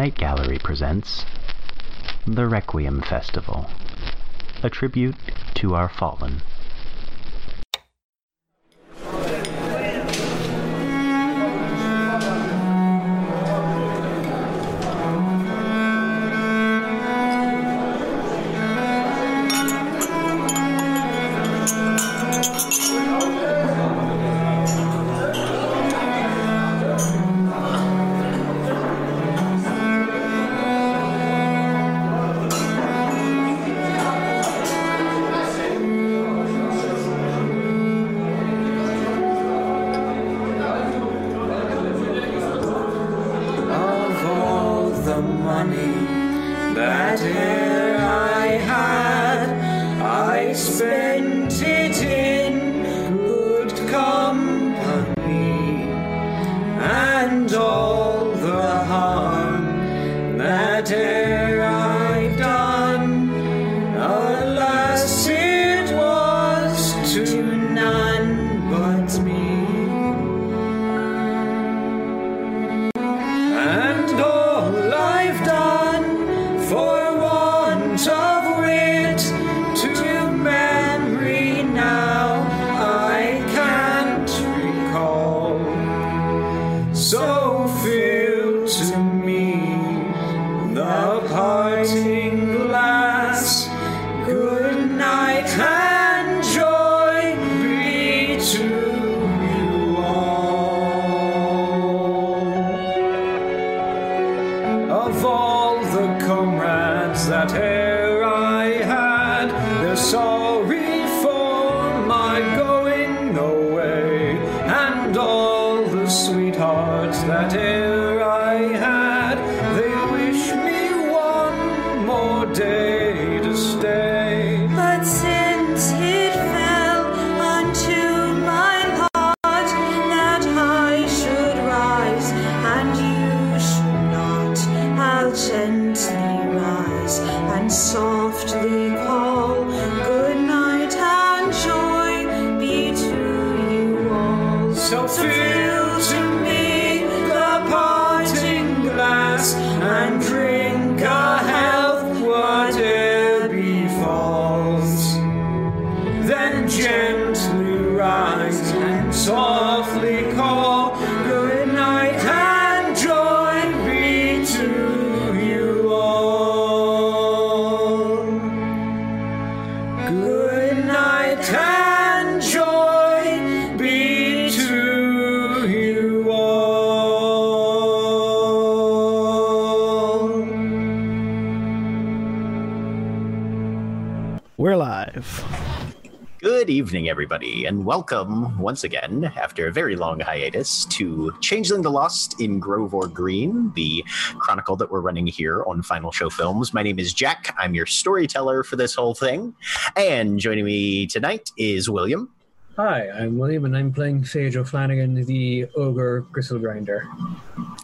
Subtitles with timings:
[0.00, 1.26] Night Gallery presents
[2.26, 3.68] The Requiem Festival,
[4.62, 5.14] a tribute
[5.56, 6.40] to our fallen.
[186.90, 192.40] Evening, everybody, and welcome once again, after a very long hiatus, to Changeling the Lost
[192.40, 194.02] in Grove or Green, the
[194.40, 196.74] chronicle that we're running here on Final Show Films.
[196.74, 197.54] My name is Jack.
[197.56, 199.54] I'm your storyteller for this whole thing.
[199.94, 202.28] And joining me tonight is William.
[202.74, 207.06] Hi, I'm William, and I'm playing Sage O'Flanagan, the ogre gristle grinder.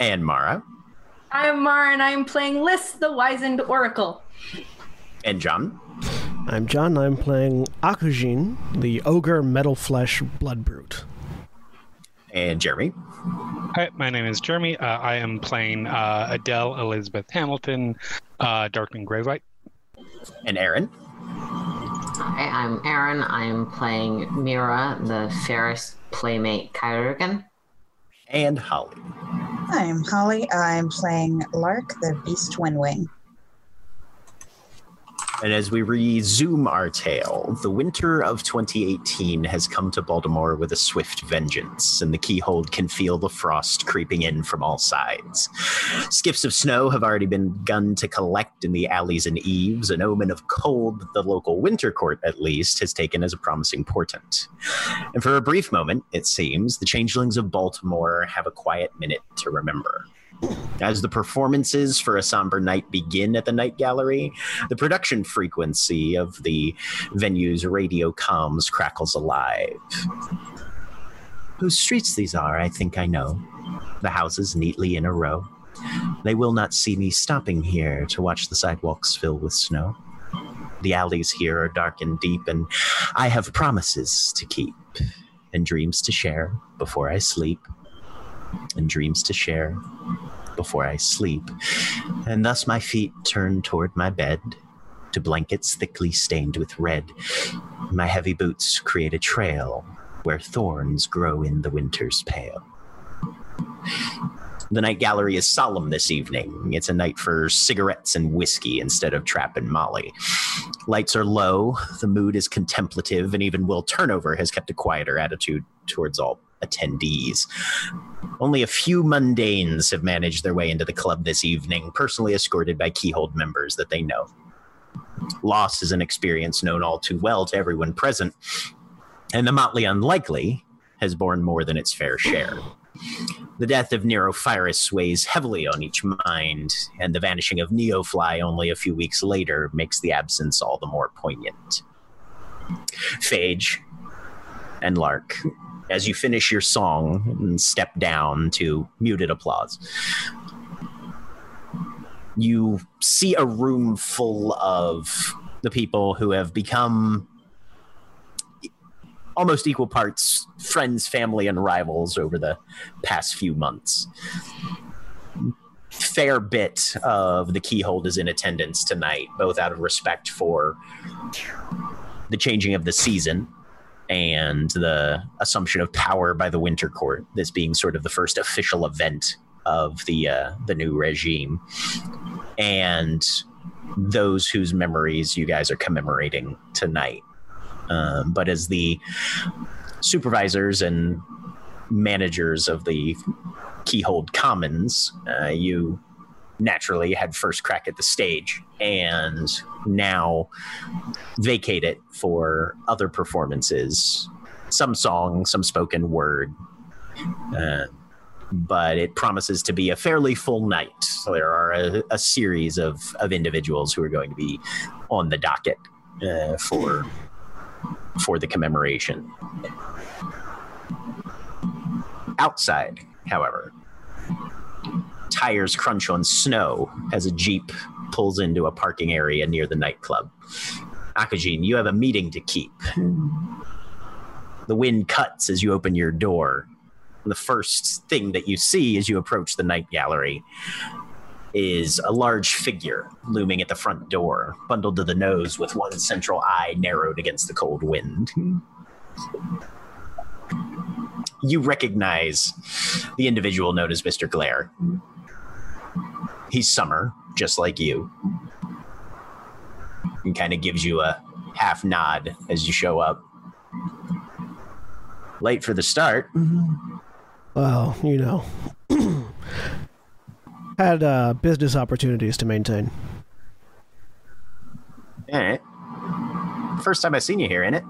[0.00, 0.64] and Mara.
[1.30, 4.24] I'm Mara, and I'm playing Liss, the Wizened Oracle.
[5.22, 5.78] And John.
[6.48, 6.96] I'm John.
[6.96, 11.04] I'm playing Akujin, the ogre metal flesh blood brute.
[12.32, 12.92] And Jeremy.
[13.74, 14.76] Hi, my name is Jeremy.
[14.76, 17.96] Uh, I am playing uh, Adele Elizabeth Hamilton,
[18.38, 19.40] uh, Darkling Gravewight.
[20.44, 20.88] And Erin.
[21.18, 23.24] Hi, I'm Erin.
[23.26, 27.44] I'm playing Mira, the Fairest playmate Chirurgeon.
[28.28, 28.96] And Holly.
[29.00, 30.48] Hi, I'm Holly.
[30.52, 33.08] I'm playing Lark, the Beast Windwing.
[35.42, 40.72] And as we resume our tale, the winter of 2018 has come to Baltimore with
[40.72, 45.50] a swift vengeance, and the keyhold can feel the frost creeping in from all sides.
[46.10, 50.00] Skips of snow have already been begun to collect in the alleys and eaves, an
[50.00, 53.84] omen of cold that the local winter court, at least, has taken as a promising
[53.84, 54.48] portent.
[55.12, 59.20] And for a brief moment, it seems, the changelings of Baltimore have a quiet minute
[59.36, 60.06] to remember.
[60.80, 64.32] As the performances for A Somber Night begin at the Night Gallery,
[64.68, 66.74] the production frequency of the
[67.12, 69.78] venue's radio comms crackles alive.
[71.58, 73.40] Whose streets these are, I think I know.
[74.02, 75.46] The houses neatly in a row.
[76.24, 79.96] They will not see me stopping here to watch the sidewalks fill with snow.
[80.82, 82.66] The alleys here are dark and deep, and
[83.14, 84.74] I have promises to keep,
[85.54, 87.60] and dreams to share before I sleep,
[88.76, 89.76] and dreams to share
[90.56, 91.42] before I sleep,
[92.26, 94.40] and thus my feet turn toward my bed
[95.12, 97.04] to blankets thickly stained with red.
[97.90, 99.84] My heavy boots create a trail
[100.24, 102.66] where thorns grow in the winter's pale.
[104.70, 106.72] The night gallery is solemn this evening.
[106.74, 110.12] It's a night for cigarettes and whiskey instead of trap and molly.
[110.88, 115.18] Lights are low, the mood is contemplative, and even Will Turnover has kept a quieter
[115.18, 117.46] attitude towards all attendees.
[118.40, 122.78] Only a few mundanes have managed their way into the club this evening, personally escorted
[122.78, 124.28] by Keyhold members that they know.
[125.42, 128.34] Loss is an experience known all too well to everyone present,
[129.32, 130.64] and the motley unlikely
[131.00, 132.58] has borne more than its fair share.
[133.58, 138.40] The death of Nero Phyrus weighs heavily on each mind, and the vanishing of Neofly
[138.42, 141.82] only a few weeks later makes the absence all the more poignant.
[143.20, 143.78] Phage
[144.82, 145.36] and Lark,
[145.90, 149.78] as you finish your song and step down to muted applause,
[152.36, 157.26] you see a room full of the people who have become
[159.36, 162.58] almost equal parts friends, family, and rivals over the
[163.02, 164.06] past few months.
[165.90, 170.76] Fair bit of the keyhold is in attendance tonight, both out of respect for
[172.28, 173.46] the changing of the season
[174.08, 177.24] and the assumption of power by the Winter Court.
[177.34, 181.60] This being sort of the first official event of the uh, the new regime,
[182.58, 183.24] and
[183.96, 187.22] those whose memories you guys are commemorating tonight.
[187.88, 188.98] Um, but as the
[190.00, 191.20] supervisors and
[191.90, 193.16] managers of the
[193.84, 196.00] Keyhold Commons, uh, you
[196.58, 199.48] naturally had first crack at the stage and
[199.84, 200.48] now
[201.38, 204.28] vacate it for other performances
[204.70, 206.52] some song some spoken word
[207.56, 207.86] uh,
[208.52, 211.02] but it promises to be a fairly full night.
[211.02, 214.60] So there are a, a series of, of individuals who are going to be
[215.10, 215.78] on the docket
[216.22, 217.04] uh, for
[218.24, 219.30] for the commemoration.
[222.38, 223.72] Outside however
[225.30, 227.72] tires crunch on snow as a jeep
[228.12, 230.30] pulls into a parking area near the nightclub.
[231.16, 232.72] Akujin, you have a meeting to keep.
[234.66, 236.68] The wind cuts as you open your door.
[237.24, 240.42] The first thing that you see as you approach the night gallery
[241.54, 245.98] is a large figure looming at the front door, bundled to the nose with one
[245.98, 248.30] central eye narrowed against the cold wind.
[251.42, 252.52] You recognize
[253.16, 254.28] the individual known as Mr.
[254.28, 254.70] Glare.
[256.50, 258.10] He's Summer, just like you.
[260.24, 261.22] And kind of gives you a
[261.54, 263.22] half nod as you show up.
[265.40, 266.30] Late for the start.
[267.54, 268.44] Well, you know,
[270.78, 272.90] had uh, business opportunities to maintain.
[275.32, 275.60] All right.
[276.82, 277.84] First time I've seen you here, ain't it?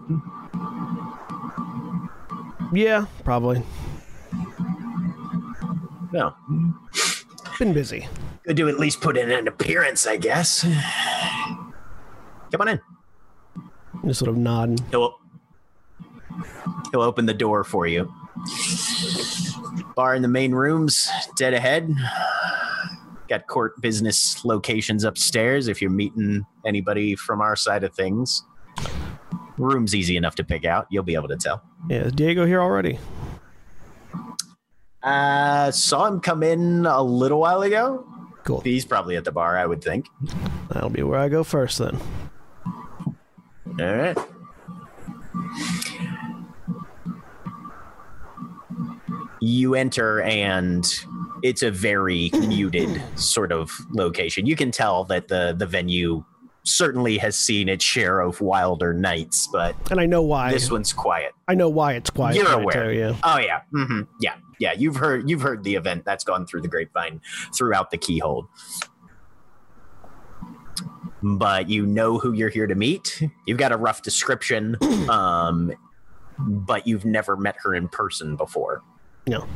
[2.72, 3.62] Yeah, probably.
[6.12, 6.34] No.
[7.58, 8.08] Been busy.
[8.46, 10.62] Good to at least put in an appearance, I guess.
[12.52, 12.80] Come on in.
[14.04, 14.80] Just sort of nod.
[14.90, 15.18] He'll
[16.92, 18.12] he'll open the door for you.
[19.96, 21.92] Bar in the main rooms, dead ahead.
[23.28, 25.66] got court business locations upstairs.
[25.66, 28.44] If you're meeting anybody from our side of things,
[29.58, 30.86] room's easy enough to pick out.
[30.88, 31.62] You'll be able to tell.
[31.88, 33.00] Yeah, is Diego here already?
[35.02, 38.06] Uh, saw him come in a little while ago.
[38.46, 38.60] Cool.
[38.60, 40.06] He's probably at the bar, I would think.
[40.70, 41.98] That'll be where I go first then.
[43.78, 44.16] All right.
[49.40, 50.86] You enter, and
[51.42, 54.46] it's a very muted sort of location.
[54.46, 56.24] You can tell that the the venue
[56.64, 60.50] certainly has seen its share of wilder nights, but And I know why.
[60.50, 61.32] this one's quiet.
[61.46, 62.36] I know why it's quiet.
[62.36, 62.92] You're aware.
[62.92, 63.14] yeah.
[63.22, 64.72] Oh yeah, hmm yeah, yeah.
[64.72, 67.20] You've heard you've heard the event that's gone through the grapevine
[67.54, 68.46] throughout the keyhold.
[71.22, 73.22] But you know who you're here to meet.
[73.46, 74.76] You've got a rough description,
[75.10, 75.72] um,
[76.38, 78.82] but you've never met her in person before.
[79.26, 79.46] No.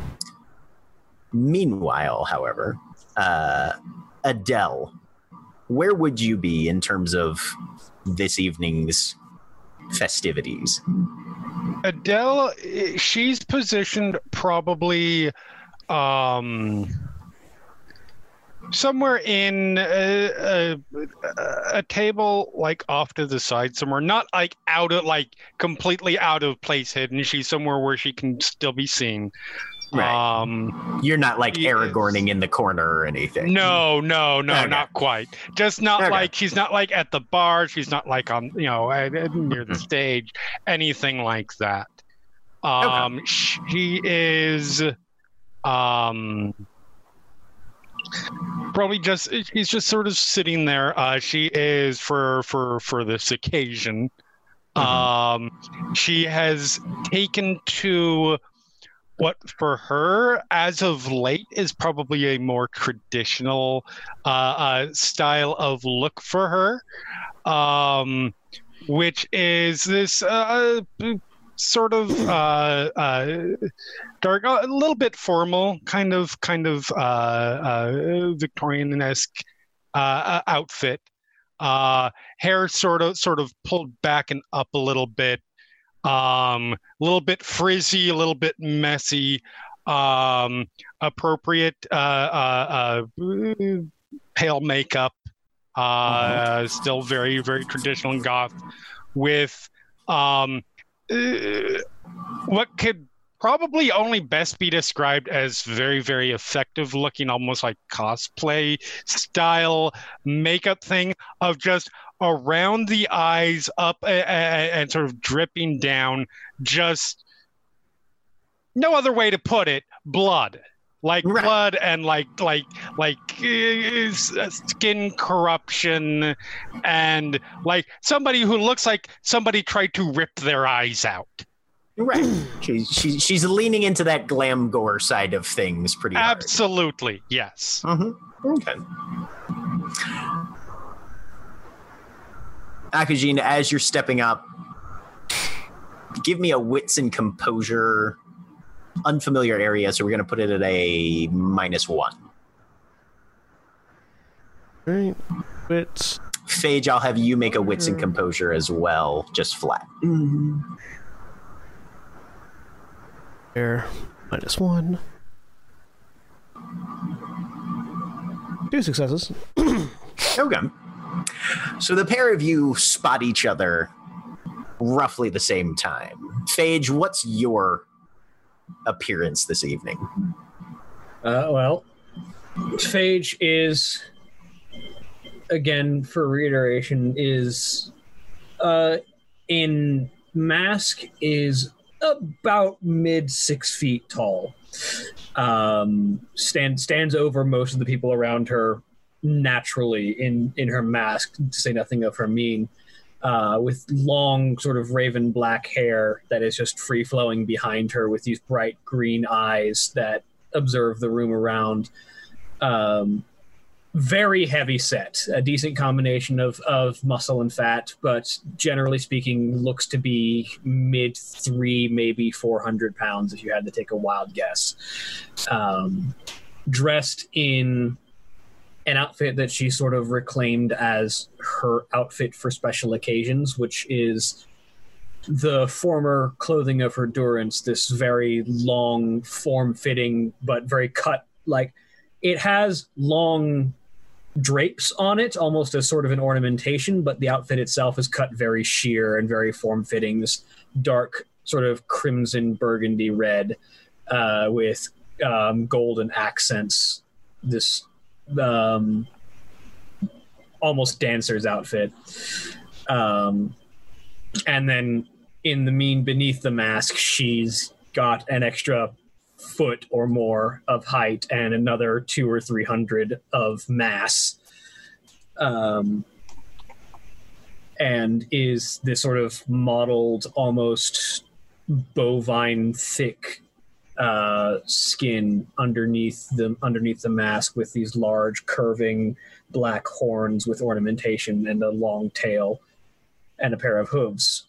[1.33, 2.77] Meanwhile, however,
[3.17, 3.75] uh,
[4.25, 4.93] Adele,
[5.69, 7.41] where would you be in terms of
[8.05, 9.15] this evening's
[9.93, 10.81] festivities?
[11.85, 15.31] Adele, eh, she's positioned probably
[15.89, 16.89] um,
[18.71, 20.77] somewhere in a, a,
[21.73, 26.43] a table, like off to the side somewhere, not like out of like completely out
[26.43, 27.23] of place hidden.
[27.23, 29.33] She's somewhere where she can still be seen.
[29.93, 30.41] Right.
[30.43, 31.55] Um, You're not like.
[31.55, 33.53] Aragorning in the corner or anything.
[33.53, 34.69] no, no, no, Okay.
[34.69, 35.29] not quite.
[35.57, 36.11] Just not Okay.
[36.11, 37.67] like she's not like at the bar.
[37.69, 39.77] She's not like on you know near the Mhm.
[39.77, 40.33] stage,
[40.67, 41.89] anything like that.
[42.63, 44.83] Um, she is,
[45.65, 46.55] um,
[48.75, 50.99] probably just she's just sort of sitting there.
[50.99, 54.11] Uh, she is for for for this occasion.
[54.77, 55.51] Um,
[55.95, 56.79] she has
[57.11, 58.39] taken to
[59.21, 63.85] what for her as of late is probably a more traditional
[64.25, 66.83] uh, uh, style of look for her
[67.51, 68.35] um,
[68.89, 70.81] which is this uh,
[71.61, 73.37] sort of uh, uh,
[74.21, 79.43] dark a little bit formal kind of kind of uh, victorian-esque
[79.95, 81.01] uh, uh, outfit.
[82.39, 85.41] Hair sort of sort of pulled back and up a little bit
[86.05, 89.43] um, a little bit frizzy, a little bit messy,
[89.87, 90.67] um,
[91.01, 93.83] appropriate uh, uh, uh,
[94.35, 95.15] pale makeup,
[95.77, 98.55] uh, still very very traditional and goth,
[99.15, 99.69] with
[100.09, 100.63] um,
[101.11, 101.79] uh,
[102.47, 103.07] what could
[103.41, 109.93] probably only best be described as very very effective looking, almost like cosplay style
[110.25, 115.79] makeup thing of just around the eyes up a- a- a- and sort of dripping
[115.79, 116.27] down
[116.63, 117.25] just
[118.75, 120.61] no other way to put it blood
[121.03, 121.43] like Right.
[121.43, 122.65] blood and like like
[122.99, 124.11] like uh,
[124.41, 126.37] uh, skin corruption
[126.85, 131.27] and like somebody who looks like somebody tried to rip their eyes out
[131.97, 132.25] Right.
[132.61, 136.37] she's she's she's leaning into that glam gore side of things pretty hard.
[136.37, 138.15] absolutely yes Mhm.
[138.45, 138.75] Okay.
[142.93, 144.47] Akujin, as you're stepping up,
[146.25, 148.19] give me a wits and composure
[149.05, 152.15] unfamiliar area, so we're gonna put it at a minus one.
[154.87, 155.15] Right.
[155.69, 158.03] It's Phage, I'll have you make a wits and mm-hmm.
[158.03, 159.87] composure as well, just flat.
[160.03, 160.61] Mm-hmm.
[163.55, 163.87] there.
[164.31, 164.99] Minus one.
[168.71, 169.33] Two successes.
[170.39, 170.61] Okay.
[171.79, 173.91] So the pair of you spot each other
[174.81, 176.45] roughly the same time.
[176.47, 177.85] Phage, what's your
[178.87, 179.99] appearance this evening?
[181.23, 181.85] Uh, well,
[182.57, 184.03] Phage is,
[185.51, 187.93] again, for reiteration, is
[188.61, 188.99] uh,
[189.49, 191.71] in mask is
[192.03, 194.55] about mid six feet tall.
[195.37, 198.83] Um, stand, stands over most of the people around her
[199.23, 202.69] naturally in, in her mask, to say nothing of her mien.
[203.23, 208.09] Uh, with long, sort of raven black hair that is just free flowing behind her,
[208.09, 210.23] with these bright green eyes that
[210.55, 211.91] observe the room around.
[212.63, 213.25] Um,
[213.95, 219.87] very heavy set, a decent combination of, of muscle and fat, but generally speaking, looks
[219.89, 224.77] to be mid three, maybe 400 pounds if you had to take a wild guess.
[225.51, 226.15] Um,
[226.69, 227.97] dressed in
[228.91, 234.47] an outfit that she sort of reclaimed as her outfit for special occasions, which is
[235.29, 241.73] the former clothing of her durance, this very long, form fitting, but very cut, like
[242.23, 243.75] it has long
[244.41, 248.33] drapes on it, almost as sort of an ornamentation, but the outfit itself is cut
[248.33, 250.21] very sheer and very form fitting.
[250.21, 250.45] This
[250.83, 253.57] dark, sort of crimson burgundy red
[254.09, 254.89] uh, with
[255.25, 257.03] um, golden accents.
[257.43, 257.85] This
[258.39, 259.07] um,
[260.61, 261.93] almost dancer's outfit.
[262.89, 263.55] Um,
[264.47, 265.09] and then
[265.45, 268.91] in the mien beneath the mask, she's got an extra
[269.39, 274.37] foot or more of height and another two or three hundred of mass.
[275.39, 276.05] Um,
[277.79, 281.25] and is this sort of modeled, almost
[281.95, 283.41] bovine thick
[284.01, 289.15] uh, skin underneath the underneath the mask with these large curving
[289.51, 292.61] black horns with ornamentation and a long tail
[293.39, 294.45] and a pair of hooves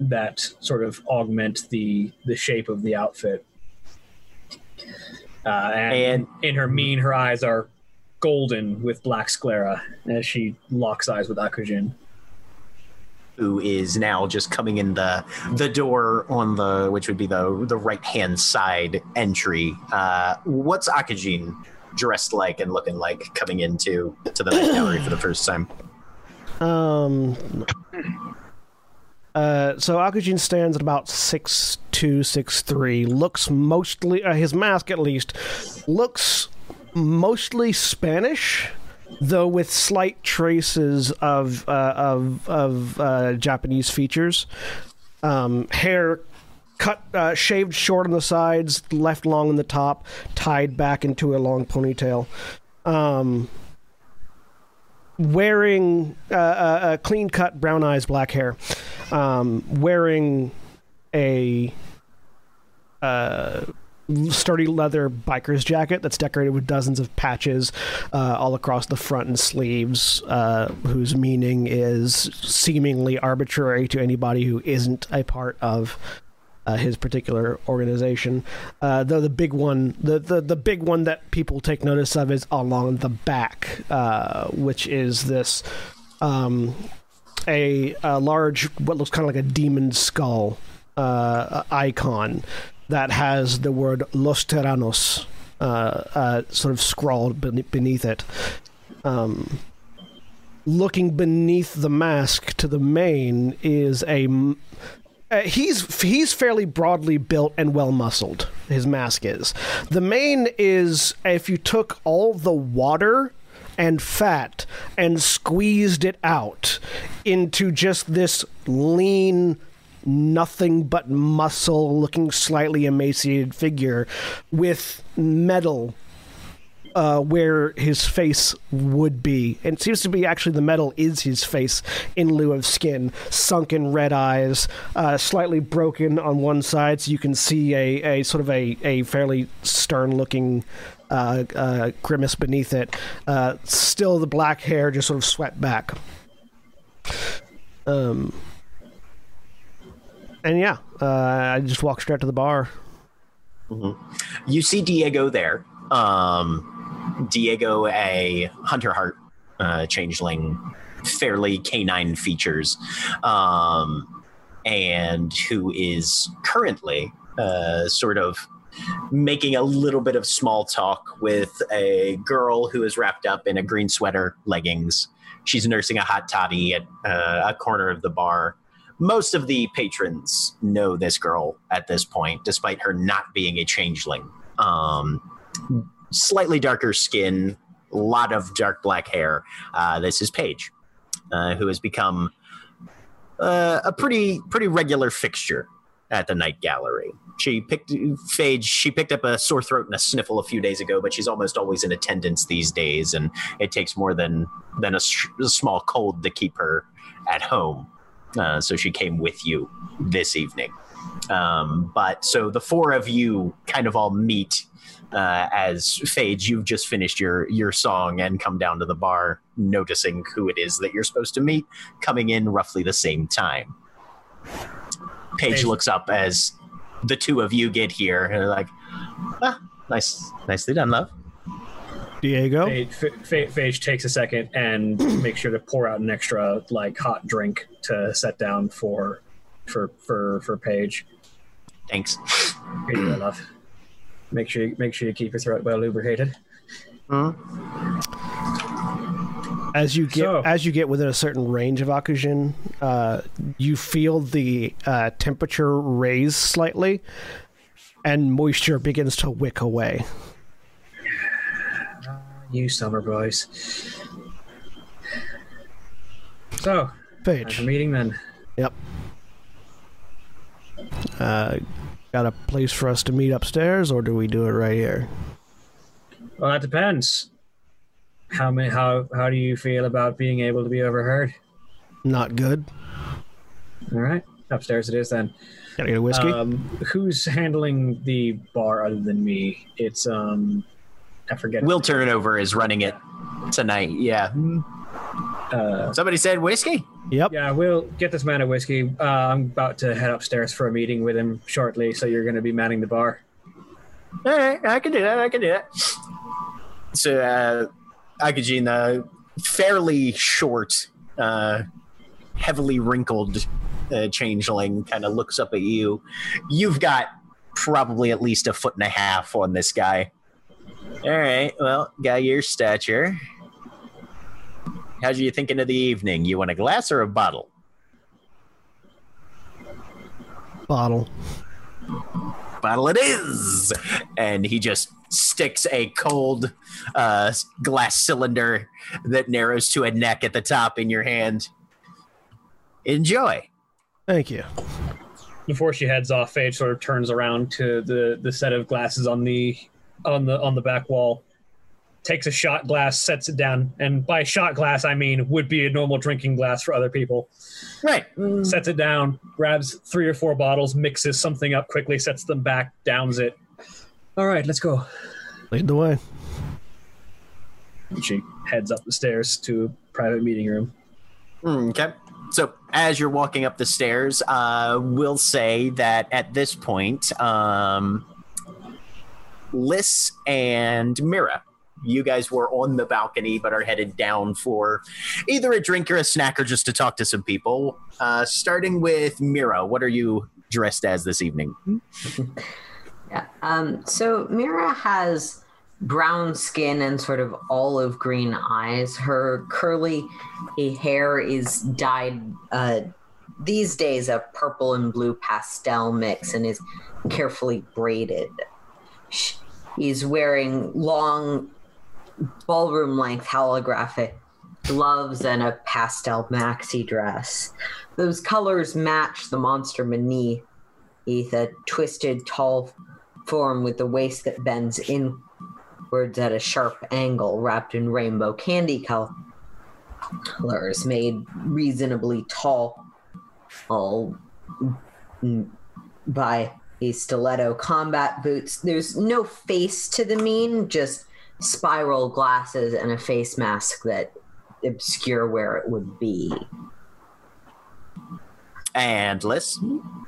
[0.00, 3.44] that sort of augment the the shape of the outfit.
[5.46, 7.68] Uh, and, And- in her mien, her eyes are
[8.20, 11.92] golden with black sclera as she locks eyes with Akujin.
[13.36, 15.24] Who is now just coming in the
[15.54, 19.74] the door on the which would be the the right hand side entry.
[19.90, 21.56] Uh, what's Akujin
[21.94, 25.68] dressed like and looking like coming into to the gallery for the first time?
[26.60, 27.36] Um.
[29.34, 33.06] Uh, so Akujin stands at about six two, six three.
[33.06, 35.32] Looks mostly uh, his mask, at least,
[35.88, 36.48] looks
[36.94, 38.68] mostly Spanish,
[39.20, 44.46] though with slight traces of uh, of of uh, Japanese features.
[45.22, 46.20] Um, hair
[46.78, 50.04] cut, uh, shaved short on the sides, left long on the top,
[50.34, 52.26] tied back into a long ponytail.
[52.84, 53.48] Um,
[55.18, 58.56] wearing uh, uh, uh, clean cut brown eyes, black hair,
[59.12, 60.50] um, wearing
[61.14, 61.72] a
[63.00, 63.64] uh,
[64.30, 67.72] sturdy leather biker's jacket that's decorated with dozens of patches
[68.12, 74.44] uh, all across the front and sleeves, uh, whose meaning is seemingly arbitrary to anybody
[74.44, 75.98] who isn't a part of
[76.66, 78.44] uh, his particular organization.
[78.80, 82.30] Uh, though the big one, the, the the big one that people take notice of
[82.30, 85.62] is along the back, uh, which is this
[86.20, 86.74] um,
[87.48, 90.58] a, a large, what looks kind of like a demon skull
[90.96, 92.44] uh, icon
[92.92, 95.24] that has the word Los Terranos
[95.60, 98.22] uh, uh, sort of scrawled beneath it.
[99.02, 99.58] Um,
[100.66, 104.28] looking beneath the mask to the main is a.
[105.30, 108.48] Uh, he's he's fairly broadly built and well muscled.
[108.68, 109.54] His mask is.
[109.90, 113.32] The mane is if you took all the water
[113.78, 114.66] and fat
[114.98, 116.78] and squeezed it out
[117.24, 119.58] into just this lean
[120.06, 124.06] nothing but muscle looking slightly emaciated figure
[124.50, 125.94] with metal
[126.94, 129.58] uh, where his face would be.
[129.64, 131.82] And it seems to be actually the metal is his face
[132.16, 133.12] in lieu of skin.
[133.30, 138.22] Sunken red eyes, uh, slightly broken on one side, so you can see a, a
[138.22, 140.64] sort of a, a fairly stern looking
[141.10, 142.96] uh, uh, grimace beneath it.
[143.26, 145.92] Uh, still the black hair just sort of swept back.
[147.86, 148.32] Um,
[150.44, 151.06] and yeah, uh,
[151.56, 152.68] I just walked straight to the bar.
[154.46, 155.64] You see Diego there.
[155.90, 159.16] Um, Diego, a hunter heart
[159.60, 160.58] uh, changeling,
[161.04, 162.76] fairly canine features,
[163.22, 164.22] um,
[164.64, 168.46] and who is currently uh, sort of
[169.10, 173.56] making a little bit of small talk with a girl who is wrapped up in
[173.58, 175.08] a green sweater, leggings.
[175.44, 178.56] She's nursing a hot toddy at uh, a corner of the bar.
[179.02, 183.64] Most of the patrons know this girl at this point, despite her not being a
[183.64, 184.30] changeling.
[184.60, 185.20] Um,
[186.12, 187.56] slightly darker skin,
[187.92, 189.42] a lot of dark black hair.
[189.74, 190.70] Uh, this is Paige,
[191.32, 192.30] uh, who has become
[193.40, 195.66] uh, a pretty pretty regular fixture
[196.12, 197.10] at the night gallery.
[197.40, 198.62] She picked Phage.
[198.62, 201.26] She picked up a sore throat and a sniffle a few days ago, but she's
[201.26, 204.46] almost always in attendance these days, and it takes more than
[204.80, 206.84] than a, sh- a small cold to keep her
[207.28, 207.88] at home.
[208.38, 210.72] Uh, so she came with you this evening.
[211.30, 214.66] Um, but so the four of you kind of all meet
[215.12, 219.40] uh, as Phage, you've just finished your your song and come down to the bar,
[219.56, 221.66] noticing who it is that you're supposed to meet,
[222.00, 223.74] coming in roughly the same time.
[225.38, 226.52] Paige looks up as
[227.04, 228.68] the two of you get here, and they're like,
[229.42, 231.10] ah, "Nice, nicely done, love."
[232.22, 232.66] Diego.
[232.66, 232.88] Phage,
[233.24, 237.26] Phage, Phage takes a second and makes sure to pour out an extra like hot
[237.26, 239.20] drink to set down for
[239.66, 241.04] for for for Paige.
[241.90, 242.16] Thanks.
[242.88, 243.40] Here you go, love.
[244.30, 246.34] Make sure you, make sure you keep your throat well lubricated.
[249.74, 253.22] As you get So- as you get within a certain range of Akujin, uh,
[253.58, 257.02] you feel the uh, temperature raise slightly,
[258.04, 260.04] and moisture begins to wick away.
[262.52, 263.46] You summer boys.
[266.60, 266.90] So,
[267.24, 268.18] Phage, meeting then.
[268.56, 268.72] yep.
[271.18, 271.58] Uh,
[272.12, 275.08] got a place for us to meet upstairs, or do we do it right here?
[276.38, 277.30] Well, that depends.
[278.28, 278.68] How many?
[278.68, 281.34] How how do you feel about being able to be overheard?
[282.04, 282.64] Not good.
[283.92, 285.34] All right, upstairs it is then.
[285.76, 286.30] Gotta get a whiskey.
[286.30, 286.58] Um,
[286.92, 289.66] who's handling the bar other than me?
[289.76, 290.64] It's um,
[291.32, 291.64] I forget.
[291.64, 292.94] Will Turnover is running it
[293.52, 293.90] tonight.
[293.90, 294.32] Yeah.
[295.50, 296.84] Uh, Somebody said whiskey.
[297.10, 297.32] yep.
[297.32, 298.92] yeah, we'll get this man a whiskey.
[299.00, 302.36] Uh, I'm about to head upstairs for a meeting with him shortly, so you're going
[302.36, 303.22] to be manning the bar.
[304.26, 305.18] All right, I can do that.
[305.18, 305.68] I can do that.
[306.92, 307.66] So, uh,
[308.24, 309.08] Akujin,
[309.40, 311.62] fairly short, uh,
[312.34, 313.46] heavily wrinkled
[313.90, 316.02] uh, changeling, kind of looks up at you.
[316.50, 317.06] You've got
[317.54, 320.12] probably at least a foot and a half on this guy.
[321.04, 323.18] All right, well, got your stature.
[325.02, 326.24] How's you thinking of the evening?
[326.24, 327.48] You want a glass or a bottle?
[330.68, 331.08] Bottle.
[332.62, 333.72] bottle it is
[334.16, 336.52] and he just sticks a cold
[336.94, 338.68] uh, glass cylinder
[339.04, 341.48] that narrows to a neck at the top in your hand
[342.84, 343.46] enjoy
[344.06, 344.42] Thank you.
[345.46, 349.06] Before she heads off, Phage sort of turns around to the the set of glasses
[349.06, 349.56] on the
[350.04, 351.22] on the on the back wall,
[352.02, 355.66] takes a shot glass, sets it down, and by shot glass I mean would be
[355.66, 357.28] a normal drinking glass for other people.
[357.82, 358.06] right
[358.42, 362.72] Sets it down, grabs three or four bottles, mixes something up quickly, sets them back,
[362.84, 363.36] downs it.
[364.16, 364.84] All right, let's go.
[365.50, 365.98] Lead the way.
[368.02, 370.72] She heads up the stairs to a private meeting room.
[371.44, 371.92] okay
[372.30, 378.06] so as you're walking up the stairs uh, we'll say that at this point um,
[379.52, 381.42] liss and mira
[381.84, 384.82] you guys were on the balcony but are headed down for
[385.28, 388.80] either a drink or a snack or just to talk to some people uh, starting
[388.80, 391.54] with mira what are you dressed as this evening
[393.12, 393.26] Yeah.
[393.42, 395.44] Um, so Mira has
[395.82, 398.96] brown skin and sort of olive green eyes.
[398.96, 400.02] Her curly
[400.80, 402.80] hair is dyed uh,
[403.44, 406.58] these days a purple and blue pastel mix and is
[407.10, 408.30] carefully braided.
[409.12, 411.50] She's wearing long
[412.46, 414.14] ballroom length holographic
[414.64, 417.52] gloves and a pastel maxi dress.
[417.96, 420.44] Those colors match the monster beneath
[421.06, 422.72] a twisted, tall
[423.26, 428.80] form with the waist that bends inwards at a sharp angle, wrapped in rainbow candy
[430.38, 432.84] colors, made reasonably tall
[433.68, 434.16] all
[436.06, 438.58] by a stiletto combat boots.
[438.58, 441.04] There's no face to the mien, just
[441.40, 444.12] spiral glasses and a face mask that
[444.64, 446.32] obscure where it would be.
[448.74, 449.58] And liss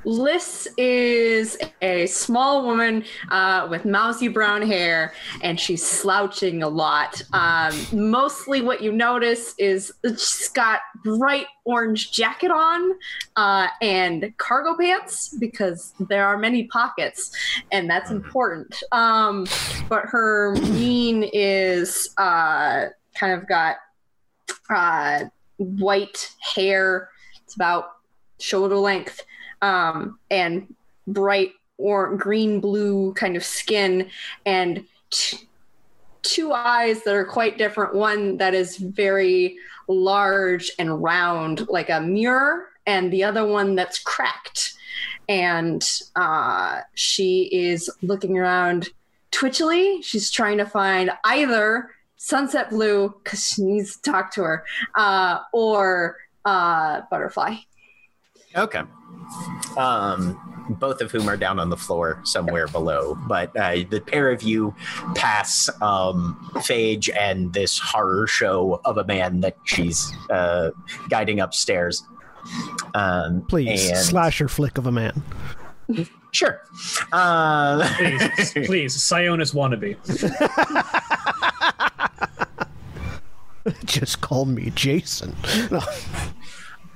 [0.05, 7.23] Liz is a small woman uh, with mousy brown hair, and she's slouching a lot.
[7.33, 12.93] Um, mostly, what you notice is she's got bright orange jacket on
[13.35, 17.31] uh, and cargo pants because there are many pockets,
[17.71, 18.81] and that's important.
[18.91, 19.47] Um,
[19.89, 23.77] but her mien is uh, kind of got
[24.69, 25.25] uh,
[25.57, 27.09] white hair.
[27.43, 27.94] It's about
[28.39, 29.21] shoulder length
[29.61, 30.73] um, and
[31.07, 34.09] bright or green blue kind of skin
[34.45, 35.47] and t-
[36.21, 37.95] two eyes that are quite different.
[37.95, 43.99] One that is very large and round like a mirror and the other one that's
[43.99, 44.73] cracked.
[45.27, 45.83] And
[46.15, 48.89] uh, she is looking around
[49.31, 50.01] twitchily.
[50.01, 55.39] She's trying to find either sunset blue because she needs to talk to her uh,
[55.51, 57.55] or uh, butterfly
[58.55, 58.81] Okay.
[59.77, 60.39] Um,
[60.79, 64.41] both of whom are down on the floor somewhere below, but uh, the pair of
[64.43, 64.73] you
[65.15, 70.71] pass um, Phage and this horror show of a man that she's uh,
[71.09, 72.03] guiding upstairs.
[72.93, 75.21] Um, Please, and- slasher flick of a man.
[76.31, 76.61] Sure.
[77.11, 79.95] Uh, Please, please, Sionis wannabe.
[83.85, 85.35] Just call me Jason.
[85.71, 85.81] No.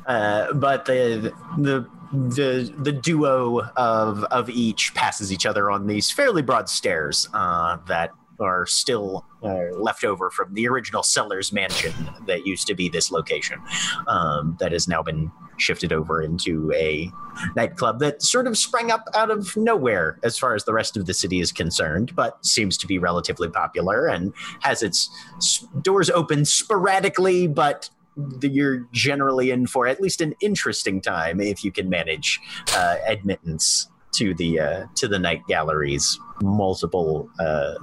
[0.10, 6.10] Uh, but the the the the duo of of each passes each other on these
[6.10, 11.94] fairly broad stairs uh, that are still uh, left over from the original seller's mansion
[12.26, 13.62] that used to be this location
[14.08, 17.12] um, that has now been shifted over into a
[17.56, 21.06] nightclub that sort of sprang up out of nowhere as far as the rest of
[21.06, 25.10] the city is concerned, but seems to be relatively popular and has its
[25.82, 27.90] doors open sporadically, but
[28.42, 32.40] you're generally in for at least an interesting time if you can manage
[32.76, 37.76] uh, admittance to the uh, to the night gallery's multiple uh,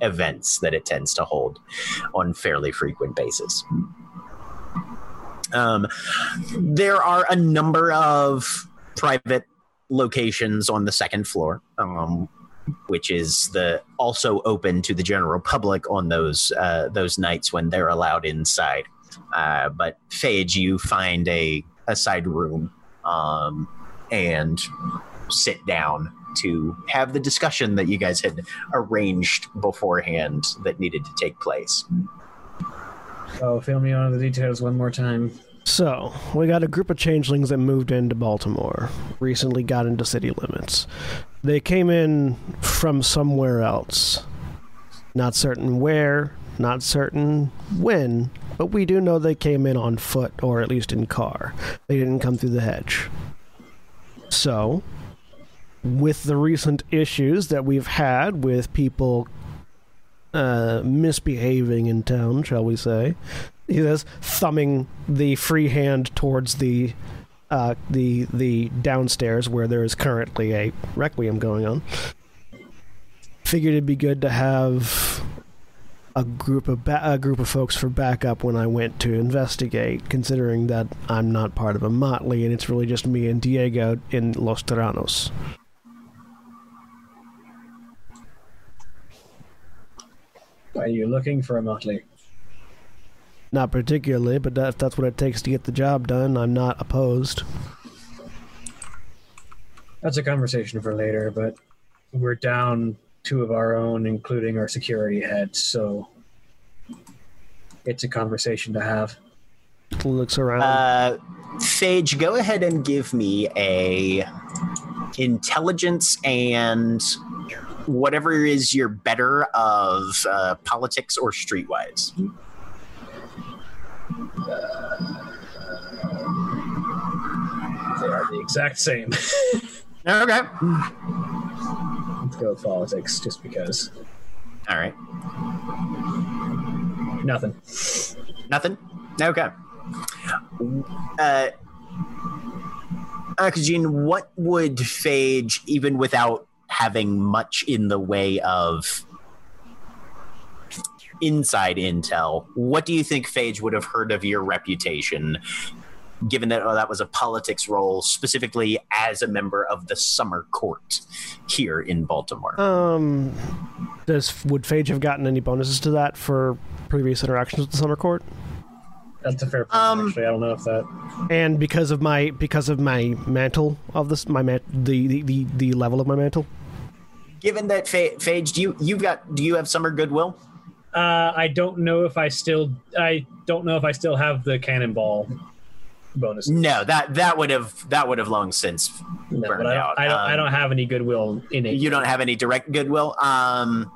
[0.00, 1.60] events that it tends to hold
[2.14, 3.64] on fairly frequent basis.
[5.52, 5.86] Um,
[6.56, 9.44] there are a number of private
[9.90, 12.28] locations on the second floor, um,
[12.86, 17.70] which is the also open to the general public on those uh, those nights when
[17.70, 18.84] they're allowed inside.
[19.34, 22.72] Uh, but Phage, you find a a side room
[23.04, 23.68] um,
[24.10, 24.60] and
[25.30, 28.40] sit down to have the discussion that you guys had
[28.72, 31.84] arranged beforehand that needed to take place.
[33.40, 35.32] Oh, fill me on the details one more time.
[35.64, 40.30] So, we got a group of changelings that moved into Baltimore, recently got into city
[40.30, 40.86] limits.
[41.42, 44.24] They came in from somewhere else.
[45.14, 50.32] Not certain where, not certain when, but we do know they came in on foot
[50.42, 51.54] or at least in car.
[51.86, 53.08] They didn't come through the hedge.
[54.28, 54.82] So,
[55.84, 59.28] with the recent issues that we've had with people
[60.32, 63.14] uh, misbehaving in town, shall we say,
[63.66, 66.94] he says, thumbing the free hand towards the
[67.50, 71.82] uh, the the downstairs where there is currently a requiem going on.
[73.44, 75.22] Figured it'd be good to have
[76.14, 80.08] a group of ba- a group of folks for backup when I went to investigate,
[80.08, 83.98] considering that I'm not part of a motley and it's really just me and Diego
[84.10, 85.30] in Los Terranos.
[90.74, 92.02] Are you looking for a motley?
[93.50, 96.54] Not particularly, but that, if that's what it takes to get the job done, I'm
[96.54, 97.42] not opposed.
[100.00, 101.56] That's a conversation for later, but
[102.12, 106.08] we're down two of our own, including our security head, so
[107.84, 109.16] it's a conversation to have.
[110.04, 110.62] Looks around.
[110.62, 111.18] Uh,
[111.56, 114.24] Phage, go ahead and give me a
[115.18, 117.02] intelligence and
[117.86, 122.12] whatever is your better of uh, politics or streetwise.
[128.00, 129.10] They are the exact same.
[130.04, 130.40] Okay.
[132.42, 133.90] Let's go with politics, just because.
[134.68, 134.94] All right.
[137.24, 137.54] Nothing.
[138.50, 138.78] Nothing.
[139.20, 139.48] Okay.
[141.18, 141.50] Uh,
[143.38, 149.06] Akujin, what would Phage, even without having much in the way of
[151.20, 155.38] inside intel, what do you think Phage would have heard of your reputation,
[156.28, 160.46] given that oh, that was a politics role, specifically as a member of the Summer
[160.50, 161.00] Court
[161.48, 162.60] here in Baltimore?
[162.60, 163.34] Um,
[164.06, 166.56] does would Phage have gotten any bonuses to that for
[166.88, 168.22] previous interactions with the Summer Court?
[169.22, 169.74] That's a fair point.
[169.74, 171.28] Um, actually, I don't know if that.
[171.30, 175.46] And because of my because of my mantle of this, my man, the, the the
[175.56, 176.46] the level of my mantle.
[177.40, 180.36] given that Pha- Phage, do you you've got do you have Summer Goodwill?
[180.94, 182.72] Uh, I don't know if I still.
[182.98, 185.28] I don't know if I still have the cannonball
[186.16, 186.48] bonus.
[186.48, 188.90] No, that that would have that would have long since
[189.30, 189.98] No, burned I don't, out.
[189.98, 190.14] I don't.
[190.18, 191.74] I Um, don't have any goodwill in it.
[191.74, 193.14] You don't have any direct goodwill.
[193.20, 193.90] Um,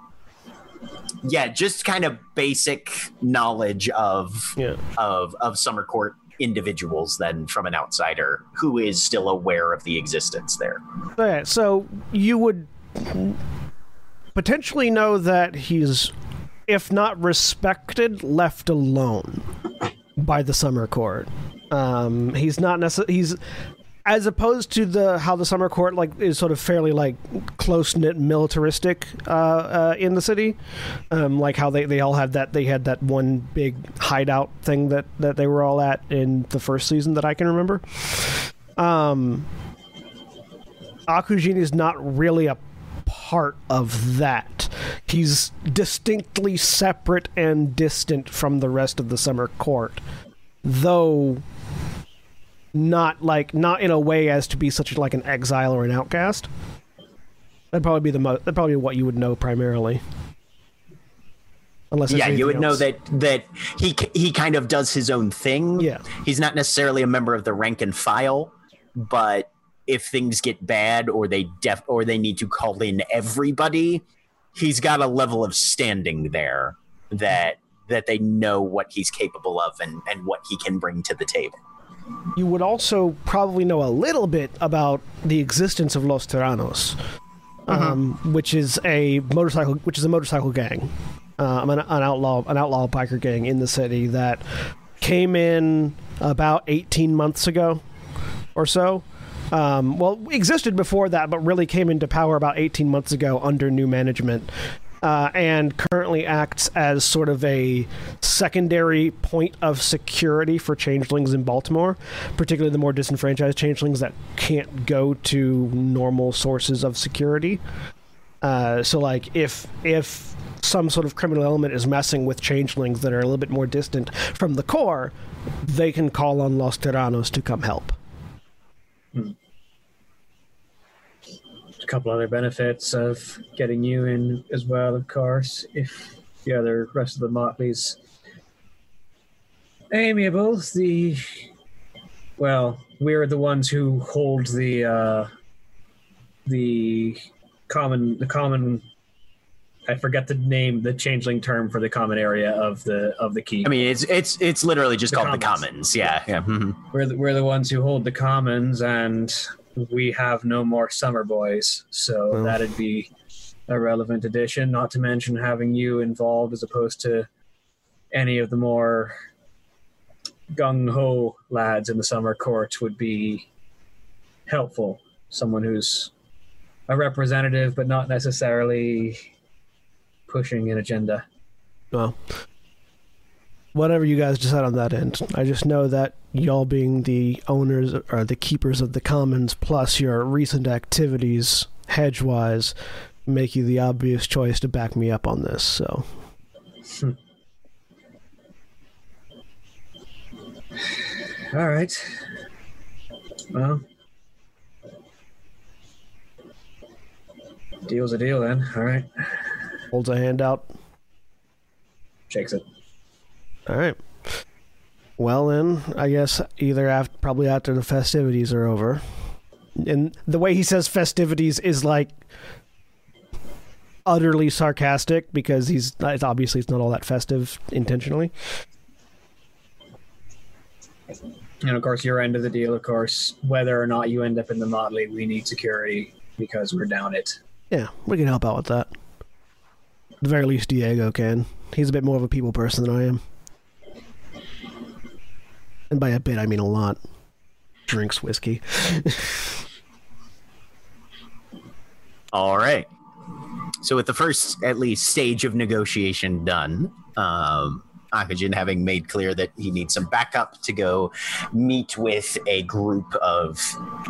[1.24, 4.76] yeah, just kind of basic knowledge of Yeah.
[4.98, 9.96] of of summer court individuals then from an outsider who is still aware of the
[9.98, 10.82] existence there.
[11.12, 12.66] Okay, so you would
[14.34, 16.12] potentially know that he's,
[16.66, 19.40] if not respected, left alone
[20.18, 21.26] by the summer court.
[21.70, 23.34] Um, he's not necessarily he's
[24.06, 27.16] as opposed to the how the summer court like is sort of fairly like
[27.56, 30.56] close knit militaristic uh, uh, in the city,
[31.10, 34.90] um, like how they, they all had that they had that one big hideout thing
[34.90, 37.82] that that they were all at in the first season that I can remember.
[38.76, 39.44] Um,
[41.08, 42.56] Akujin is not really a
[43.06, 44.68] part of that.
[45.04, 50.00] He's distinctly separate and distant from the rest of the summer court,
[50.62, 51.38] though
[52.76, 55.90] not like not in a way as to be such like an exile or an
[55.90, 56.48] outcast.
[57.70, 60.00] That'd probably be the mo- that'd probably be what you would know primarily.
[61.92, 63.44] Unless yeah, you would anything know that that
[63.78, 65.80] he he kind of does his own thing.
[65.80, 65.98] Yeah.
[66.24, 68.52] he's not necessarily a member of the rank and file,
[68.94, 69.50] but
[69.86, 74.02] if things get bad or they def or they need to call in everybody,
[74.56, 76.76] he's got a level of standing there
[77.10, 77.58] that
[77.88, 81.24] that they know what he's capable of and and what he can bring to the
[81.24, 81.58] table.
[82.36, 86.94] You would also probably know a little bit about the existence of Los Tyrannos,
[87.66, 90.90] um, which is a motorcycle, which is a motorcycle gang,
[91.38, 94.40] um, an, an outlaw, an outlaw biker gang in the city that
[95.00, 97.80] came in about eighteen months ago,
[98.54, 99.02] or so.
[99.52, 103.70] Um, well, existed before that, but really came into power about eighteen months ago under
[103.70, 104.50] new management.
[105.02, 107.86] Uh, and currently acts as sort of a
[108.22, 111.96] secondary point of security for changelings in Baltimore,
[112.36, 117.60] particularly the more disenfranchised changelings that can't go to normal sources of security.
[118.42, 123.12] Uh, so, like, if if some sort of criminal element is messing with changelings that
[123.12, 125.12] are a little bit more distant from the core,
[125.64, 127.92] they can call on Los Terranos to come help.
[131.86, 136.88] A couple other benefits of getting you in as well, of course, if the other
[136.94, 137.96] rest of the Motleys
[139.92, 140.56] amiable.
[140.74, 141.16] The
[142.38, 145.28] well, we're the ones who hold the uh,
[146.46, 147.16] the
[147.68, 148.82] common the common.
[149.88, 153.42] I forget the name, the changeling term for the common area of the of the
[153.42, 153.64] key.
[153.64, 155.62] I mean, it's it's it's literally just The called the commons.
[155.92, 155.96] commons.
[155.96, 156.40] Yeah, yeah.
[156.42, 156.74] mhm.
[156.92, 159.32] we're the, we're the ones who hold the commons, and
[159.90, 163.10] we have no more summer boys, so that'd be
[163.68, 164.70] a relevant addition.
[164.70, 167.28] Not to mention having you involved as opposed to
[168.12, 169.14] any of the more
[170.54, 173.48] gung ho lads in the summer court would be
[174.46, 175.00] helpful.
[175.28, 176.12] Someone who's
[176.88, 179.18] a representative, but not necessarily
[180.28, 181.24] pushing an agenda.
[181.90, 182.16] Well,
[183.76, 187.94] whatever you guys decide on that end, I just know that y'all being the owners
[188.10, 192.74] or the keepers of the commons, plus your recent activities hedge wise,
[193.26, 195.62] make you the obvious choice to back me up on this.
[195.62, 196.04] So,
[197.00, 197.10] hmm.
[201.52, 201.92] All right.
[203.50, 203.80] Well,
[207.86, 208.66] deal's a deal then.
[208.74, 209.04] All right.
[209.90, 210.64] holds a hand out.
[212.28, 212.64] Shakes it.
[213.68, 213.96] All right.
[215.18, 219.00] Well, then, I guess either after, probably after the festivities are over.
[219.86, 222.10] And the way he says festivities is like
[224.04, 228.30] utterly sarcastic because he's it's obviously it's not all that festive intentionally.
[231.62, 234.38] And of course, your end of the deal, of course, whether or not you end
[234.38, 237.40] up in the Motley, we need security because we're down it.
[237.70, 238.88] Yeah, we can help out with that.
[240.12, 241.46] At the very least, Diego can.
[241.74, 243.20] He's a bit more of a people person than I am.
[245.90, 246.98] And by a bit, I mean a lot.
[247.86, 248.60] Drinks whiskey.
[252.32, 252.86] All right.
[253.82, 259.34] So with the first, at least, stage of negotiation done, um, Akujin having made clear
[259.34, 261.12] that he needs some backup to go
[261.52, 263.60] meet with a group of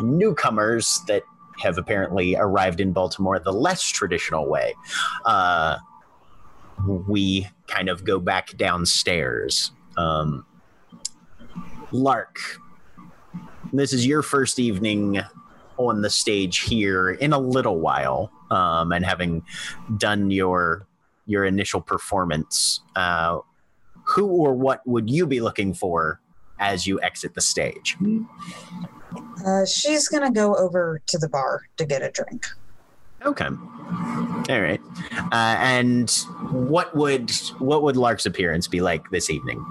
[0.01, 1.23] newcomers that
[1.59, 4.73] have apparently arrived in Baltimore the less traditional way.
[5.25, 5.77] Uh,
[7.07, 9.71] we kind of go back downstairs.
[9.97, 10.45] Um,
[11.91, 12.39] Lark,
[13.73, 15.21] this is your first evening
[15.77, 19.43] on the stage here in a little while, um, and having
[19.97, 20.87] done your
[21.25, 23.39] your initial performance, uh,
[24.03, 26.21] who or what would you be looking for
[26.59, 27.97] as you exit the stage?
[29.45, 32.45] Uh, she's gonna go over to the bar to get a drink.
[33.25, 34.81] Okay, all right.
[35.31, 36.09] Uh, and
[36.51, 39.65] what would what would Lark's appearance be like this evening?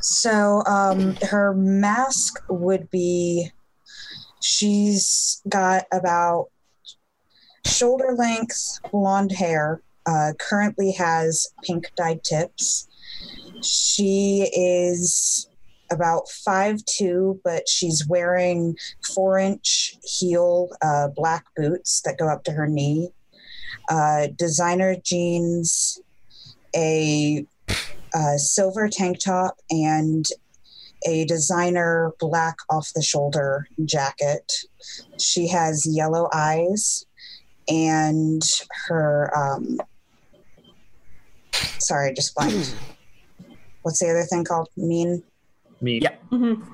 [0.00, 3.50] So um, her mask would be.
[4.42, 6.48] She's got about
[7.66, 9.82] shoulder length blonde hair.
[10.06, 12.88] Uh, currently has pink dyed tips.
[13.62, 15.48] She is
[15.92, 18.76] about five two, but she's wearing
[19.14, 23.10] four inch heel uh, black boots that go up to her knee.
[23.90, 26.00] Uh, designer jeans,
[26.74, 27.44] a
[28.14, 30.26] uh, silver tank top and
[31.06, 34.52] a designer black off the shoulder jacket.
[35.18, 37.06] She has yellow eyes
[37.68, 38.42] and
[38.88, 39.80] her um
[41.78, 42.76] sorry, just blanked.
[43.82, 44.68] What's the other thing called?
[44.76, 45.22] Mien?
[45.80, 46.02] Mien.
[46.02, 46.16] Yeah.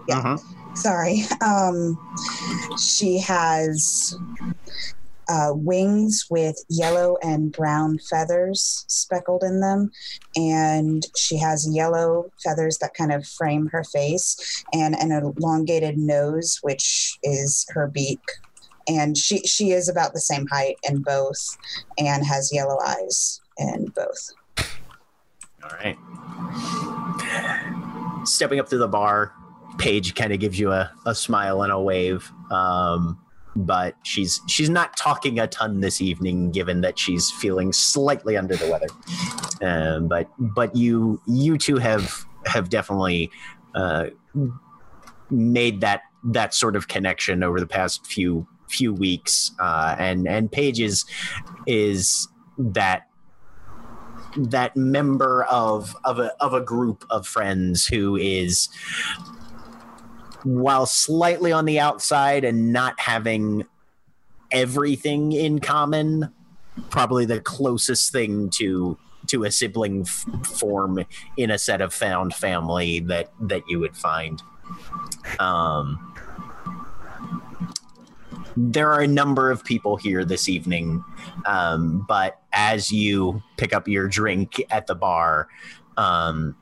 [0.09, 0.19] Yeah.
[0.19, 0.37] Uh-huh.
[0.75, 1.23] Sorry.
[1.41, 1.97] Um
[2.79, 4.19] she has
[5.29, 9.91] uh, wings with yellow and brown feathers speckled in them.
[10.37, 16.59] And she has yellow feathers that kind of frame her face and an elongated nose,
[16.63, 18.21] which is her beak.
[18.89, 21.57] and she she is about the same height in both,
[21.99, 24.31] and has yellow eyes in both.
[25.63, 25.97] All right.
[28.25, 29.33] Stepping up to the bar,
[29.79, 32.31] Paige kind of gives you a, a smile and a wave.
[32.51, 33.21] Um,
[33.57, 38.57] but she's she's not talking a ton this evening, given that she's feeling slightly under
[38.57, 38.87] the weather.
[39.63, 43.31] Um, but but you you two have have definitely
[43.75, 44.07] uh,
[45.31, 50.51] made that that sort of connection over the past few few weeks, uh, and and
[50.51, 51.05] Paige is
[51.67, 52.29] is
[52.59, 53.09] that
[54.37, 58.69] that member of of a of a group of friends who is
[60.47, 63.65] while slightly on the outside and not having
[64.53, 66.33] everything in common
[66.89, 71.05] probably the closest thing to to a sibling f- form
[71.37, 74.41] in a set of found family that that you would find.
[75.41, 76.15] Um
[78.57, 81.05] there are a number of people here this evening
[81.45, 85.47] um, but as you pick up your drink at the bar
[85.99, 86.57] um,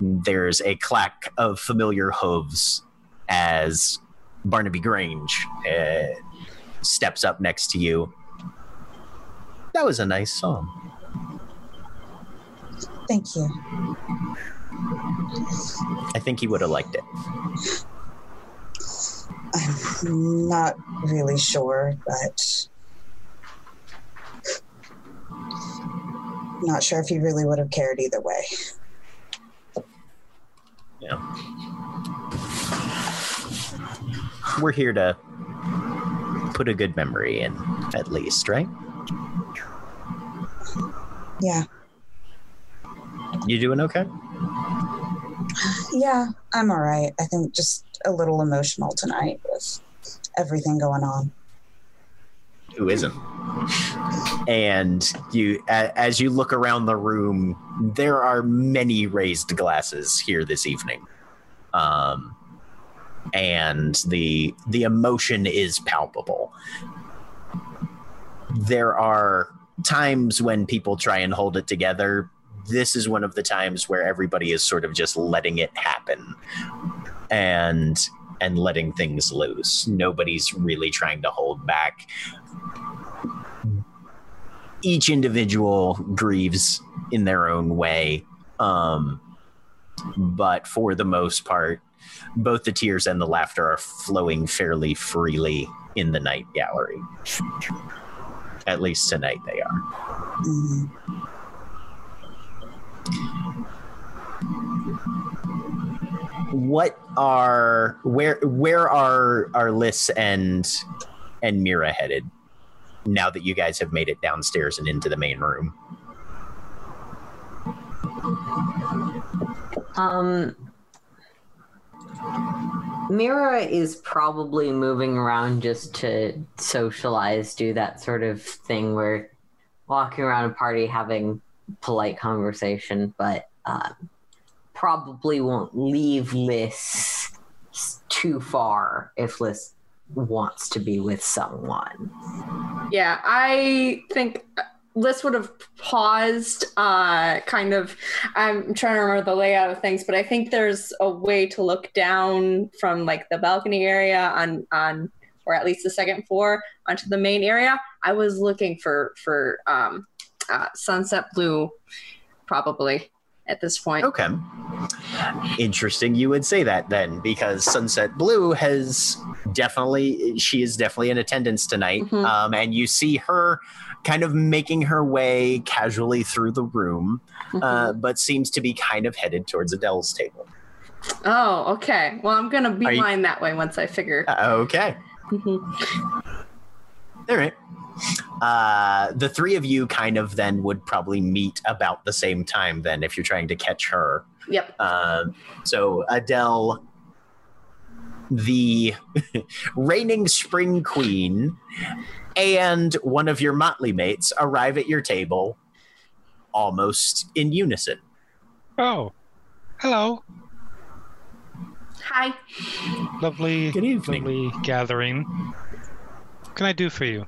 [0.00, 2.82] there's a clack of familiar hooves
[3.28, 3.98] as
[4.44, 6.06] barnaby grange uh,
[6.82, 8.12] steps up next to you
[9.72, 10.68] that was a nice song
[13.08, 13.48] Thank you.
[16.14, 17.04] i think he would have liked it
[19.54, 22.66] I'm not really sure, but
[26.62, 28.44] not sure if he really would have cared either way.
[31.00, 31.20] Yeah.
[34.60, 35.16] We're here to
[36.54, 37.56] put a good memory in,
[37.94, 38.68] at least, right?
[41.40, 41.64] Yeah,
[43.46, 44.06] You doing okay?
[45.92, 47.12] yeah, I'm all right.
[47.20, 49.80] I think just a little emotional tonight with
[50.38, 51.32] everything going on.
[52.76, 53.14] Who isn't?
[54.48, 60.66] And you, as you look around the room, there are many raised glasses here this
[60.66, 61.04] evening,
[61.72, 62.33] um,
[63.32, 66.52] and the the emotion is palpable.
[68.56, 69.50] There are
[69.84, 72.30] times when people try and hold it together.
[72.70, 76.34] This is one of the times where everybody is sort of just letting it happen,
[77.30, 77.98] and
[78.40, 79.86] and letting things loose.
[79.86, 82.06] Nobody's really trying to hold back
[84.84, 88.24] each individual grieves in their own way
[88.60, 89.20] um
[90.16, 91.80] but for the most part
[92.36, 97.00] both the tears and the laughter are flowing fairly freely in the night gallery.
[98.66, 99.80] At least tonight they are.
[106.50, 110.66] What are where where are are Liss and
[111.42, 112.24] and Mira headed
[113.06, 115.74] now that you guys have made it downstairs and into the main room?
[119.96, 120.56] Um,
[123.10, 129.30] Mira is probably moving around just to socialize, do that sort of thing where
[129.86, 131.40] walking around a party having
[131.80, 134.08] polite conversation, but um,
[134.72, 137.30] probably won't leave Liss
[138.08, 139.72] too far if Liss
[140.14, 142.10] wants to be with someone.
[142.90, 144.44] Yeah, I think
[144.94, 147.96] Liss would have paused, uh, kind of.
[148.36, 151.62] I'm trying to remember the layout of things, but I think there's a way to
[151.62, 155.10] look down from like the balcony area on on,
[155.46, 157.80] or at least the second floor onto the main area.
[158.04, 160.06] I was looking for for um,
[160.48, 161.70] uh, sunset blue,
[162.46, 163.10] probably
[163.46, 164.04] at this point.
[164.04, 164.28] Okay.
[165.58, 169.18] Interesting you would say that then, because Sunset Blue has
[169.52, 172.04] definitely, she is definitely in attendance tonight.
[172.04, 172.24] Mhm.
[172.24, 173.60] Um, and you see her
[174.04, 177.20] kind of making her way casually through the room,
[177.54, 178.00] uh, Mhm.
[178.00, 180.46] but seems to be kind of headed towards Adele's table.
[181.26, 182.18] oh, okay.
[182.22, 184.24] Well, I'm gonna Are you- beeline that way once I figure.
[184.28, 184.96] Uh, okay.
[185.30, 185.62] Mhm.
[187.28, 187.52] All right.
[188.42, 192.82] Uh, the three of you kind of then would probably meet about the same time
[192.82, 194.24] then if you're trying to catch her.
[194.48, 194.78] Yep.
[194.80, 195.34] Um,
[195.64, 196.82] so Adele,
[198.36, 198.94] the
[199.76, 201.56] reigning spring queen,
[202.36, 205.56] and one of your motley mates arrive at your table
[206.52, 207.98] almost in unison.
[208.78, 209.12] Oh,
[209.78, 210.22] hello.
[212.06, 212.34] Hi.
[213.20, 214.24] Lovely, Good evening.
[214.24, 215.22] lovely gathering.
[215.24, 217.26] What can I do for you?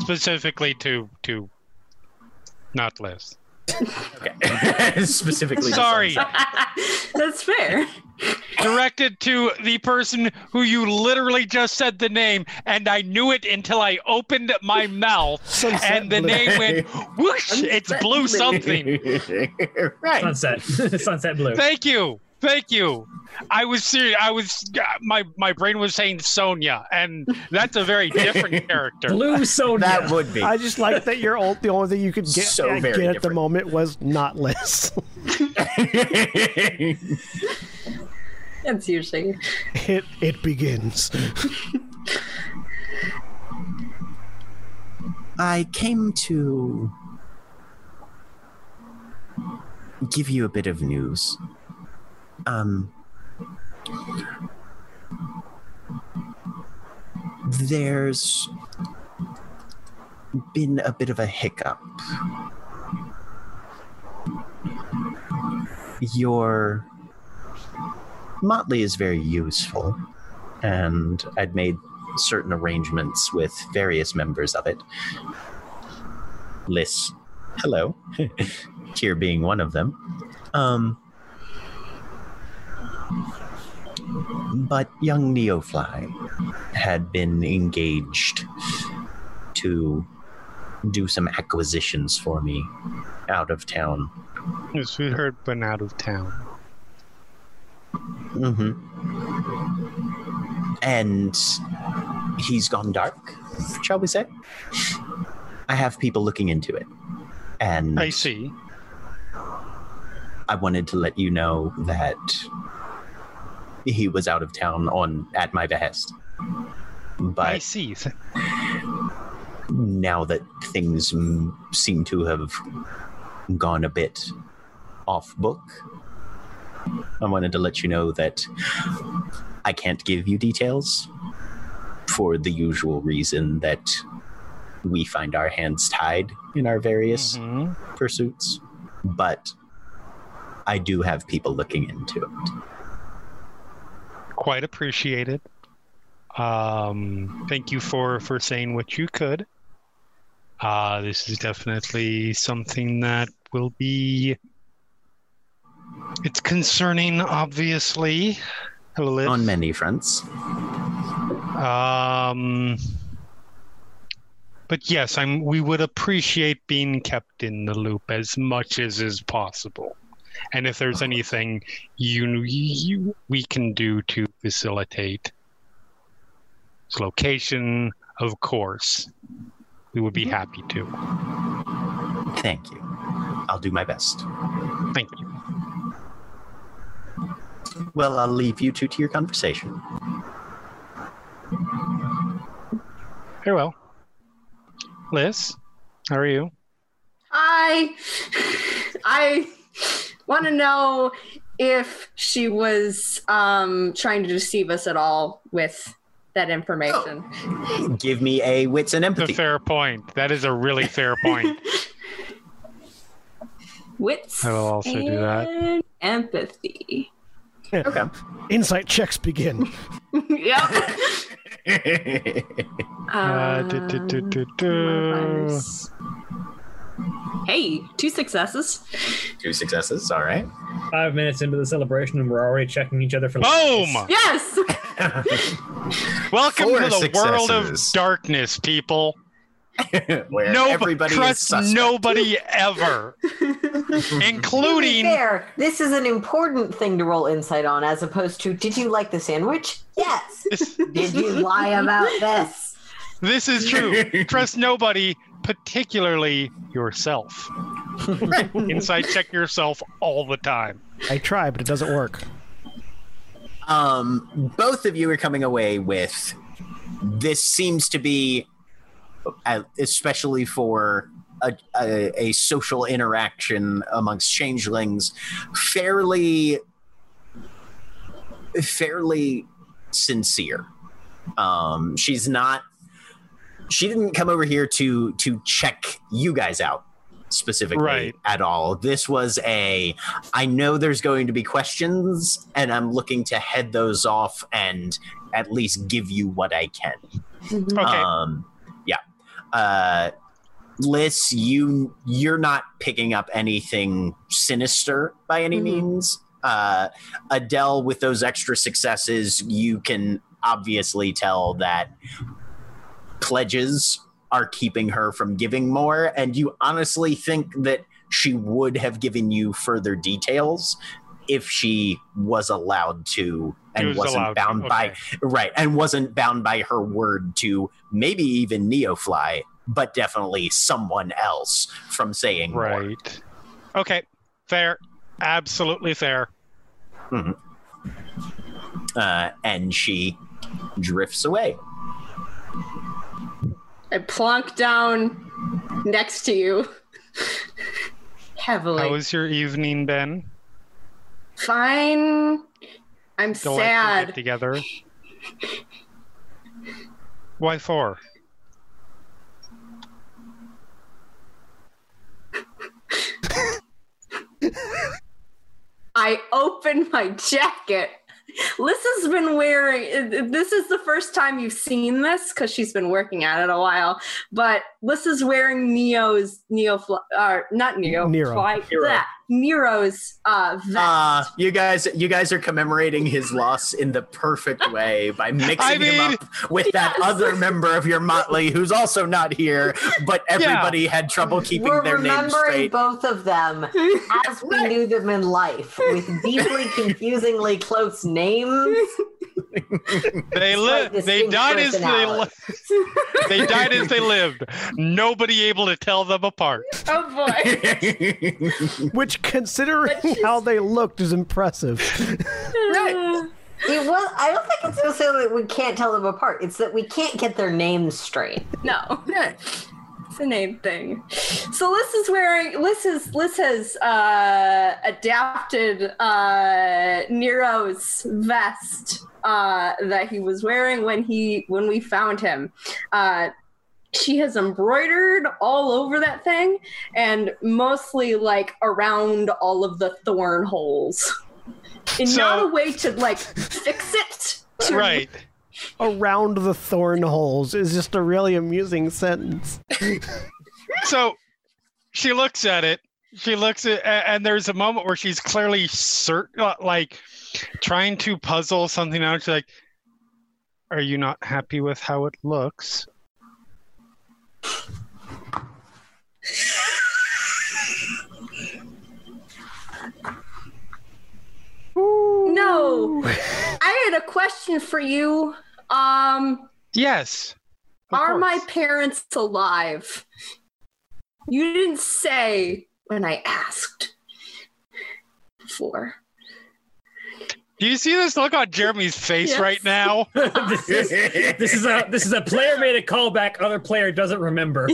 [0.00, 1.48] Specifically to to
[2.74, 3.36] not Liss.
[4.22, 5.04] Okay.
[5.04, 6.14] Specifically, Sorry.
[7.14, 7.86] That's fair.
[8.62, 13.44] directed to the person who you literally just said the name, and I knew it
[13.44, 16.28] until I opened my mouth, Sunset and the Blue.
[16.28, 16.86] name went
[17.18, 17.62] whoosh.
[17.62, 18.28] It's Sunset blue Blue.
[18.28, 19.92] something.
[20.02, 20.20] right.
[20.22, 20.62] Sunset.
[21.00, 21.54] Sunset blue.
[21.56, 23.08] Thank you, thank you.
[23.50, 24.16] I was serious.
[24.20, 24.70] I was
[25.00, 29.08] my my brain was saying Sonia, and that's a very different character.
[29.08, 29.86] Blue Sonia.
[29.86, 30.42] That would be.
[30.42, 31.62] I just like that you're old.
[31.62, 34.92] The only thing you could get, So very get at the moment was not Liss.
[38.64, 39.36] That's usually
[39.74, 41.10] it it begins.
[45.38, 46.92] I came to
[50.10, 51.36] give you a bit of news.
[52.46, 52.92] Um,
[57.46, 58.48] there's
[60.54, 61.78] been a bit of a hiccup.
[66.14, 66.84] Your
[68.42, 69.96] Motley is very useful,
[70.62, 71.76] and I'd made
[72.16, 74.82] certain arrangements with various members of it.
[76.66, 77.12] Liss,
[77.58, 77.94] hello,
[78.96, 79.96] here being one of them.
[80.54, 81.01] Um,
[84.54, 86.10] but young Neofly
[86.74, 88.44] had been engaged
[89.54, 90.06] to
[90.90, 92.64] do some acquisitions for me
[93.28, 94.10] out of town.
[94.74, 96.32] Yes, we heard, but out of town.
[98.34, 98.72] Mm-hmm.
[100.82, 101.38] And
[102.40, 103.16] he's gone dark,
[103.82, 104.26] shall we say?
[105.68, 106.86] I have people looking into it.
[107.60, 108.50] And I see.
[110.48, 112.16] I wanted to let you know that
[113.84, 116.12] he was out of town on at my behest.
[117.38, 117.94] I see.
[119.70, 121.14] now that things
[121.72, 122.52] seem to have
[123.58, 124.18] gone a bit
[125.06, 125.60] off book,
[127.20, 128.44] I wanted to let you know that
[129.64, 131.08] I can't give you details
[132.08, 133.88] for the usual reason that
[134.84, 137.76] we find our hands tied in our various Mhm.
[137.96, 138.60] pursuits.
[139.04, 139.54] But
[140.66, 142.50] I do have people looking into it.
[144.42, 145.40] Quite appreciated.
[146.36, 149.46] Um, thank you for for saying what you could.
[150.58, 154.36] Uh, this is definitely something that will be.
[156.24, 158.36] It's concerning, obviously.
[158.96, 159.28] Hello, Liv.
[159.28, 160.24] On many fronts.
[161.56, 162.76] Um,
[164.66, 165.44] but yes, I'm.
[165.44, 169.96] We would appreciate being kept in the loop as much as is possible,
[170.52, 171.62] and if there's anything
[171.96, 175.32] you, you we can do to facilitate
[176.88, 179.08] its location, of course,
[179.94, 180.84] we would be happy to.
[182.38, 182.78] Thank you.
[183.48, 184.24] I'll do my best.
[184.94, 185.32] Thank you.
[187.94, 189.80] Well, I'll leave you two to your conversation.
[193.44, 193.74] Very well.
[195.12, 195.54] Liss,
[196.08, 196.50] how are you?
[197.30, 197.94] I
[199.04, 199.48] I
[200.26, 201.10] want to know
[201.58, 205.94] if she was um trying to deceive us at all with
[206.34, 207.22] that information.
[207.98, 209.34] Give me a wits and That's a empathy.
[209.34, 210.14] fair point.
[210.14, 211.58] That is a really fair point.
[213.98, 214.44] Wits.
[214.44, 215.48] I will also do that.
[215.48, 217.12] and Empathy.
[217.72, 218.02] Okay.
[218.50, 219.70] Insight checks begin.
[220.30, 220.62] yep.
[223.12, 225.12] Uh, du- du- du- du- du.
[225.12, 225.90] modifiers.
[227.46, 228.84] Hey, two successes.
[229.38, 230.10] Two successes.
[230.10, 230.46] All right.
[230.90, 233.40] Five minutes into the celebration, and we're already checking each other for.
[233.40, 233.88] Boom!
[234.08, 234.58] Yes.
[236.32, 239.16] Welcome Four to the world of darkness, people.
[240.28, 241.74] Where No, everybody trust suspect.
[241.74, 247.82] nobody ever, To be including fair, this is an important thing to roll insight on,
[247.82, 250.46] as opposed to "Did you like the sandwich?" Yes.
[250.92, 252.76] Did you lie about this?
[253.22, 254.04] this is true.
[254.24, 257.48] Trust nobody, particularly yourself.
[258.54, 260.80] Inside check yourself all the time.
[261.10, 262.22] I try, but it doesn't work.
[263.68, 266.34] Um, both of you are coming away with
[267.02, 268.46] this seems to be,
[269.46, 271.08] uh, especially for
[271.42, 275.12] a, a, a social interaction amongst changelings,
[275.54, 276.58] fairly,
[278.60, 279.46] fairly
[279.90, 280.66] sincere.
[281.36, 282.62] Um, she's not.
[283.72, 286.84] She didn't come over here to to check you guys out
[287.30, 288.14] specifically Right.
[288.26, 288.74] at all.
[288.76, 289.94] This was a
[290.34, 294.98] I know there's going to be questions and I'm looking to head those off and
[295.32, 296.92] at least give you what I can.
[297.50, 297.80] Okay.
[297.82, 298.44] Um
[298.86, 298.98] yeah.
[299.52, 300.10] Uh
[300.78, 305.62] Liss, you you're not picking up anything sinister by any Mhm.
[305.62, 306.18] means.
[306.44, 306.88] uh,
[307.30, 311.96] Adele, with those extra successes, you can obviously tell that
[313.22, 314.00] pledges
[314.30, 316.12] are keeping her from giving more.
[316.16, 320.76] And you honestly think that she would have given you further details
[321.28, 326.44] if she was allowed to and was wasn't allowed bound by right and wasn't bound
[326.44, 332.62] by her word to maybe even Neofly, but definitely someone else from saying more.
[332.62, 333.22] Right.
[333.74, 334.02] Okay.
[334.48, 334.78] Fair.
[335.20, 336.28] Absolutely fair.
[338.96, 340.18] Uh, and she
[340.80, 341.56] drifts away.
[343.92, 345.30] I plonk down
[345.84, 346.66] next to you
[348.38, 348.80] heavily.
[348.80, 350.24] How was your evening, Ben?
[351.36, 352.42] Fine.
[353.18, 354.06] I'm Delightful sad.
[354.06, 354.60] Get together.
[357.38, 357.98] Why for?
[365.94, 367.90] I open my jacket.
[368.58, 370.30] Liss has been wearing.
[370.30, 373.58] This is the first time you've seen this because she's been working at it a
[373.58, 374.00] while.
[374.30, 378.34] But Liss is wearing Neo's Neo, fl- uh, not Neo, Nero.
[378.34, 378.88] fly- Nero.
[378.88, 380.76] bleh, Nero's uh, vest.
[380.76, 385.58] Uh, you guys, you guys are commemorating his loss in the perfect way by mixing
[385.82, 389.74] I him up with that other member of your motley who's also not here,
[390.06, 392.72] but everybody had trouble keeping We're their names remembering straight.
[392.72, 393.64] both of them
[394.26, 398.86] as we knew them in life with deeply confusingly close names.
[400.34, 401.06] They Slight lived.
[401.06, 402.06] They died as they.
[402.06, 402.26] Li-
[403.28, 404.44] they died as they lived.
[404.74, 406.64] Nobody able to tell them apart.
[406.88, 408.90] oh boy.
[408.92, 411.80] Which, considering But how they looked, is impressive.
[413.68, 414.12] It was.
[414.18, 416.42] I don't think it's necessarily that we can't tell them apart.
[416.42, 418.42] It's that we can't get their names straight.
[418.64, 419.02] No.
[420.10, 421.02] It's a name thing.
[421.08, 430.10] So Liss is wearing Liss is Liss has uh adapted uh Nero's vest uh that
[430.10, 432.52] he was wearing when he when we found him.
[432.92, 433.30] Uh
[433.94, 436.58] she has embroidered all over that thing
[436.94, 441.12] and mostly like around all of the thorn holes.
[441.98, 444.38] And So- not a way to like fix it.
[444.66, 445.10] To Right.
[445.80, 449.60] Around the thorn holes is just a really amusing sentence.
[450.84, 451.14] So
[451.90, 452.80] she looks at it.
[453.14, 456.98] She looks at, and there's a moment where she's clearly certain, uh, like
[457.60, 459.20] trying to puzzle something out.
[459.20, 459.44] She's like,
[460.70, 462.86] "Are you not happy with how it looks?"
[471.74, 473.02] No.
[473.04, 475.34] I had a question for you.
[475.70, 477.34] Um, Yes.
[477.90, 480.06] of are my parents alive?
[481.28, 483.94] You didn't say when I asked
[485.48, 486.01] for.
[487.62, 489.38] Do you see this look on Jeremy's face Yes.
[489.38, 490.08] right now?
[490.14, 490.88] this, is,
[491.38, 493.40] this is a this is a player made a callback.
[493.40, 494.68] Other player doesn't remember.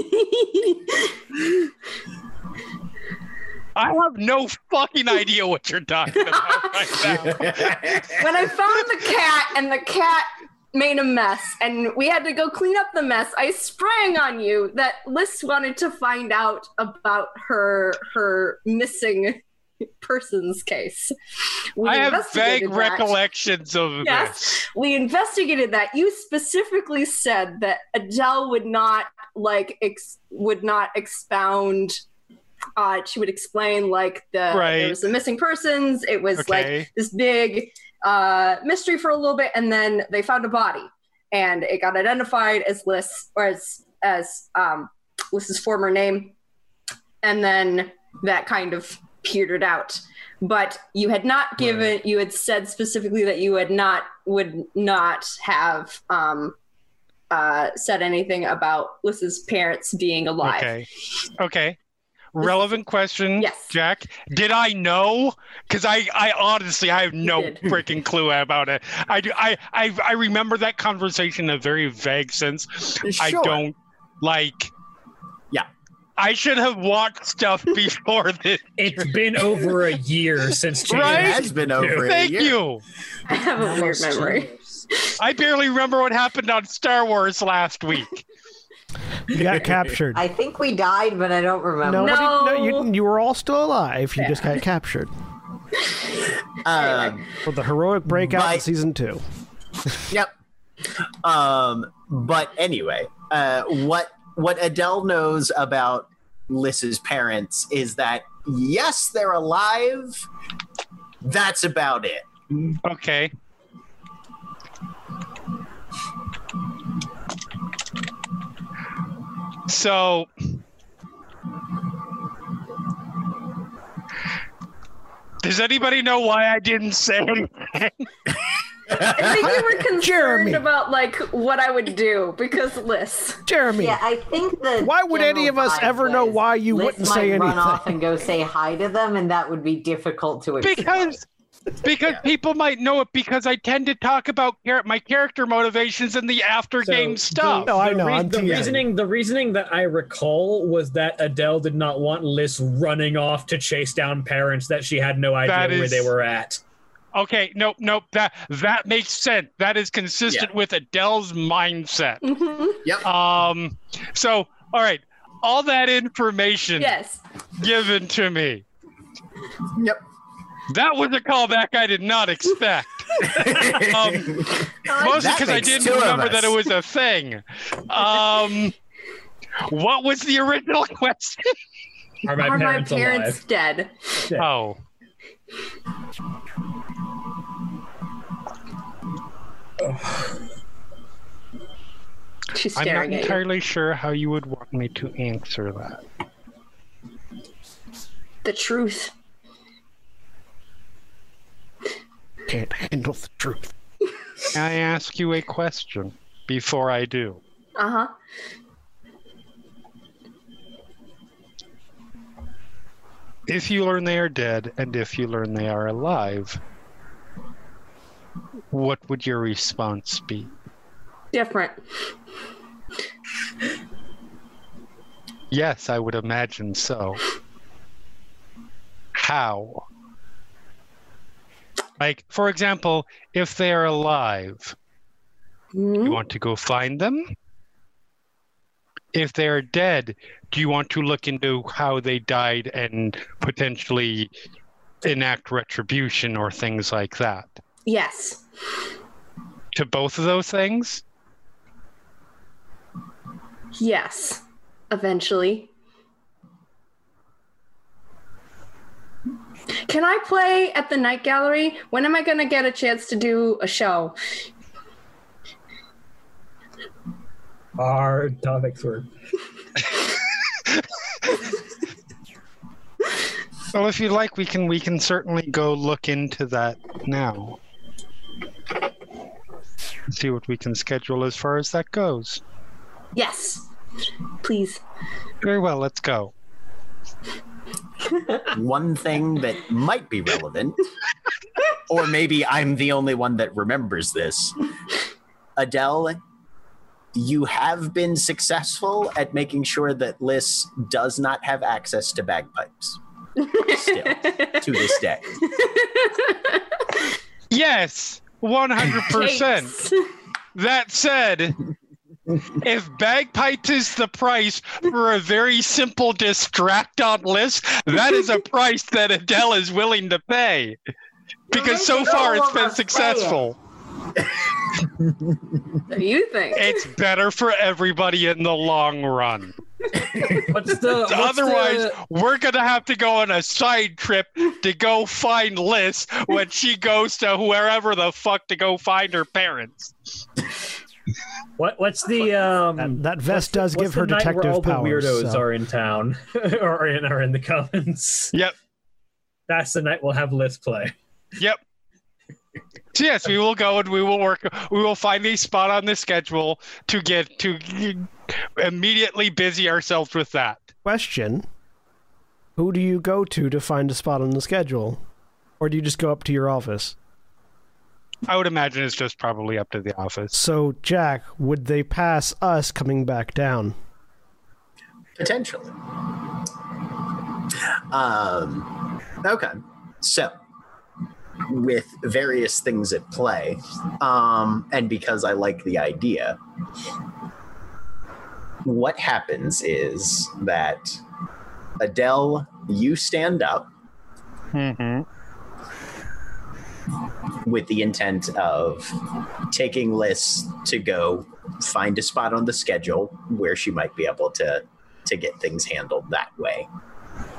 [3.76, 7.22] I have no fucking idea what you're talking about right now.
[8.22, 10.24] when I found the cat and the cat
[10.72, 14.40] made a mess and we had to go clean up the mess, I sprang on
[14.40, 19.42] you that Liss wanted to find out about her her missing
[20.00, 21.10] persons case.
[21.76, 22.76] We I have vague that.
[22.76, 24.40] recollections of Yes.
[24.40, 24.68] this.
[24.76, 31.92] we investigated that you specifically said that adele would not like ex- would not expound
[32.76, 34.78] uh she would explain like the Right.
[34.78, 37.70] there was the missing persons it was like this big
[38.04, 40.84] uh mystery for a little bit and then they found a body
[41.32, 44.88] and it got identified as Liss or as as um
[45.32, 46.32] Liss's former name
[47.22, 47.92] and then
[48.24, 50.00] that kind of petered out
[50.40, 55.28] but you had not given you had said specifically that you had not would not
[55.42, 56.54] have um
[57.30, 60.86] uh said anything about Liss's parents being alive Okay.
[61.40, 61.78] Okay.
[62.34, 63.66] Relevant question, Yes.
[63.70, 64.04] Jack.
[64.28, 65.32] Did I know?
[65.66, 68.82] Because I, I honestly, I have no freaking clue about it.
[69.08, 69.32] I do.
[69.34, 72.68] I, I, I remember that conversation in a very vague sense.
[73.00, 73.10] Sure.
[73.20, 73.74] I don't
[74.22, 74.70] like.
[76.18, 76.24] Yeah.
[76.24, 78.60] I should have watched stuff before this.
[78.76, 81.02] It's been over a year since James.
[81.02, 81.24] Right?
[81.24, 82.80] It has been over a Thank you.
[83.28, 84.50] i have a weird memory
[85.20, 88.26] I barely remember what happened on Star Wars last week.
[89.28, 90.16] You got captured.
[90.16, 91.98] I think we died, but I don't remember.
[92.06, 92.84] Nobody, no, No.
[92.84, 94.16] you, you were all still alive.
[94.16, 95.08] You just got captured.
[96.66, 99.20] Um, For the heroic breakout in season two.
[100.10, 100.34] Yep.
[101.24, 106.08] Um, but anyway, uh, what what Adele knows about
[106.48, 110.28] Liss's parents is that yes, they're alive,
[111.20, 112.22] That's about it.
[112.86, 113.32] Okay.
[119.66, 120.28] So
[125.42, 128.06] Does anybody know why I didn't say anything?
[128.90, 130.52] I think you were concerned Jeremy.
[130.54, 133.36] about like what I would do because Liss.
[133.46, 134.82] Jeremy, Yeah, I think the.
[134.84, 137.86] Why would any of us ever know why you Liss wouldn't might say run off
[137.86, 140.76] and go say hi to them, and that would be difficult to explain.
[140.76, 141.26] because
[141.84, 146.16] because people might know it because I tend to talk about char- my character motivations
[146.16, 147.66] in the after game So, stuff.
[147.66, 148.56] No, I the know, rea- I'm the teasing.
[148.56, 148.96] reasoning.
[148.96, 153.58] The reasoning that I recall was that Adele did not want Liss running off to
[153.58, 156.58] chase down parents that she had no idea That where is- they were at.
[157.22, 158.04] Okay, nope, nope.
[158.12, 159.48] That that makes sense.
[159.58, 162.20] That is consistent with Adele's mindset.
[162.20, 163.04] Mhm.
[163.04, 163.76] Um,
[164.14, 165.00] so all right,
[165.42, 167.20] all that information Yes.
[167.62, 168.64] given to me.
[169.82, 170.00] Yep.
[170.74, 172.86] That was a callback I did not expect.
[173.94, 174.44] um,
[174.86, 177.42] mostly because I didn't remember that it was a thing.
[177.88, 178.72] Um,
[179.70, 181.42] what was the original question?
[182.28, 183.90] Are my Are my parents, parents dead?
[184.40, 184.76] Oh,
[192.54, 193.22] She's I'm not staring at you.
[193.22, 196.04] entirely sure how you would want me to answer that.
[198.44, 199.10] The truth.
[202.48, 203.74] Can't handle the truth.
[204.52, 206.12] Can I ask you a question
[206.46, 207.40] before I do?
[207.76, 208.08] Uh huh.
[213.46, 216.60] If you learn they are dead and if you learn they are alive,
[218.70, 220.48] what would your response be?
[221.32, 221.72] Different.
[225.50, 227.16] Yes, I would imagine so.
[229.12, 229.86] How?
[232.00, 234.74] Like, for example, if they are alive,
[235.74, 236.04] Mhm.
[236.04, 237.24] you want to go find them?
[239.12, 240.14] If they are dead,
[240.50, 244.30] do you want to look into how they died and potentially
[245.04, 247.48] enact retribution or things like that?
[247.88, 248.44] Yes.
[249.76, 251.04] To both of those things?
[253.80, 254.42] Yes.
[254.90, 255.70] Eventually.
[259.86, 261.78] Can I play at the night gallery?
[261.88, 264.14] When am I going to get a chance to do a show?
[267.78, 269.04] Our topics were
[273.72, 276.76] Well, if you like, we can we can certainly go look into that
[277.06, 277.60] now.
[280.10, 282.42] See what we can schedule as far as that goes.
[283.14, 283.68] Yes.
[284.42, 284.80] Please.
[285.42, 286.32] Very well, let's go.
[288.56, 290.74] One thing that might be relevant,
[291.90, 294.54] or maybe I'm the only one that remembers this.
[295.56, 296.20] Adele,
[297.14, 302.98] you have been successful at making sure that Liss does not have access to bagpipes.
[303.76, 305.20] Still, to this day.
[307.50, 309.92] Yes, one hundred percent.
[310.54, 311.54] That said,
[312.26, 318.38] if bagpipes is the price for a very simple distract on list, that is a
[318.50, 320.76] price that Adele is willing to pay.
[321.50, 322.90] Because so far it's been us pay it.
[322.90, 323.52] successful.
[324.98, 326.54] What do you think?
[326.58, 329.54] It's better for everybody in the long run.
[329.80, 334.26] What's the what's Otherwise, the- we're gonna have to go on a side trip
[334.62, 339.24] to go find Liss when she goes to wherever the fuck to go find her
[339.24, 339.94] parents.
[341.56, 344.82] what what's the um That, that vest does give her the night where detective all
[344.82, 346.16] the weirdos so- are in town
[346.60, 348.30] or in are in the commons.
[348.34, 348.54] Yep.
[349.48, 350.92] That's the night we'll have Liss play.
[351.40, 351.56] Yep.
[352.94, 354.40] So yes, we will go and we will work.
[354.70, 357.58] We will find a spot on the schedule to get to
[358.56, 360.58] immediately busy ourselves with that.
[360.82, 361.44] Question
[362.56, 365.00] Who do you go to to find a spot on the schedule?
[365.60, 366.96] Or do you just go up to your office?
[368.26, 370.36] I would imagine it's just probably up to the office.
[370.36, 373.74] So, Jack, would they pass us coming back down?
[375.16, 375.70] Potentially.
[377.92, 379.52] Um, okay.
[380.00, 380.30] So,
[381.50, 383.56] with various things at play,
[384.00, 386.38] um, and because I like the idea,
[388.64, 390.98] what happens is that
[391.80, 393.68] Adele, you stand up
[394.52, 395.02] Mm-hmm.
[397.50, 398.90] with the intent of
[399.50, 401.26] taking Liss to go
[401.62, 404.62] find a spot on the schedule where she might be able to
[405.04, 406.66] to get things handled that way.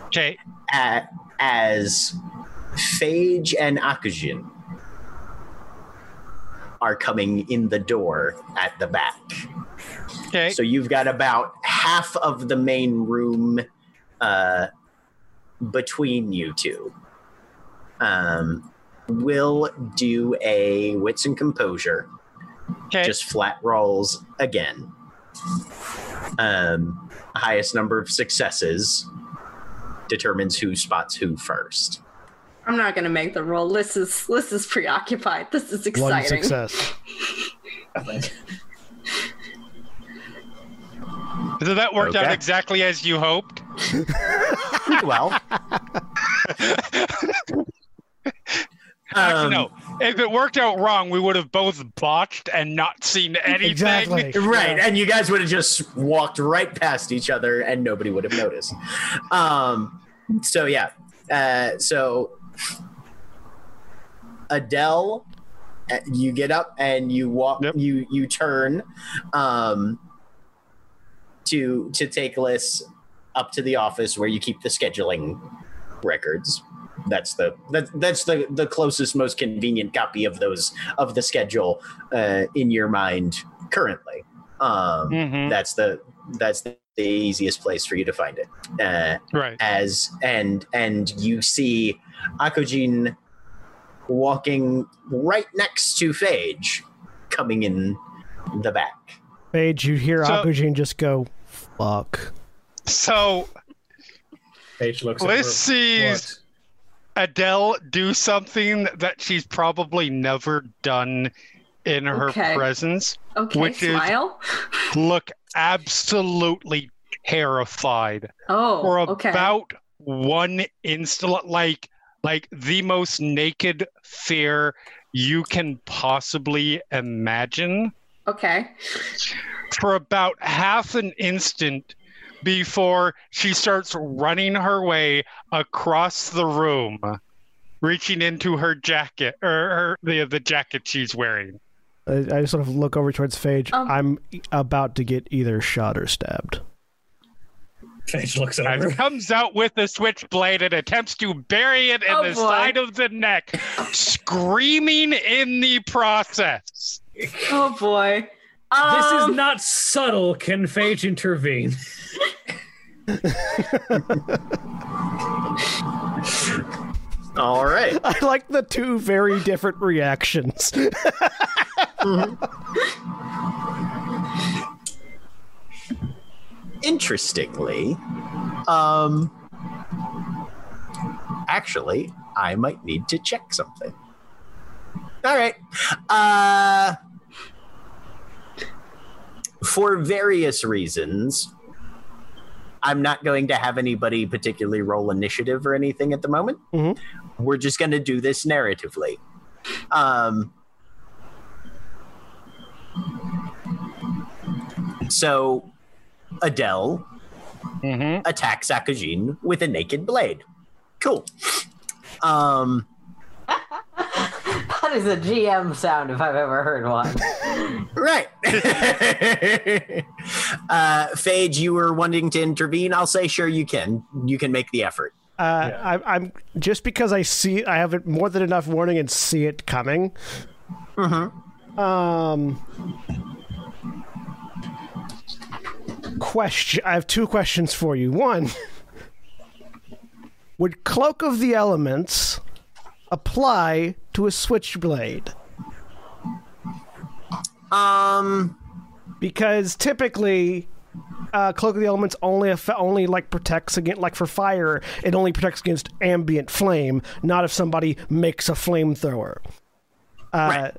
[0.07, 0.37] Okay.
[0.73, 1.07] A-
[1.39, 2.13] as
[2.99, 4.49] Phage and Akujin
[6.81, 9.19] are coming in the door at the back.
[10.27, 10.49] Okay.
[10.49, 13.59] So you've got about half of the main room
[14.21, 14.67] uh,
[15.71, 16.93] between you two.
[17.99, 18.71] Um,
[19.07, 22.09] we'll do a wits and composure,
[22.85, 23.03] Okay.
[23.03, 24.91] just flat rolls again.
[26.37, 29.05] Um, highest number of successes
[30.07, 32.01] determines who spots who first.
[32.69, 33.67] I'm not gonna make the roll.
[33.67, 35.51] This is Liss is preoccupied.
[35.51, 36.11] This is exciting.
[36.11, 36.43] One exciting.
[36.43, 36.93] success.
[41.65, 43.63] so that worked out exactly as you hoped.
[45.03, 45.31] well,
[49.15, 49.71] Actually, um, no.
[49.99, 53.71] If it worked out wrong, we would have both botched and not seen anything.
[53.71, 54.31] Exactly.
[54.35, 54.85] Right, Yeah.
[54.85, 58.33] and you guys would have just walked right past each other, and nobody would have
[58.33, 58.75] noticed.
[59.31, 59.99] Um,
[60.43, 60.91] so yeah,
[61.31, 62.38] uh, so
[64.49, 65.25] Adele,
[65.91, 67.63] uh, you get up and you walk.
[67.63, 67.75] Yep.
[67.77, 68.83] You you turn
[69.33, 69.99] um,
[71.45, 72.83] to to take Liss
[73.35, 75.39] up to the office where you keep the scheduling
[76.03, 76.63] records.
[77.07, 81.81] That's the that, that's the the closest, most convenient copy of those of the schedule
[82.11, 83.37] uh, in your mind
[83.71, 84.23] currently.
[84.59, 85.49] Um, Mhm.
[85.49, 86.01] That's the
[86.33, 88.47] that's the, the easiest place for you to find it.
[88.81, 89.55] Uh, Right.
[89.61, 91.99] as and and you see
[92.39, 93.15] Akujin
[94.07, 96.81] walking right next to Phage,
[97.29, 97.97] coming in
[98.61, 98.93] the back.
[99.53, 102.33] Phage, you hear So- Akujin just go, fuck.
[102.85, 103.47] So
[104.79, 105.49] Paige looks Liss over.
[105.51, 106.39] sees
[107.15, 111.31] Adele do something that she's probably never done
[111.85, 112.55] in her Okay.
[112.55, 113.17] presence.
[113.35, 113.99] Okay, Which is-
[114.95, 116.89] Look absolutely
[117.25, 119.29] terrified Oh, for okay.
[119.29, 121.89] about one instant, like
[122.23, 124.75] like the most naked fear
[125.13, 127.91] you can possibly imagine.
[128.27, 128.69] okay.
[129.79, 131.95] for about half an instant
[132.43, 136.99] before she starts running her way across the room,
[137.81, 141.59] reaching into her jacket or her, the the jacket she's wearing.
[142.07, 143.73] I, I sort of look over towards Phage.
[143.73, 143.89] Um.
[143.89, 146.61] I'm about to get either shot or stabbed.
[148.11, 148.91] Paige looks And over.
[148.91, 152.41] comes out with a switchblade and attempts to bury it in Oh, the boy.
[152.41, 153.59] side of the neck,
[153.91, 157.01] screaming in the process.
[157.51, 158.27] Oh boy.
[158.71, 160.35] This Um, is not subtle.
[160.35, 161.75] Can Phage intervene?
[167.37, 167.97] All right.
[168.03, 170.71] I like the two very different reactions.
[176.83, 177.97] Interestingly,
[178.67, 179.31] um,
[181.47, 183.93] actually, I might need to check something.
[185.25, 185.55] All right.
[186.07, 186.95] Uh,
[189.63, 191.53] for various reasons,
[192.81, 196.59] I'm not going to have anybody particularly roll initiative or anything at the moment.
[196.73, 196.97] Mhm.
[197.37, 199.17] We're just going to do this narratively.
[199.91, 200.53] Um,
[205.09, 205.71] so,
[206.41, 207.05] Adele
[207.83, 208.25] Mm-hmm.
[208.25, 210.43] attacks Akujin with a naked blade.
[211.01, 211.25] Cool.
[212.23, 212.87] Um,
[213.47, 217.13] That is a GM sound if I've ever heard one.
[217.95, 218.27] right.
[220.69, 222.93] uh, Phage, you were wanting to intervene.
[222.93, 224.03] I'll say, sure, you can.
[224.25, 225.13] You can make the effort.
[225.37, 225.71] Uh,
[226.05, 229.65] I, I'm just because I see I have more than enough warning and see it
[229.65, 230.13] coming.
[231.77, 232.61] Um.
[236.19, 236.83] Question.
[236.85, 238.11] I have two questions for you.
[238.11, 238.49] One.
[240.57, 242.39] Would Cloak of the Elements
[243.11, 245.33] apply to a switchblade?
[247.71, 248.57] Um,
[249.19, 250.67] because typically
[251.33, 255.13] uh, cloak of the elements only aff- only like protects against like for fire it
[255.13, 259.37] only protects against ambient flame not if somebody makes a flamethrower
[260.33, 260.71] uh,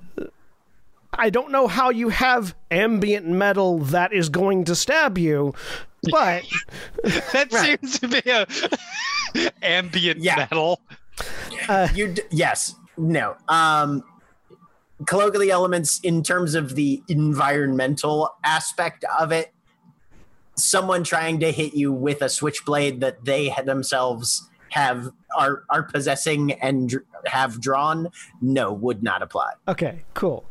[1.14, 5.52] i don't know how you have ambient metal that is going to stab you
[6.10, 6.44] but
[7.04, 7.78] That Right.
[7.82, 8.46] seems to be a
[9.62, 10.36] ambient Yeah.
[10.36, 10.80] metal.
[11.94, 13.36] you d- yes, no.
[13.48, 14.02] Um,
[15.06, 19.52] Cloak of the Elements, in terms of the environmental aspect of it,
[20.56, 26.52] someone trying to hit you with a switchblade that they themselves have are are possessing
[26.52, 28.08] and dr- have drawn,
[28.40, 29.52] no, would not apply.
[29.68, 30.44] okay cool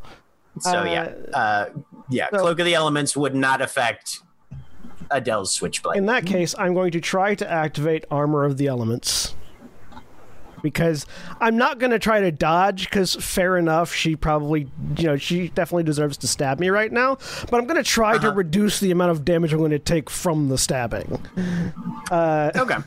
[0.58, 1.66] So Uh, yeah, uh,
[2.08, 4.18] yeah, so- Cloak of the Elements would not affect
[5.12, 5.96] Adele's switchblade.
[5.98, 9.34] in that case i'm going to try to activate armor of the elements
[10.62, 11.06] because
[11.40, 15.48] I'm not going to try to dodge because fair enough, she probably, you know, she
[15.48, 17.16] definitely deserves to stab me right now,
[17.50, 20.10] but I'm going to try to reduce the amount of damage I'm going to take
[20.10, 21.18] from the stabbing.
[22.10, 22.74] Uh, Okay.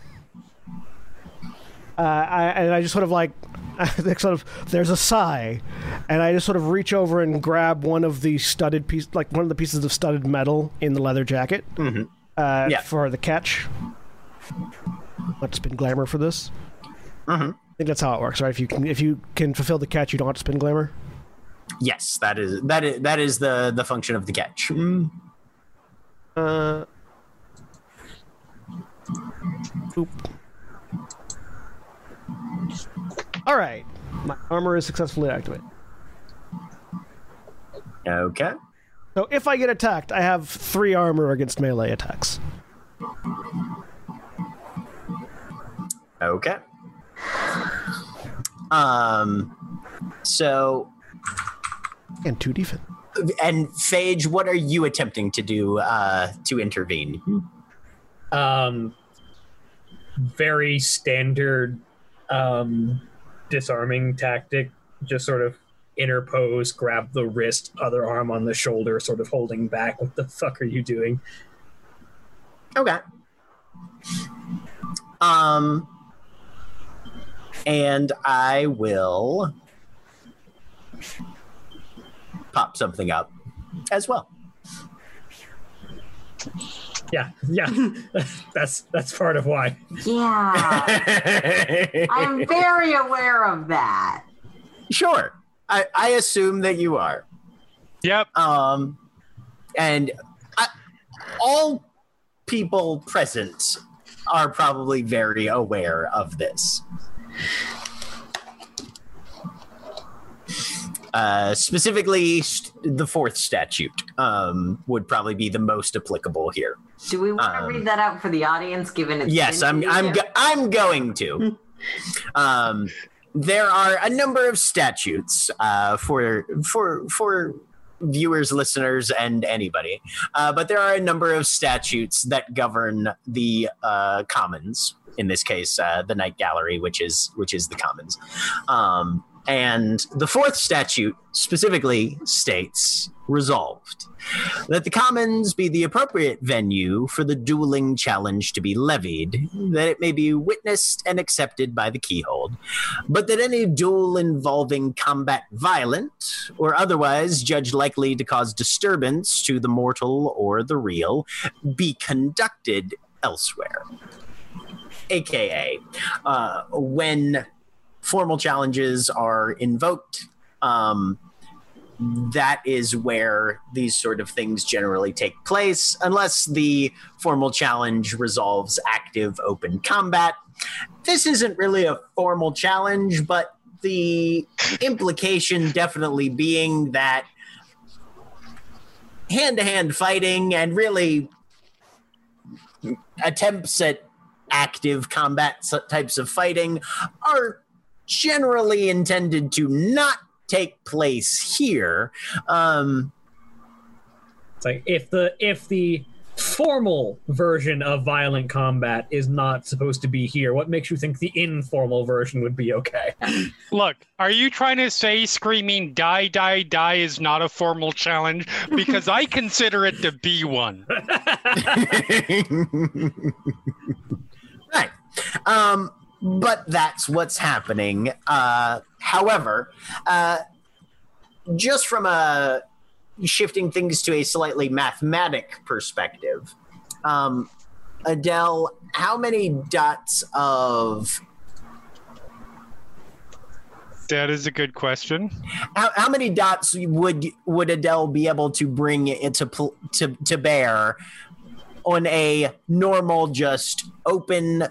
[1.98, 3.32] uh, I, and I just sort of like
[4.18, 5.62] sort of, there's a sigh,
[6.10, 9.32] and I just sort of reach over and grab one of the studded piece, like
[9.32, 12.82] one of the pieces of studded metal in the leather jacket, uh, Yeah.
[12.82, 13.66] for the catch.
[15.42, 16.52] Let's spin glamour for this.
[17.28, 17.52] Mm-hmm.
[17.52, 18.50] I think that's how it works, right?
[18.50, 20.92] If you can, if you can fulfill the catch, you don't have to spin glamour.
[21.82, 24.70] Yes, that is that is that is the the function of the catch.
[26.36, 26.86] Uh,
[29.98, 30.10] oop.
[33.48, 33.86] All right,
[34.26, 35.66] my armor is successfully activated.
[38.08, 38.54] Okay.
[39.16, 42.40] So if I get attacked, I have three armor against melee attacks.
[46.22, 46.56] Okay.
[48.72, 49.82] Um.
[50.24, 50.90] So
[52.26, 52.82] And two defense.
[53.44, 57.22] and Phage, what are you attempting to do uh, to intervene?
[58.32, 58.96] um,
[60.18, 61.80] very standard
[62.32, 63.00] um,
[63.54, 64.72] disarming tactic.
[65.04, 65.56] Just sort of
[65.96, 70.02] interpose, grab the wrist, other arm on the shoulder, sort of holding back.
[70.02, 71.22] What the fuck are you doing?
[72.76, 72.98] Okay.
[75.22, 75.88] Um.
[77.68, 79.54] And I will
[82.52, 83.32] pop something up
[83.92, 84.28] as well.
[87.14, 87.70] Yeah, yeah,
[88.56, 89.78] that's that's part of why.
[90.04, 94.24] Yeah, I'm very aware of that.
[94.90, 95.36] Sure.
[95.70, 97.26] I, I assume that you are.
[98.04, 98.36] Yep.
[98.36, 98.98] Um,
[99.78, 100.12] and
[100.58, 100.68] I,
[101.40, 101.86] all
[102.48, 103.78] people present
[104.32, 106.82] are probably very aware of this.
[111.14, 116.78] Uh, specifically, st- the fourth statute um, would probably be the most applicable here.
[117.10, 118.90] Do we want to Um, read that out for the audience?
[118.90, 119.84] Given it's Yes, I'm.
[119.90, 120.12] I'm.
[120.12, 121.58] Go- I'm going to.
[122.36, 122.90] um,
[123.36, 127.54] there are a number of statutes uh, for for for
[128.02, 130.02] viewers, listeners, and anybody,
[130.34, 134.96] uh, but there are a number of statutes that govern the uh, commons.
[135.18, 138.18] In this case, uh, the Night Gallery, which is which is the commons.
[138.68, 144.06] Um, and the fourth statute specifically states resolved
[144.68, 149.88] that the commons be the appropriate venue for the dueling challenge to be levied, that
[149.88, 152.58] it may be witnessed and accepted by the keyhold,
[153.10, 156.12] but that any duel involving combat violent
[156.58, 161.26] or otherwise judged likely to cause disturbance to the mortal or the real
[161.76, 163.84] be conducted elsewhere.
[165.10, 165.80] AKA,
[166.26, 167.46] uh, when
[168.04, 170.26] formal challenges are invoked,
[170.62, 171.18] um,
[172.34, 178.80] that is where these sort of things generally take place, unless the formal challenge resolves
[178.88, 180.36] active open combat.
[181.06, 184.46] This isn't really a formal challenge, but the
[184.82, 187.26] implication definitely being that
[189.30, 191.30] hand to hand fighting and really
[193.24, 194.04] attempts at
[194.52, 196.82] active combat types of fighting
[197.22, 197.63] are
[198.06, 202.12] generally intended to not take place here.
[202.48, 203.12] Um,
[204.58, 210.08] It's like if the if the formal version of violent combat is not supposed to
[210.08, 213.14] be here, what makes you think the informal version would be okay?
[213.72, 218.48] Look, are you trying to say screaming die, die, die is not a formal challenge?
[218.76, 220.88] Because I consider it to be one.
[224.74, 224.90] right.
[225.46, 225.92] Um,
[226.24, 228.14] but that's what's happening.
[228.28, 229.72] Uh, however,
[230.08, 230.40] uh,
[231.56, 232.62] just from a
[233.24, 236.56] shifting things to a slightly mathematic perspective,
[237.04, 237.50] um,
[238.06, 241.20] Adele, how many dots of
[244.10, 245.30] That is a good question.
[245.76, 250.38] how, how many dots would would Adele be able to bring into pl- to to
[250.38, 250.96] bear
[251.84, 254.68] on a normal, just open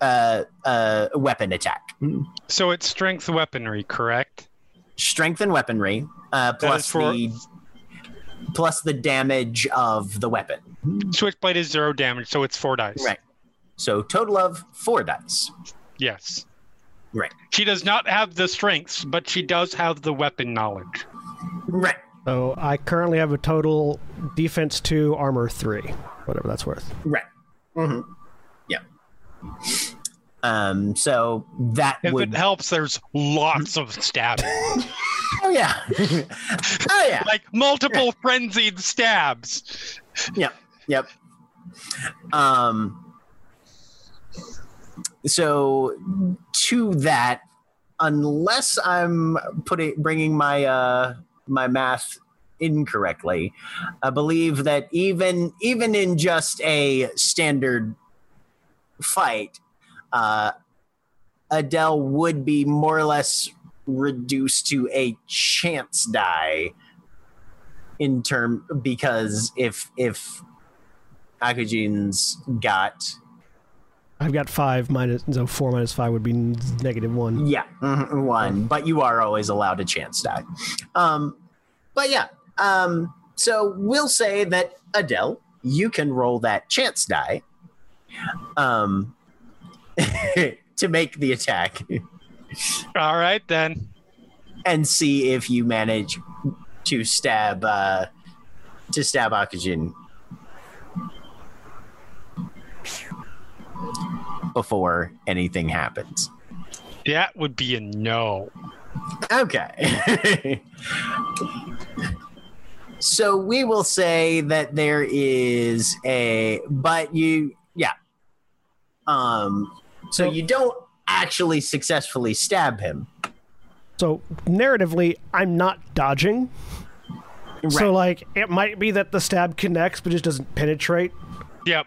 [0.00, 1.94] uh, uh, weapon attack?
[2.48, 4.48] So it's strength weaponry, correct?
[4.96, 7.30] Strength and weaponry, uh, plus for- the
[8.54, 10.58] plus the damage of the weapon.
[11.12, 13.04] Switchblade is zero damage, so it's four dice.
[13.04, 13.18] Right.
[13.76, 15.50] So total of four dice.
[15.98, 16.46] Yes.
[17.12, 17.32] Right.
[17.50, 21.06] She does not have the strengths, but she does have the weapon knowledge.
[21.66, 21.96] Right.
[22.24, 23.98] So I currently have a total
[24.36, 25.82] defense two, armor three,
[26.26, 26.94] whatever that's worth.
[27.04, 27.22] Right.
[27.76, 28.10] Mm-hmm.
[29.42, 29.50] Yeah.
[30.42, 34.46] Um, so that If would it helps, there's lots of stabbing,
[35.42, 35.74] oh yeah,
[36.90, 40.00] oh yeah, like multiple frenzied stabs.
[40.34, 40.54] Yep.
[40.86, 41.08] Yep.
[42.32, 43.14] Um.
[45.26, 45.94] So
[46.52, 47.42] to that,
[48.00, 49.36] unless I'm
[49.66, 51.14] putting bringing my uh
[51.46, 52.18] my math
[52.60, 53.52] incorrectly,
[54.02, 57.94] I believe that even even in just a standard
[59.02, 59.58] fight,
[60.12, 60.52] uh,
[61.50, 63.48] Adele would be more or less
[63.86, 66.70] reduced to a chance die
[67.98, 70.42] in term because if if
[71.42, 73.04] Akujin's got
[74.20, 77.46] I've got five minus so four minus five would be negative one.
[77.46, 80.44] yeah mhm, one, but you are always allowed a chance die.
[80.94, 81.36] Um,
[81.94, 82.28] but yeah,
[82.58, 87.42] um, so we'll say that Adele, you can roll that chance die,
[88.56, 89.14] um,
[90.76, 91.82] to make the attack
[92.96, 93.88] All right then.
[94.64, 96.18] and see if you manage
[96.84, 98.06] to stab uh,
[98.92, 99.94] to stab Akujin
[104.52, 106.30] before anything happens.
[107.06, 108.50] That would be a no.
[109.32, 110.60] Okay.
[112.98, 117.56] so we will say that there is a but you.
[119.10, 119.72] Um
[120.12, 120.74] so So- you don't
[121.08, 123.06] actually successfully stab him.
[123.98, 126.48] So narratively, I'm not dodging.
[127.68, 131.12] So like it might be that the stab connects but just doesn't penetrate,
[131.66, 131.86] Yep.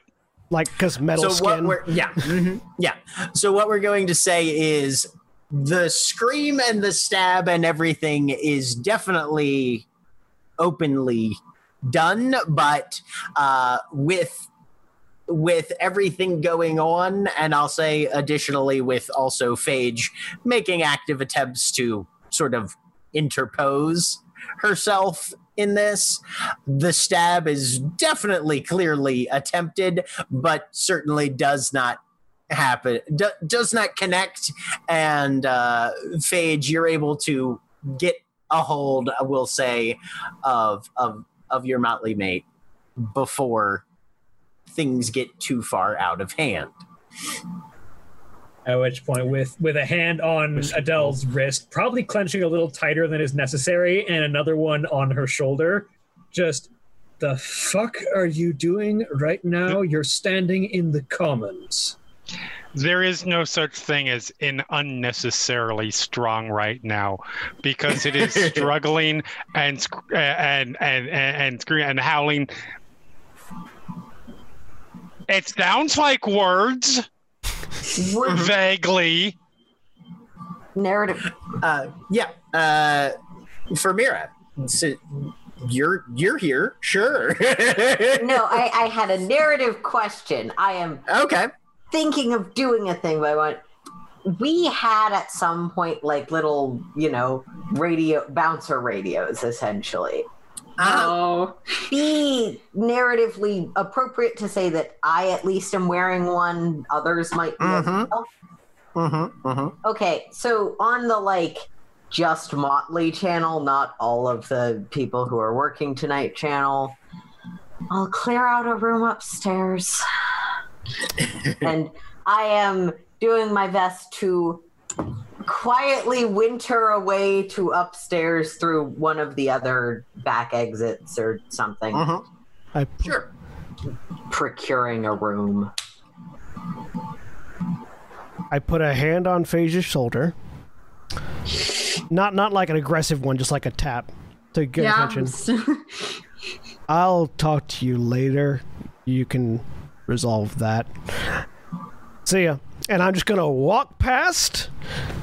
[0.52, 1.68] like because metal so what skin.
[1.68, 2.94] we're yeah mhm, yeah
[3.34, 5.08] so what we're going to say is
[5.52, 9.88] the scream and the stab and everything is definitely
[10.60, 11.34] openly
[11.90, 13.02] done but
[13.36, 14.48] uh with
[15.28, 20.10] with everything going on and i'll say additionally with also phage
[20.44, 22.76] making active attempts to sort of
[23.14, 24.20] interpose
[24.60, 26.20] herself in this.
[26.66, 32.00] The stab is definitely clearly attempted but certainly does not
[32.50, 34.52] happen do, does not connect
[34.88, 37.60] and uh phage you're able to
[37.98, 38.16] get
[38.52, 39.98] a hold i will say
[40.44, 42.46] of of of your motley mate
[43.16, 43.86] before
[44.74, 46.70] things get too far out of hand
[48.66, 53.08] At which point, with with a hand on Adele's wrist, probably clenching a little tighter
[53.08, 55.88] than is necessary, and another one on her shoulder,
[56.32, 56.70] just
[57.20, 59.82] the fuck are you doing right now?
[59.82, 61.98] You're standing in the commons.
[62.76, 67.20] There is no such thing as in unnecessarily strong right now
[67.62, 69.24] because it is struggling
[69.56, 72.50] and and and and and, screaming and howling.
[75.28, 77.10] It sounds like words
[77.96, 79.38] vaguely.
[80.76, 81.32] Narrative.
[81.62, 83.12] uh yeah uh
[83.76, 84.30] for mira
[84.66, 84.94] so
[85.68, 87.30] you're you're here sure
[88.24, 90.52] No, I, I had a narrative question.
[90.58, 91.48] I am okay
[91.92, 93.58] thinking of doing a thing, but I want.
[94.40, 97.44] We had at some point like little, you know,
[97.74, 100.24] radio bouncer radios, essentially.
[100.80, 101.56] Oh,
[101.90, 106.86] Be narratively appropriate to say that I at least am wearing one.
[106.90, 107.66] Others might be.
[107.66, 108.10] Mhm.
[108.10, 108.26] well.
[108.96, 109.88] mm-hmm, mm-hmm.
[109.88, 111.58] Okay, so on the like
[112.10, 116.96] just Motley channel, not all of the people who are working tonight channel,
[117.92, 120.02] I'll clear out a room upstairs.
[121.62, 121.90] and
[122.26, 124.64] I am doing my best to
[125.46, 132.26] quietly winter away to upstairs through one of the other back exits or something, Mhm.
[132.76, 133.32] I sure
[134.32, 135.72] procuring a room.
[138.52, 140.34] I put a hand on Phage's shoulder.
[142.10, 144.12] Not not like an aggressive one, just like a tap
[144.54, 145.08] to get yeah.
[145.08, 145.86] attention.
[146.90, 148.62] I'll talk to you later.
[149.06, 149.62] You can
[150.08, 150.88] resolve that.
[152.26, 152.58] See ya.
[152.90, 154.70] And I'm just gonna walk past,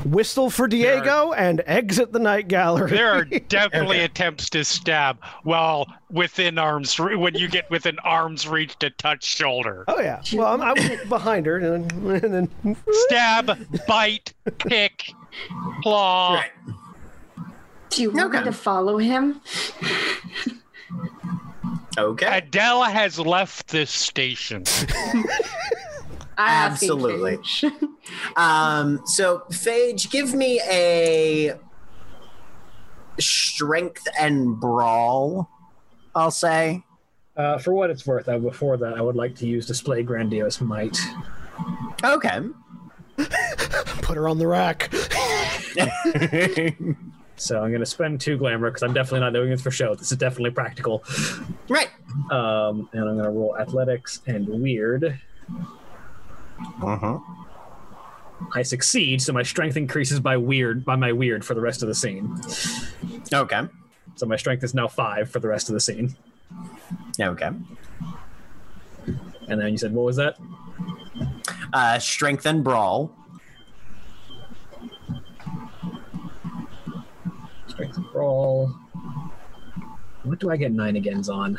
[0.07, 2.91] whistle for Diego, and exit the night gallery.
[2.91, 8.49] There are definitely attempts to stab while within arms re- when you get within arm's
[8.49, 9.85] reach to touch shoulder.
[9.89, 10.23] oh yeah.
[10.33, 12.35] Well, I'm, I'm behind her, and then, and
[12.65, 12.77] then
[13.07, 15.13] Stab, bite, pick,
[15.83, 16.37] claw.
[16.37, 16.51] right
[17.91, 18.39] Do you want Okay.
[18.39, 19.43] me to follow him?
[21.99, 24.65] okay Adele has left this station.
[26.41, 27.39] I'm Absolutely.
[28.37, 31.55] Um, so Phage, give me a
[33.19, 35.51] strength and brawl.
[36.15, 36.83] I'll say.
[37.37, 40.61] Uh, for what it's worth, uh, before that, I would like to use display grandiose
[40.61, 40.99] might.
[42.03, 42.41] Okay.
[43.17, 44.91] Put her on the rack.
[47.41, 49.95] So I'm going to spend two glamour because I'm definitely not doing this for show.
[49.95, 51.03] This is definitely practical.
[51.71, 51.89] right.
[52.31, 55.19] Um, and I'm going to roll athletics and Wyrd.
[56.83, 57.19] Uh-huh.
[58.55, 61.89] I succeed, so my strength increases by Wyrd by my Wyrd for the rest of
[61.89, 62.41] the scene.
[63.33, 63.61] Okay.
[64.17, 66.17] So my strength is now five for the rest of the scene.
[67.21, 67.51] Okay.
[69.49, 70.39] And then you said, what was that?
[71.73, 73.15] Uh, strength and brawl.
[77.67, 78.75] Strength and brawl.
[80.23, 81.59] What do I get nine agains on?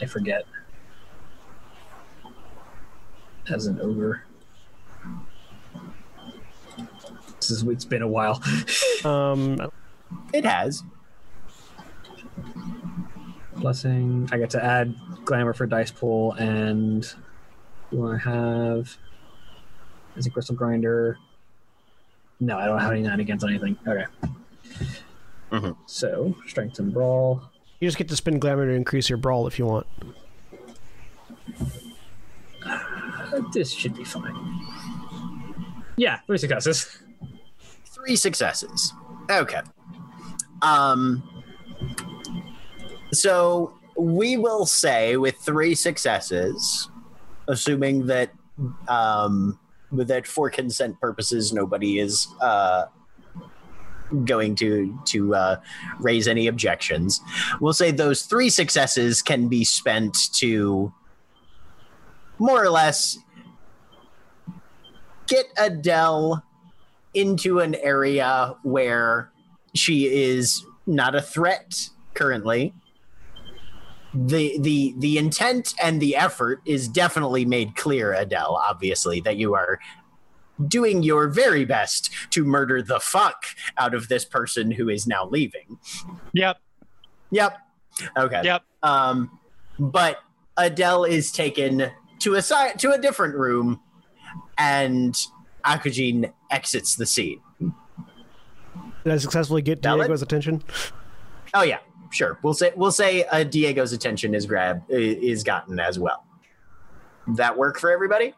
[0.00, 0.44] I forget.
[3.50, 4.22] As an ogre.
[7.36, 8.42] This is, it's been a while.
[9.04, 9.58] Um,
[10.34, 10.82] It has.
[13.56, 14.28] Blessing.
[14.32, 14.94] I get to add
[15.24, 17.02] glamour for dice pool, and
[17.90, 18.96] do I have?
[20.16, 21.16] Is a Gristlegrinder?
[22.40, 23.76] No, I don't have any nine against anything.
[23.86, 24.04] Okay.
[25.50, 25.76] Mhm.
[25.86, 27.42] So strength and brawl.
[27.80, 29.86] you just get to spin glamour to increase your brawl if you want.
[32.64, 34.34] Uh, This should be fine.
[35.96, 36.98] Yeah, three successes.
[37.86, 38.92] Three successes.
[39.30, 39.60] Okay.
[40.62, 41.22] Um.
[43.12, 46.88] So we will say with three successes,
[47.48, 48.30] assuming that
[48.88, 49.58] um,
[49.92, 52.86] that for consent purposes nobody is uh,
[54.24, 55.60] going to to uh,
[55.98, 57.20] raise any objections.
[57.60, 60.92] We'll say those three successes can be spent to
[62.38, 63.18] more or less
[65.28, 66.42] get Adele
[67.14, 69.30] into an area where
[69.74, 72.74] she is not a threat currently.
[74.14, 79.54] The the the intent and the effort is definitely made clear, Adele, obviously, that you
[79.54, 79.78] are
[80.66, 83.44] doing your very best to murder the fuck
[83.76, 85.78] out of this person who is now leaving.
[86.32, 86.58] Yep.
[87.30, 87.58] Yep.
[88.16, 88.40] Okay.
[88.42, 88.62] Yep.
[88.82, 89.38] Um,
[89.78, 90.18] but
[90.56, 91.90] Adele is taken
[92.20, 93.80] to a side to a different room,
[94.58, 95.16] and
[95.64, 97.40] Akujin exits the scene.
[97.60, 100.06] Did I successfully get Valid?
[100.06, 100.62] Diego's attention?
[101.54, 101.78] Oh yeah,
[102.10, 102.38] sure.
[102.42, 106.24] We'll say we'll say uh, Diego's attention is grabbed is gotten as well.
[107.36, 108.34] That work for everybody?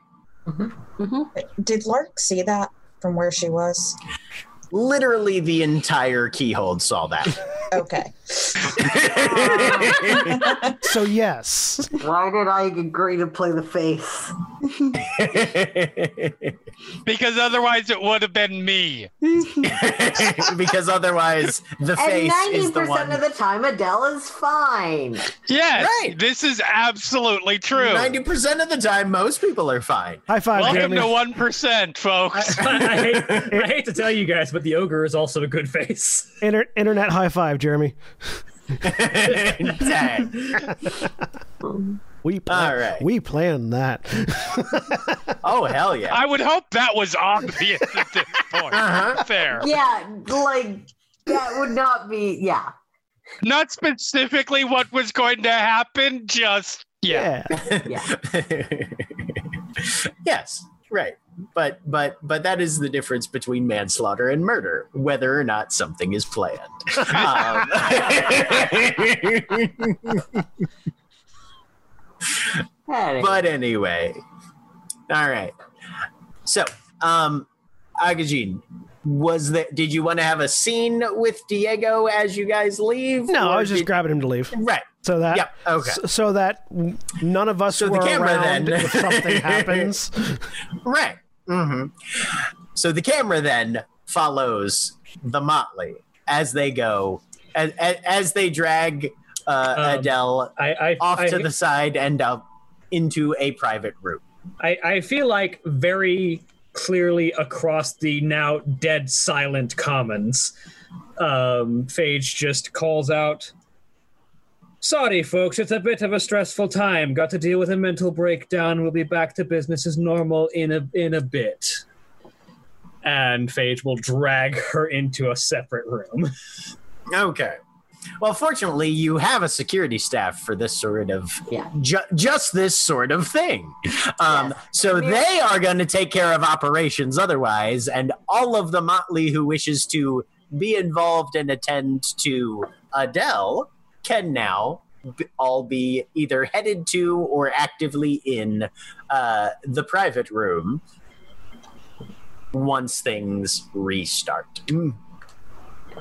[1.62, 2.70] Did Lark see that
[3.00, 3.96] from where she was?
[4.72, 7.38] Literally, the entire keyhold saw that.
[7.72, 8.12] Okay.
[10.82, 11.88] So yes.
[12.02, 14.32] Why did I agree to play the face?
[17.04, 19.06] Because otherwise it would have been me.
[20.56, 23.12] because otherwise, the And face ninety is the percent one.
[23.12, 25.18] of the time, Adele is fine.
[25.46, 26.18] Yes, Right.
[26.18, 27.92] this is absolutely true.
[27.92, 30.22] Ninety percent of the time, most people are fine.
[30.26, 30.96] High five, Welcome Jeremy.
[31.00, 32.58] to one percent, I, folks.
[32.58, 35.68] I, hate, I hate to tell you guys, but the ogre is also a good
[35.68, 36.30] face.
[36.42, 37.94] Inter- internet high five, Jeremy.
[42.22, 43.02] We pla- All right.
[43.02, 44.04] we planned that.
[45.42, 46.14] Oh hell yeah!
[46.14, 48.74] I would hope that was obvious at this point.
[48.74, 49.24] Uh-huh.
[49.24, 49.62] Fair.
[49.64, 50.80] Yeah, like
[51.24, 52.38] that would not be.
[52.40, 52.72] Yeah,
[53.42, 57.42] Not specifically what was going to happen, just yeah.
[57.88, 58.14] yeah.
[58.50, 58.74] yeah.
[60.26, 61.14] yes, right.
[61.54, 66.12] But but but that is the difference between manslaughter and murder, whether or not something
[66.12, 66.58] is planned.
[72.86, 74.14] Um, but anyway,
[75.10, 75.52] all right.
[76.44, 76.64] So,
[77.02, 77.46] um,
[78.02, 78.62] Akujin,
[79.04, 79.74] was that?
[79.74, 83.26] Did you want to have a scene with Diego as you guys leave?
[83.28, 84.52] No, I was just did- grabbing him to leave.
[84.56, 84.82] right.
[85.02, 85.54] So that Yep.
[85.66, 85.90] Okay.
[85.92, 86.66] so, so that
[87.22, 88.80] none of us So the were camera around then.
[88.84, 90.10] if something happens.
[90.84, 91.16] Right.
[91.50, 91.86] Hmm
[92.74, 95.96] So the camera then follows the Motley
[96.28, 97.22] as they go,
[97.56, 99.10] as, as they drag
[99.46, 102.46] uh, Um, Adele I, I, off I, to the side and up
[102.92, 104.20] into a private room.
[104.60, 110.52] I, I feel like very clearly across the now dead silent commons,
[111.18, 113.52] um, Phage just calls out,
[114.82, 117.12] Sorry, folks, it's a bit of a stressful time.
[117.12, 118.80] Got to deal with a mental breakdown.
[118.82, 121.70] We'll be back to business as normal in a in a bit.
[123.04, 126.30] And Phage will drag her into a separate room.
[127.14, 127.56] Okay.
[128.22, 131.70] Well, fortunately, you have a security staff for this sort of Yeah.
[131.82, 133.74] ju- just this sort of thing.
[134.18, 134.58] Um, Yes.
[134.72, 138.70] So I mean- they are going to take care of operations otherwise, and all of
[138.70, 140.24] the motley who wishes to
[140.56, 143.70] be involved and attend to Adele
[144.02, 144.82] can now
[145.38, 148.68] all be either headed to or actively in
[149.08, 150.82] uh, the private room.
[152.52, 154.60] once things restart.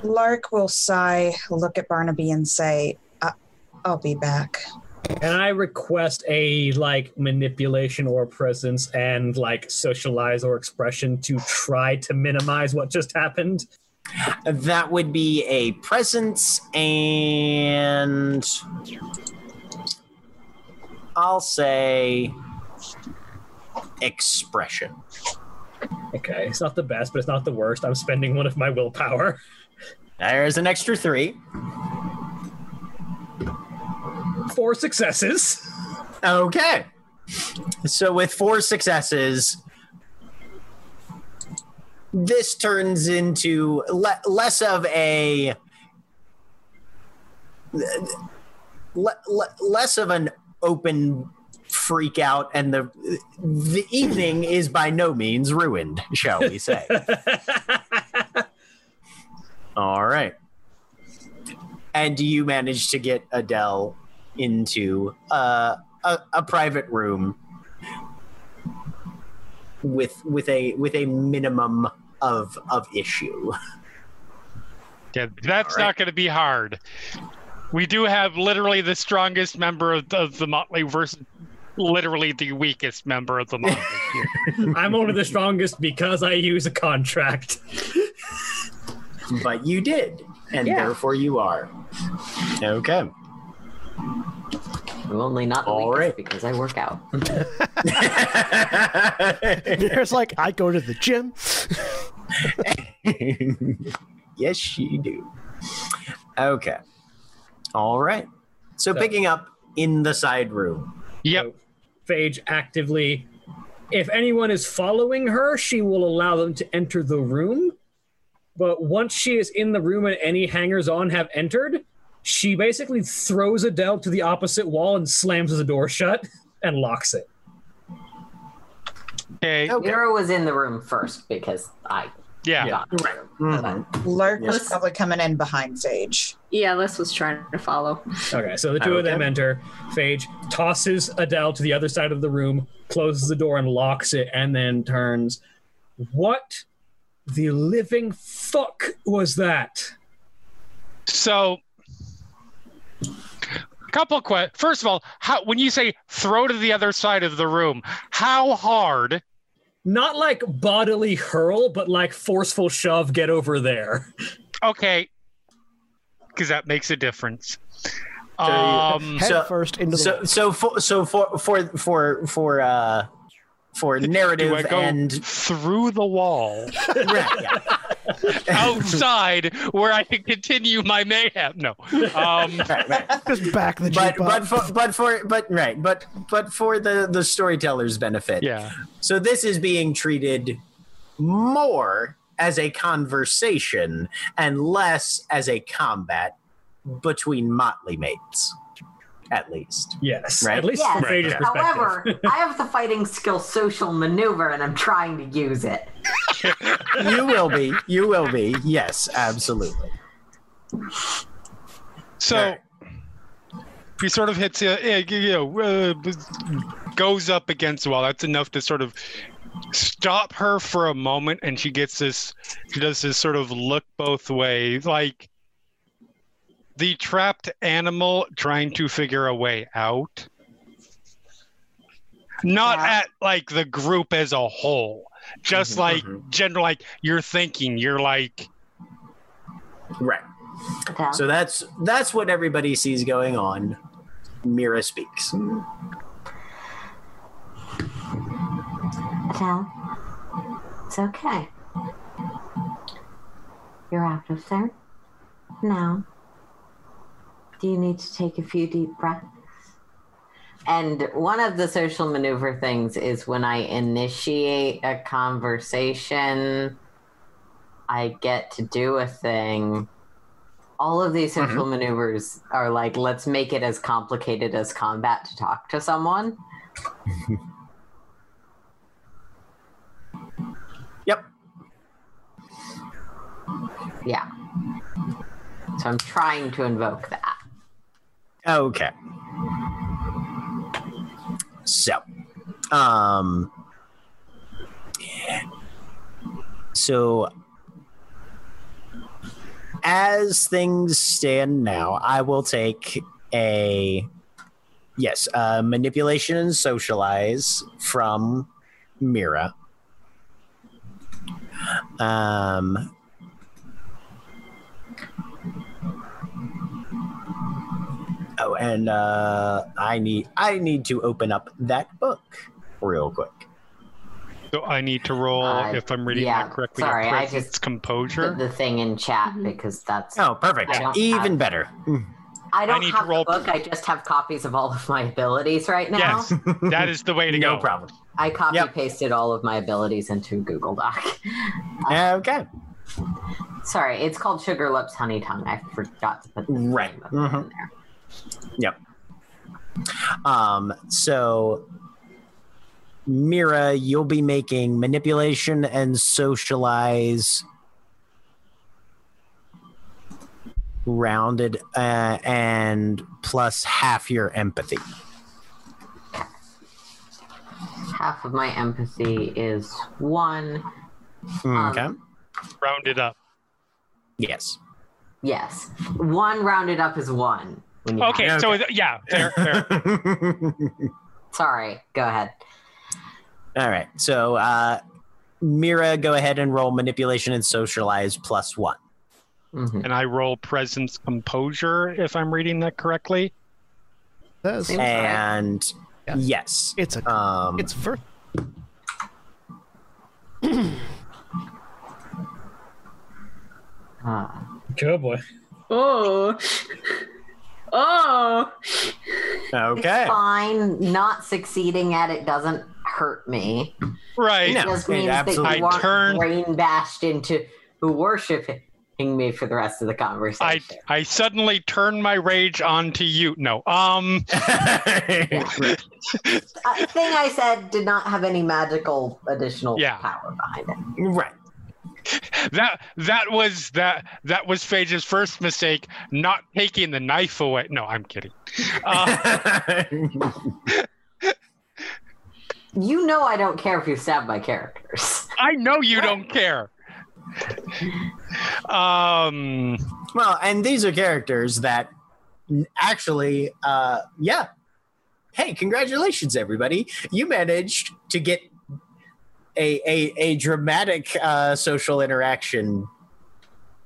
[0.03, 3.33] Lark will sigh, look at Barnaby, and say, "I-
[3.85, 4.57] I'll be back.
[5.21, 11.95] And I request a like manipulation or presence and like socialize or expression to try
[11.97, 13.65] to minimize what just happened.
[14.45, 18.45] That would be a presence and
[21.15, 22.33] I'll say
[24.01, 24.95] expression.
[26.15, 27.85] Okay, it's not the best, but it's not the worst.
[27.85, 29.39] I'm spending one of my willpower.
[30.17, 31.35] There's an extra three.
[34.55, 35.65] Four successes.
[36.23, 36.85] Okay.
[37.85, 39.57] So with four successes,
[42.13, 45.55] this turns into le- less of a
[47.73, 50.29] le- le- less of an
[50.61, 51.29] open
[51.67, 52.89] freak out and the
[53.37, 56.85] the evening is by no means ruined shall we say.
[59.77, 60.33] All right.
[61.93, 63.95] And do you manage to get adele
[64.37, 67.35] into uh, a, a private room
[69.83, 71.87] with with a with a minimum
[72.21, 73.51] of of issue
[75.15, 76.79] Yeah, that's not going to be hard.
[77.71, 81.19] We do have literally the strongest member of, of the Motley versus
[81.77, 83.77] literally the weakest member of the Motley
[84.13, 84.73] here.
[84.75, 87.59] I'm only the strongest because I use a contract.
[89.43, 90.21] but you did
[90.51, 90.75] and Yeah.
[90.85, 91.69] therefore you are
[92.61, 93.09] okay
[95.09, 96.15] I'm only not the All weakest right.
[96.15, 96.99] because I work out.
[99.79, 101.33] There's like I go to the gym.
[104.37, 105.31] yes, you do.
[106.37, 106.77] Okay.
[107.73, 108.27] All right.
[108.75, 111.03] So, picking up in the side room.
[111.23, 111.55] Yep.
[112.07, 113.27] Phage actively,
[113.91, 117.71] if anyone is following her, she will allow them to enter the room.
[118.55, 121.83] But once she is in the room and any hangers on have entered,
[122.29, 126.27] she basically throws Adele to the opposite wall and slams the door shut
[126.61, 127.27] and locks it.
[129.37, 129.69] Okay.
[129.71, 129.87] Okay.
[129.87, 132.11] Mira was in the room first because I
[132.43, 132.65] Yeah.
[132.65, 132.69] Yeah.
[132.71, 133.15] got in the Right.
[133.39, 133.85] room.
[133.91, 134.05] Mhm.
[134.05, 136.35] Lark was probably coming in behind Sage.
[136.51, 138.01] Yeah, Liss was trying to follow.
[138.33, 139.25] Okay, so the two of them Okay.
[139.25, 139.61] enter.
[139.91, 144.13] Phage tosses Adele to the other side of the room, closes the door and locks
[144.13, 145.41] it, and then turns.
[146.11, 146.63] What
[147.27, 149.93] the living fuck was that?
[151.07, 151.57] So,
[153.89, 154.57] couple of questions.
[154.57, 157.81] First of all, how when you say throw to the other side of the room,
[158.11, 159.21] how hard?
[159.85, 164.13] Not like bodily hurl, but like forceful shove, get over there.
[164.63, 165.09] Okay,
[166.29, 167.57] because that makes a difference.
[167.85, 172.61] you- Um, Head So- first into the So, so for so for for for for
[172.61, 173.05] uh
[173.75, 177.77] for do narrative I go and through the wall right, yeah.
[178.49, 181.53] outside where I can continue my mayhem?
[181.55, 181.75] No.
[181.91, 183.21] Um, right, right.
[183.27, 187.07] just back the But jeep but for but for but right but but for the
[187.09, 188.43] the storyteller's benefit.
[188.43, 188.71] yeah.
[189.01, 190.57] So this is being treated
[191.17, 194.07] more as a conversation
[194.37, 196.37] and less as a combat
[197.01, 198.53] between motley mates,
[199.31, 199.97] at least.
[200.01, 200.57] Yes, Right.
[200.57, 200.93] at least Yes.
[200.93, 201.61] from Phage's perspective.
[201.63, 205.87] However, I have the fighting skill social maneuver and I'm trying to use it.
[207.05, 207.73] you will be.
[207.87, 208.55] You will be.
[208.63, 209.89] Yes, absolutely.
[212.17, 212.59] So Alright.
[214.01, 215.93] he sort of hits, uh, uh, you know, uh,
[216.95, 218.01] goes up against the wall.
[218.03, 218.93] That's enough to sort of
[219.73, 222.33] stop her for a moment, and she gets this.
[222.73, 225.29] She does this sort of look both ways, like
[226.79, 230.27] the trapped animal trying to figure a way out.
[232.41, 232.85] Not Yeah.
[232.99, 235.11] at like the group as a whole,
[235.43, 236.29] just Mhm, like mhm.
[236.29, 237.77] general, like you're thinking.
[237.77, 238.47] You're like,
[239.99, 240.21] Right.
[240.89, 241.07] Okay.
[241.13, 243.75] So that's that's what everybody sees going on.
[244.45, 245.33] Mira speaks.
[249.31, 249.71] Adele,
[250.85, 251.49] it's okay.
[253.91, 254.69] You're out of there.
[255.63, 256.08] Now, do
[257.67, 259.25] you need to take a few deep breaths?
[260.67, 266.77] And one of the social maneuver things is when I initiate a conversation,
[267.87, 269.87] I get to do a thing.
[270.79, 271.49] All of these mm-hmm.
[271.49, 276.37] social maneuvers are like, let's make it as complicated as combat to talk to someone.
[281.09, 281.25] Yep.
[284.05, 284.29] Yeah.
[285.79, 287.38] So I'm trying to invoke that.
[288.49, 288.89] Okay.
[291.65, 292.01] So,
[292.71, 293.51] um,
[296.73, 297.29] so
[299.83, 304.07] as things stand now, I will take a
[304.97, 308.47] yes, uh, manipulation and socialize from
[308.99, 309.53] Mira.
[311.99, 312.95] Um,
[318.39, 322.49] oh, and uh, I need I need to open up that book
[322.81, 323.31] real quick.
[324.53, 326.81] So I need to roll Uh, if I'm reading yeah, that correctly.
[326.81, 328.29] sorry, I just- composure.
[328.29, 330.17] Put the thing in chat because that's.
[330.17, 330.71] Oh, perfect!
[330.71, 331.69] I Even have- better.
[332.51, 333.47] I don't need to have roll- the book.
[333.47, 336.25] I just have copies of all of my abilities right now.
[336.27, 336.33] yes,
[336.63, 337.61] that is the way to no go.
[337.61, 337.91] problem.
[338.17, 338.73] I copy Yep.
[338.73, 340.99] pasted all of my abilities into Google Doc.
[341.91, 342.47] Okay.
[343.63, 345.43] Sorry, it's called Sugar Lips Honey Tongue.
[345.45, 346.91] I forgot to put the Right.
[346.91, 347.71] name of it in there.
[348.57, 348.79] Yep.
[350.25, 351.65] Um, so
[353.07, 357.43] Mira, you'll be making manipulation and socialize
[360.85, 364.77] rounded uh, and plus half your empathy.
[367.97, 370.63] Half of my empathy is one.
[371.43, 371.87] Um, Okay.
[372.61, 373.17] Round it up.
[374.17, 374.57] yes.
[375.21, 377.61] Yes, one rounded up is one.
[377.83, 379.65] When you Okay, have- so yeah, fair, fair.
[381.31, 382.31] Sorry, go ahead.
[383.55, 383.87] All right.
[383.97, 384.79] So uh,
[385.41, 388.77] Mira, go ahead and roll manipulation and socialize plus one.
[389.53, 389.83] Mhm.
[389.83, 393.33] and I roll presence composure if I'm reading that correctly.
[394.43, 394.85] Says Seems right.
[394.85, 395.73] And
[396.15, 396.75] yes.
[396.77, 397.97] it's a Um, it's ver-
[404.05, 404.27] Uh,
[404.77, 405.17] Good boy.
[405.69, 406.37] Oh.
[407.73, 408.51] Oh.
[409.53, 410.01] okay.
[410.03, 410.79] It's fine.
[410.91, 413.75] Not succeeding at it doesn't hurt me.
[414.17, 414.49] Right.
[414.51, 417.45] It No, just it means that you I aren't turned- brain bashed into
[417.81, 418.61] worshiping
[418.99, 420.61] me for the rest of the conversation.
[420.89, 423.33] I I suddenly turn my rage on to you.
[423.37, 423.63] No.
[423.65, 424.25] Um
[426.25, 429.97] Uh, thing I said did not have any magical additional Yeah.
[429.97, 431.01] power behind it.
[431.09, 431.31] right.
[432.51, 437.67] that that was that that was Phage's first mistake, not taking the knife away.
[437.69, 438.31] No, I'm kidding.
[438.83, 439.83] Uh,
[442.75, 445.27] You know I don't care if you stab my characters.
[445.39, 446.69] I know you don't care.
[448.69, 449.77] Um
[450.15, 451.89] well, and these are characters that
[452.77, 454.47] actually, uh, yeah.
[455.33, 456.87] Hey, congratulations, everybody!
[457.11, 458.41] You managed to get
[459.59, 462.87] a a, a dramatic uh, social interaction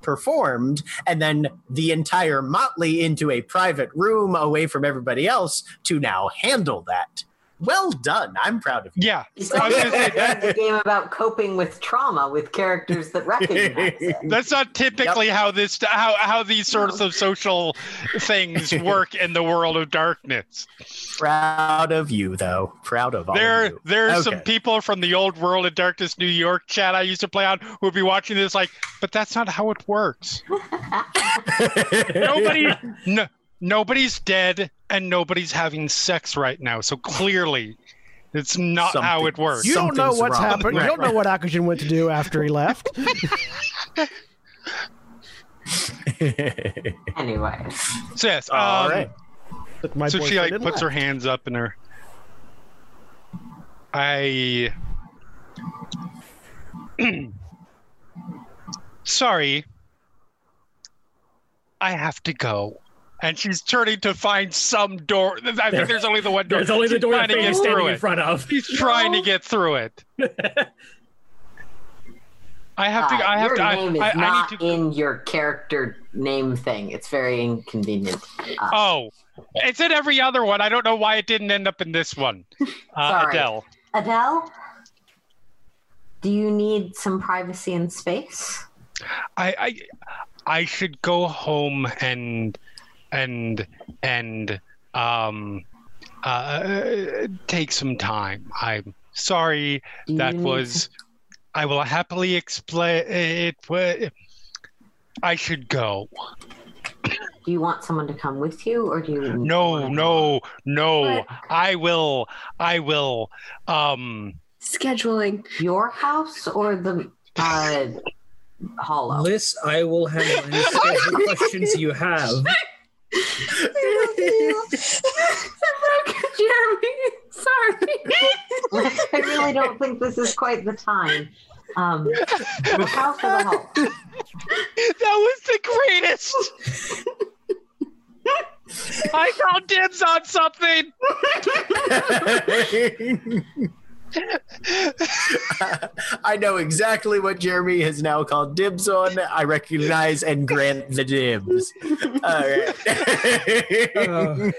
[0.00, 5.98] performed, and then the entire motley into a private room away from everybody else to
[5.98, 7.24] now handle that.
[7.60, 8.34] Well done!
[8.42, 9.06] I'm proud of you.
[9.06, 9.24] yeah.
[9.36, 13.94] It's I was gonna say, a game about coping with trauma with characters that recognize
[14.00, 14.16] it.
[14.24, 17.74] That's not typically how this how how these sorts of social
[18.18, 20.66] things work in the world of darkness.
[21.16, 22.72] Proud of you, though.
[22.82, 23.80] Proud of all There of you.
[23.84, 24.42] there's some Okay.
[24.44, 27.60] people from the old world of darkness New York chat I used to play on
[27.60, 28.70] who would be watching this like,
[29.00, 30.42] but that's not how it works.
[32.14, 32.66] Nobody
[33.06, 33.26] no,
[33.64, 36.80] nobody's dead and nobody's having sex right now.
[36.80, 37.76] So clearly
[38.32, 39.64] it's not how it works.
[39.64, 40.50] you don't know what's wrong.
[40.50, 40.76] happened.
[40.76, 42.90] You don't know what Akujin went to do after he left.
[47.16, 47.80] Anyways,
[48.16, 49.10] So yes, All um, right.
[49.82, 51.76] Took my so she like and puts her hands up in her
[53.94, 54.72] i
[59.04, 59.64] sorry
[61.80, 62.80] i have to go
[63.24, 66.70] and she's turning to find some door i think there's only the one door There's
[66.70, 68.46] only the She's door trying that to get through standing in it front of.
[68.48, 70.04] she's trying to get through it
[72.76, 74.58] i have to uh, i have your to I, name is I, I not need
[74.58, 76.90] to in your character name thing.
[76.90, 78.22] It's very inconvenient.
[78.38, 79.10] Uh, oh
[79.56, 82.16] it's in every other one i don't know why it didn't end up in this
[82.16, 82.44] one
[82.94, 83.30] uh, Sorry.
[83.36, 83.64] adele
[83.96, 84.50] Adele,
[86.20, 88.64] do you need some privacy and space?
[89.36, 89.78] I, I
[90.46, 92.58] I should go home and
[93.14, 93.66] and
[94.02, 94.60] and
[94.92, 95.64] um
[96.24, 98.50] uh take some time.
[98.60, 100.88] I'm sorry that need was
[101.54, 104.10] I will happily explain it wa-
[105.22, 106.08] I should go.
[107.04, 109.44] Do you want someone to come with you, or do you?
[109.44, 111.00] No, no, no.
[111.02, 111.26] What?
[111.50, 112.26] I will
[112.58, 113.30] I will
[113.68, 115.44] um Scheduling.
[115.60, 117.86] Your house or the uh,
[118.78, 119.20] hollow?
[119.20, 122.30] Liss, I will handle any schedule questions you have.
[126.36, 126.94] Jeremy,
[127.30, 127.94] sorry.
[129.12, 131.28] I really don't think this is quite the time.
[131.76, 132.10] Um,
[132.86, 133.74] how for the help?
[133.74, 133.90] That
[135.02, 136.34] was the greatest.
[139.12, 140.92] I called dibs on something.
[146.24, 149.18] I know exactly what Jeremy has now called dibs on.
[149.18, 151.72] I recognize and grant the dibs.
[152.22, 153.96] All right.
[153.96, 154.50] Uh,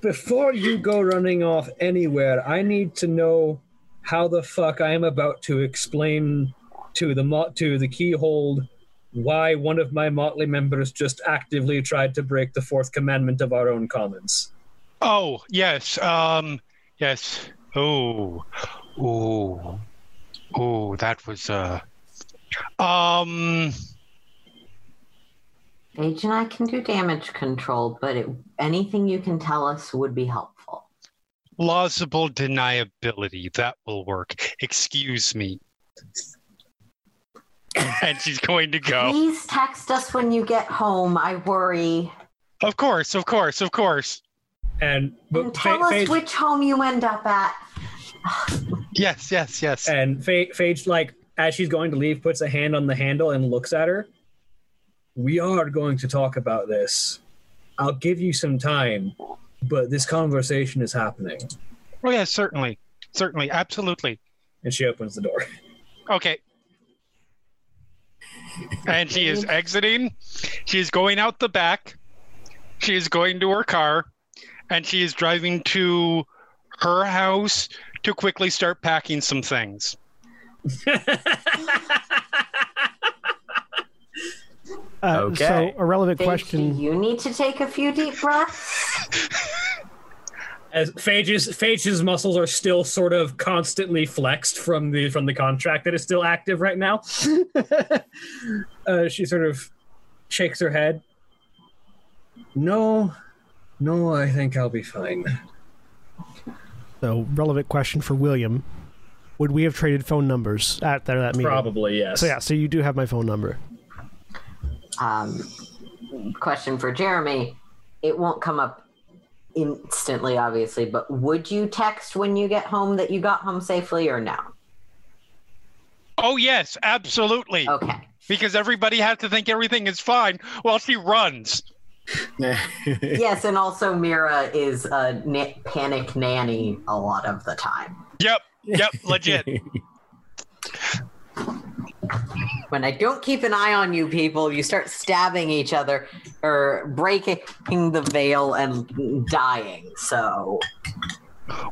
[0.00, 3.60] before you go running off anywhere, I need to know
[4.02, 6.54] how the fuck I am about to explain
[6.94, 8.68] to the mo- to the keyhold
[9.12, 13.52] why one of my motley members just actively tried to break the fourth commandment of
[13.52, 14.52] our own commons.
[15.00, 16.60] Oh yes, um,
[16.98, 17.48] yes.
[17.76, 18.44] Oh,
[18.98, 19.80] oh,
[20.54, 20.96] oh.
[20.96, 21.80] That was uh,
[22.78, 23.72] um.
[25.98, 28.28] Age and I can do damage control, but it,
[28.58, 30.84] anything you can tell us would be helpful.
[31.56, 33.52] plausible deniability.
[33.54, 34.34] That will work.
[34.60, 35.60] Excuse me.
[38.02, 39.10] and she's going to go.
[39.10, 41.16] Please text us when you get home.
[41.16, 42.12] I worry.
[42.62, 44.22] Of course, of course, of course.
[44.80, 47.54] And And tell Fa- us Phage- which home you end up at.
[48.92, 49.88] Yes, yes, yes.
[49.88, 53.30] and Fa- Phage, like as she's going to leave, puts a hand on the handle
[53.30, 54.08] and looks at her.
[55.14, 57.20] We are going to talk about this.
[57.78, 59.12] I'll give you some time,
[59.62, 61.38] but this conversation is happening.
[62.04, 62.78] Oh yes, certainly,
[63.12, 64.18] certainly, absolutely.
[64.64, 65.44] And she opens the door.
[66.10, 66.38] Okay.
[68.86, 70.14] And she is exiting.
[70.64, 71.98] She is going out the back.
[72.78, 74.06] She is going to her car,
[74.70, 76.24] and she is driving to
[76.78, 77.68] her house
[78.02, 79.96] to quickly start packing some things.
[85.02, 85.46] Uh, Okay.
[85.46, 86.76] So, a relevant Paige, question.
[86.76, 89.08] do you need to take a few deep breaths?
[90.72, 95.84] As Phage's Phage's muscles are still sort of constantly flexed from the from the contract
[95.84, 97.00] that is still active right now.
[98.86, 99.70] uh, she sort of
[100.28, 101.00] shakes her head.
[102.54, 103.14] No,
[103.80, 105.24] no, I think I'll be fine.
[107.00, 108.64] So, relevant question for William:
[109.38, 111.48] Would we have traded phone numbers at that, that meeting?
[111.48, 112.20] Probably yes.
[112.20, 113.58] So yeah, so you do have my phone number.
[115.00, 115.40] Um,
[116.40, 117.56] question for Jeremy.
[118.02, 118.84] It won't come up
[119.54, 124.08] instantly, obviously, but would you text when you get home that you got home safely
[124.08, 124.36] or no?
[126.16, 127.68] Oh yes, absolutely.
[127.68, 128.00] Okay.
[128.28, 131.62] Because everybody has to think everything is fine while she runs.
[132.38, 137.96] yes, and also Mira is a na- panic nanny a lot of the time.
[138.20, 139.46] Yep, yep, legit.
[142.70, 146.06] When I don't keep an eye on you people, you start stabbing each other
[146.42, 149.90] or breaking the veil and dying.
[149.96, 150.60] So,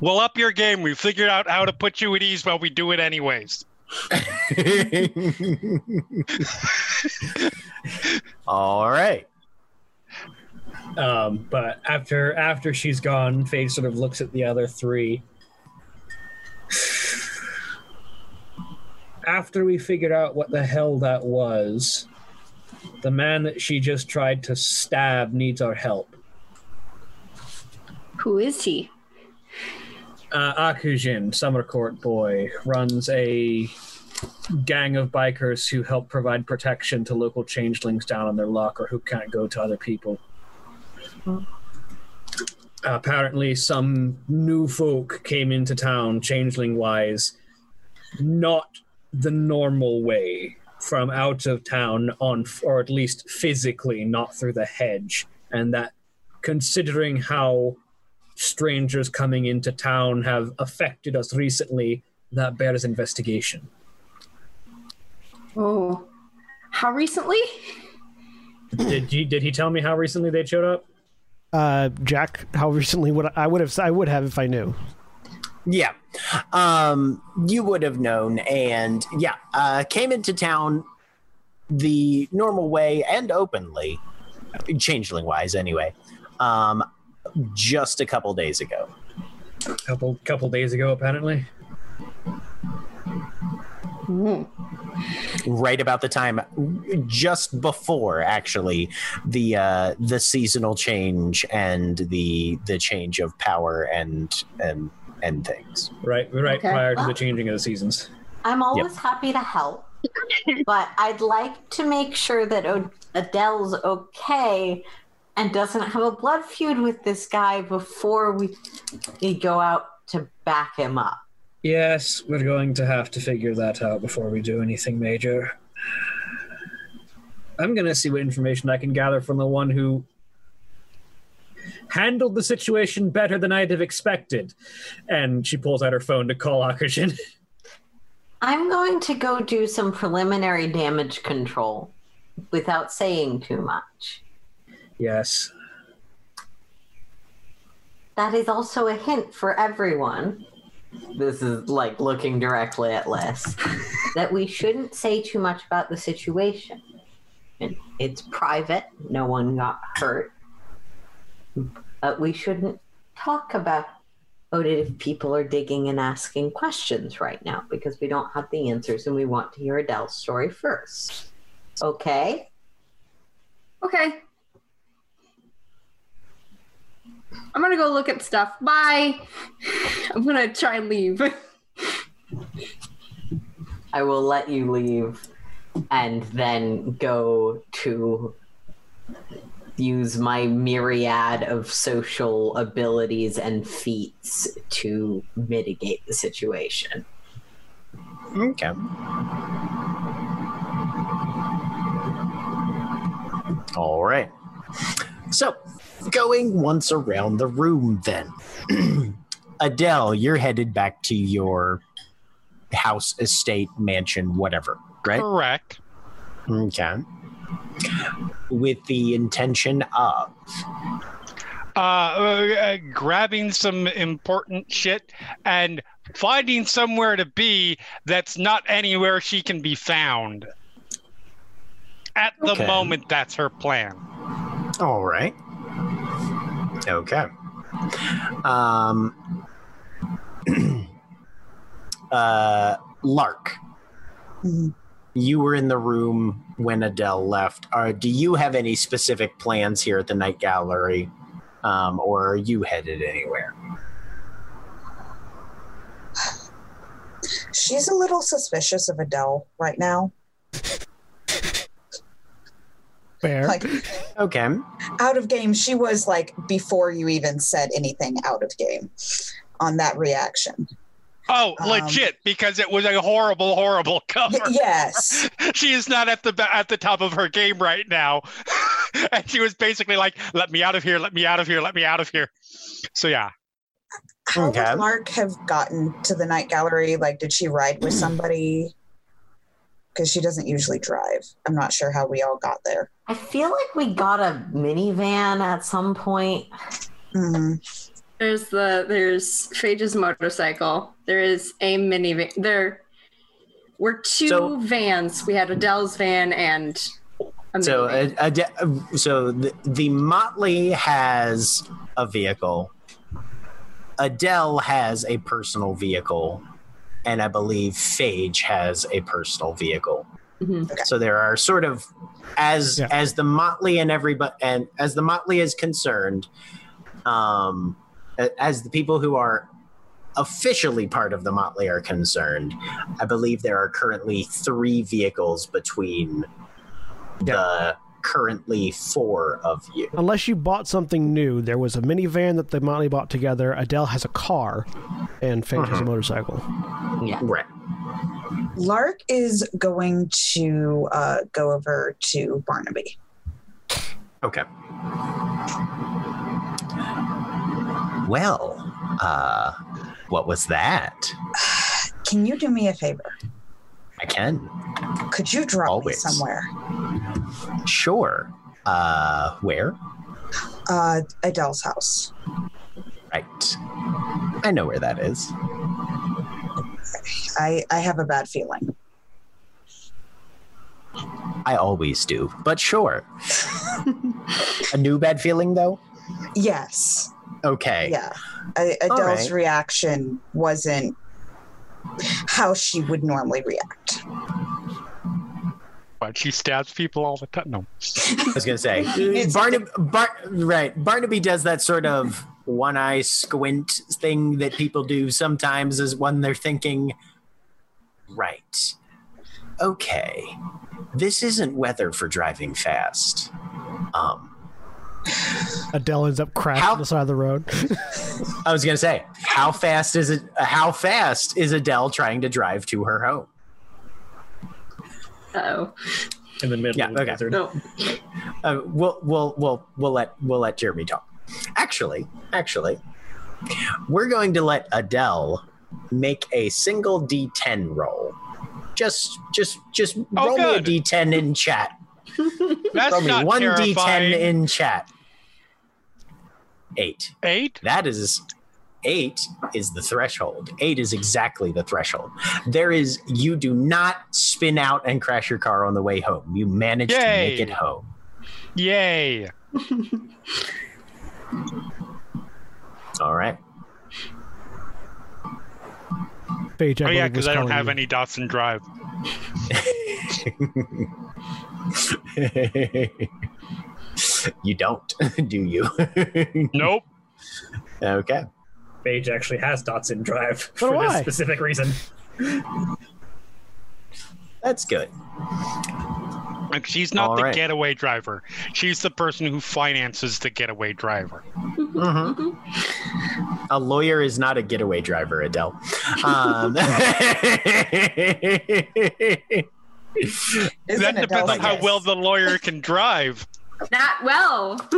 [0.01, 0.83] Well, up your game.
[0.83, 3.65] We figured out how to put you at ease while we do it anyways.
[8.47, 9.27] All right.
[10.97, 15.23] Um, but after after she's gone, Faye sort of looks at the other three.
[19.27, 22.07] After we figured out what the hell that was,
[23.03, 26.15] the man that she just tried to stab needs our help.
[28.19, 28.91] Who is he?
[30.33, 33.69] Uh, Akujin, summer court boy, runs a
[34.65, 38.87] gang of bikers who help provide protection to local changelings down on their luck or
[38.87, 40.19] who can't go to other people.
[42.85, 47.37] Apparently, some new folk came into town, changeling wise,
[48.21, 48.69] not
[49.13, 50.57] the normal way.
[50.79, 55.27] From out of town on or at least physically not through the hedge.
[55.51, 55.93] And that
[56.43, 57.77] considering how
[58.35, 63.67] strangers coming into town have affected us recently that bears investigation.
[65.57, 66.05] Oh,
[66.71, 67.41] how recently?
[68.77, 70.85] did you did he tell me how recently they showed up
[71.53, 74.75] Uh, Jack, how recently would I, I would have I would have if I knew.
[75.65, 75.93] Yeah.
[76.53, 78.39] Um, you would have known.
[78.41, 80.85] And yeah, uh, came into town
[81.69, 83.99] the normal way and openly,
[84.79, 85.93] changeling wise anyway,
[86.39, 86.85] um,
[87.55, 88.89] just a couple days ago.
[89.87, 91.47] couple couple days ago apparently
[95.47, 96.41] Right about the time,
[97.07, 98.89] just before actually
[99.25, 104.91] the uh, the seasonal change and the the change of power and and
[105.23, 105.91] and things.
[106.03, 106.71] right right Okay.
[106.71, 108.11] prior to the changing of the seasons
[108.45, 109.85] I'm always happy to help,
[110.67, 114.85] but I'd like to make sure that o- Adele's okay
[115.37, 118.57] and doesn't have a blood feud with this guy before we,
[119.21, 121.19] we go out to back him up.
[121.63, 125.59] Yes, we're going to have to figure that out before we do anything major.
[127.59, 130.05] I'm going to see what information I can gather from the one who
[131.89, 134.55] handled the situation better than I'd have expected.
[135.09, 137.19] And she pulls out her phone to call Akujin.
[138.43, 141.91] I'm going to go do some preliminary damage control
[142.51, 144.23] without saying too much.
[144.99, 145.53] yes.
[148.17, 150.47] That is also a hint for everyone.
[151.17, 153.55] This is like looking directly at Les.
[154.15, 156.83] that we shouldn't say too much about the situation.
[157.61, 160.33] And It's private, no one got hurt.
[162.01, 162.81] But we shouldn't
[163.17, 163.87] talk about
[164.53, 168.71] it if people are digging and asking questions right now because we don't have the
[168.71, 171.29] answers and we want to hear Adele's story first.
[171.83, 172.51] Okay?
[173.83, 174.23] Okay.
[177.55, 178.55] I'm gonna go look at stuff.
[178.61, 179.21] Bye.
[180.15, 181.23] I'm gonna try and leave.
[183.93, 185.27] I will let you leave
[185.91, 188.35] and then go to
[189.77, 197.05] use my myriad of social abilities and feats to mitigate the situation.
[198.37, 198.73] Okay.
[203.77, 204.31] All right.
[205.31, 205.55] So,
[206.07, 208.33] going once around the room, then.
[209.61, 211.81] Adele, you're headed back to your
[212.73, 215.21] house, estate, mansion, whatever, right?
[215.21, 215.81] Correct.
[216.51, 216.97] Okay.
[218.51, 220.33] With the intention of.
[221.75, 225.13] Uh, uh, grabbing some important shit
[225.45, 225.83] and
[226.15, 227.77] finding somewhere to be
[228.07, 230.47] that's not anywhere she can be found.
[232.15, 232.67] At the Okay.
[232.67, 233.95] moment, that's her plan.
[234.81, 235.35] All right.
[236.87, 237.27] Okay.
[238.45, 239.47] Um.
[242.13, 243.53] uh, Lark,
[244.45, 244.75] Mhm.
[245.15, 247.67] you were in the room when Adele left.
[247.73, 251.11] Uh, do you have any specific plans here at the Night Gallery,
[251.65, 253.55] um, or are you headed anywhere?
[257.53, 260.13] She's a little suspicious of Adele right now.
[263.21, 263.47] Fair.
[263.49, 263.65] Like
[264.19, 264.49] Okay.
[265.01, 268.91] out of game, she was like before you even said anything out of game
[269.61, 270.69] on that reaction.
[271.29, 274.39] Oh, Um, legit, because it was a horrible, horrible cover.
[274.45, 275.29] Y- yes.
[275.55, 278.23] she is not at the at the top of her game right now,
[279.13, 280.99] and she was basically like, "Let me out of here!
[281.01, 281.61] Let me out of here!
[281.61, 282.29] Let me out of here!"
[282.95, 283.31] So yeah,
[284.29, 284.71] How Okay.
[284.71, 286.95] would Mark have gotten to the night gallery?
[286.97, 288.76] Like, did she ride with somebody?
[289.97, 291.25] Because she doesn't usually drive.
[291.49, 292.91] I'm not sure how we all got there.
[293.07, 296.47] I feel like we got a minivan at some point.
[297.15, 297.55] hmm
[298.19, 300.93] There's the there's Phage's motorcycle.
[301.07, 302.31] There is a minivan.
[302.37, 302.83] There
[303.79, 305.27] were two So- vans.
[305.27, 306.77] We had Adele's van and
[307.55, 308.19] a So, minivan.
[308.19, 308.25] uh,
[308.93, 311.63] Ade- so the, the Motley has
[311.97, 312.71] a vehicle.
[313.99, 316.43] Adele has a personal vehicle,
[317.07, 320.07] and I believe Phage has a personal vehicle.
[320.43, 320.71] Mhm.
[320.85, 321.87] So there are sort of
[322.37, 322.89] as Yeah.
[322.91, 326.29] as the Motley and everybody and as the Motley is concerned,
[327.07, 327.77] um,
[328.39, 329.49] as the people who are
[330.19, 332.55] officially part of the Motley are concerned,
[333.01, 336.25] I believe there are currently three vehicles between
[337.21, 337.77] the
[338.07, 339.89] currently four of you.
[339.95, 343.53] Unless you bought something new, there was a minivan that the Motley bought together.
[343.53, 344.67] Adele has a car,
[345.21, 346.41] and Phage has a motorcycle.
[347.05, 347.19] Yeah.
[347.23, 347.45] Right.
[348.57, 352.97] Lark is going to uh, go over to Barnaby.
[354.23, 354.43] Okay.
[358.09, 358.73] Well,
[359.03, 359.53] uh,
[360.09, 361.13] what was that?
[362.07, 363.13] Can you do me a favor?
[364.07, 364.49] I can.
[365.11, 366.05] Could you drop Always.
[366.05, 366.49] me somewhere?
[367.67, 368.33] Sure.
[368.65, 369.75] Uh, where?
[370.69, 372.13] Uh, Adele's house.
[373.13, 373.57] Right.
[374.45, 375.33] I know where that is.
[377.39, 378.77] I, I have a bad feeling.
[381.45, 383.05] I always do, but sure.
[384.73, 385.79] a new bad feeling, though?
[386.35, 387.13] Yes.
[387.45, 387.89] Okay.
[387.91, 388.13] Yeah.
[388.57, 389.37] I, Adele's right.
[389.37, 390.97] reaction wasn't
[392.29, 394.03] how she would normally react.
[395.99, 397.45] but she stabs people all the time.
[397.49, 398.85] No, I was gonna say
[399.33, 399.65] Barnaby.
[399.79, 405.81] Bar- right, Barnaby does that sort of one eye squint thing that people do sometimes,
[405.81, 406.93] is when they're thinking,
[408.09, 408.75] right,
[409.61, 410.23] okay,
[410.95, 413.33] this isn't weather for driving fast.
[413.95, 414.36] Um,
[415.73, 417.45] Adele ends up crashing How- on the side of the road.
[418.47, 420.23] I was gonna say, how fast is it?
[420.37, 423.27] How fast is Adele trying to drive to her home?
[425.35, 425.73] Oh
[426.43, 427.11] in the middle Yeah, of the okay.
[427.13, 427.31] desert.
[427.33, 427.51] no!
[428.45, 431.07] Uh, we'll we'll we'll we'll let we'll let Jeremy talk.
[431.57, 432.79] Actually, actually,
[433.89, 435.45] we're going to let Adele
[435.91, 438.15] make a single D10 roll.
[438.75, 440.67] Just just just Oh, roll good.
[440.69, 441.79] me a D10 in chat.
[442.75, 444.13] That's Roll me not one terrifying.
[444.13, 444.91] D10 in chat.
[446.77, 447.13] Eight.
[447.23, 447.61] Eight.
[447.63, 448.23] That is
[448.85, 449.21] eight
[449.55, 450.51] is the threshold.
[450.61, 452.11] Eight is exactly the threshold.
[452.47, 456.35] There is you do not spin out and crash your car on the way home.
[456.35, 457.87] You manage to make it home.
[458.55, 459.29] Yay.
[463.01, 463.37] All right.
[466.59, 467.73] Paige, I Oh yeah, because I don't have you.
[467.73, 468.63] any Dotson Drive.
[474.43, 474.95] you don't,
[475.29, 475.69] do you?
[476.55, 476.85] Nope.
[477.83, 478.25] okay.
[478.85, 481.01] Paige actually has Dotson Drive So for do this I.
[481.03, 481.73] specific reason.
[484.43, 484.89] That's good.
[486.53, 487.35] Like she's not All the right.
[487.35, 488.23] getaway driver.
[488.55, 491.25] She's the person who finances the getaway driver.
[491.37, 492.37] Mhm.
[493.51, 495.59] A lawyer is not a getaway driver, Adele.
[496.05, 496.97] Um, that
[500.69, 503.27] it, depends on how well the lawyer can drive.
[503.71, 504.57] Not well.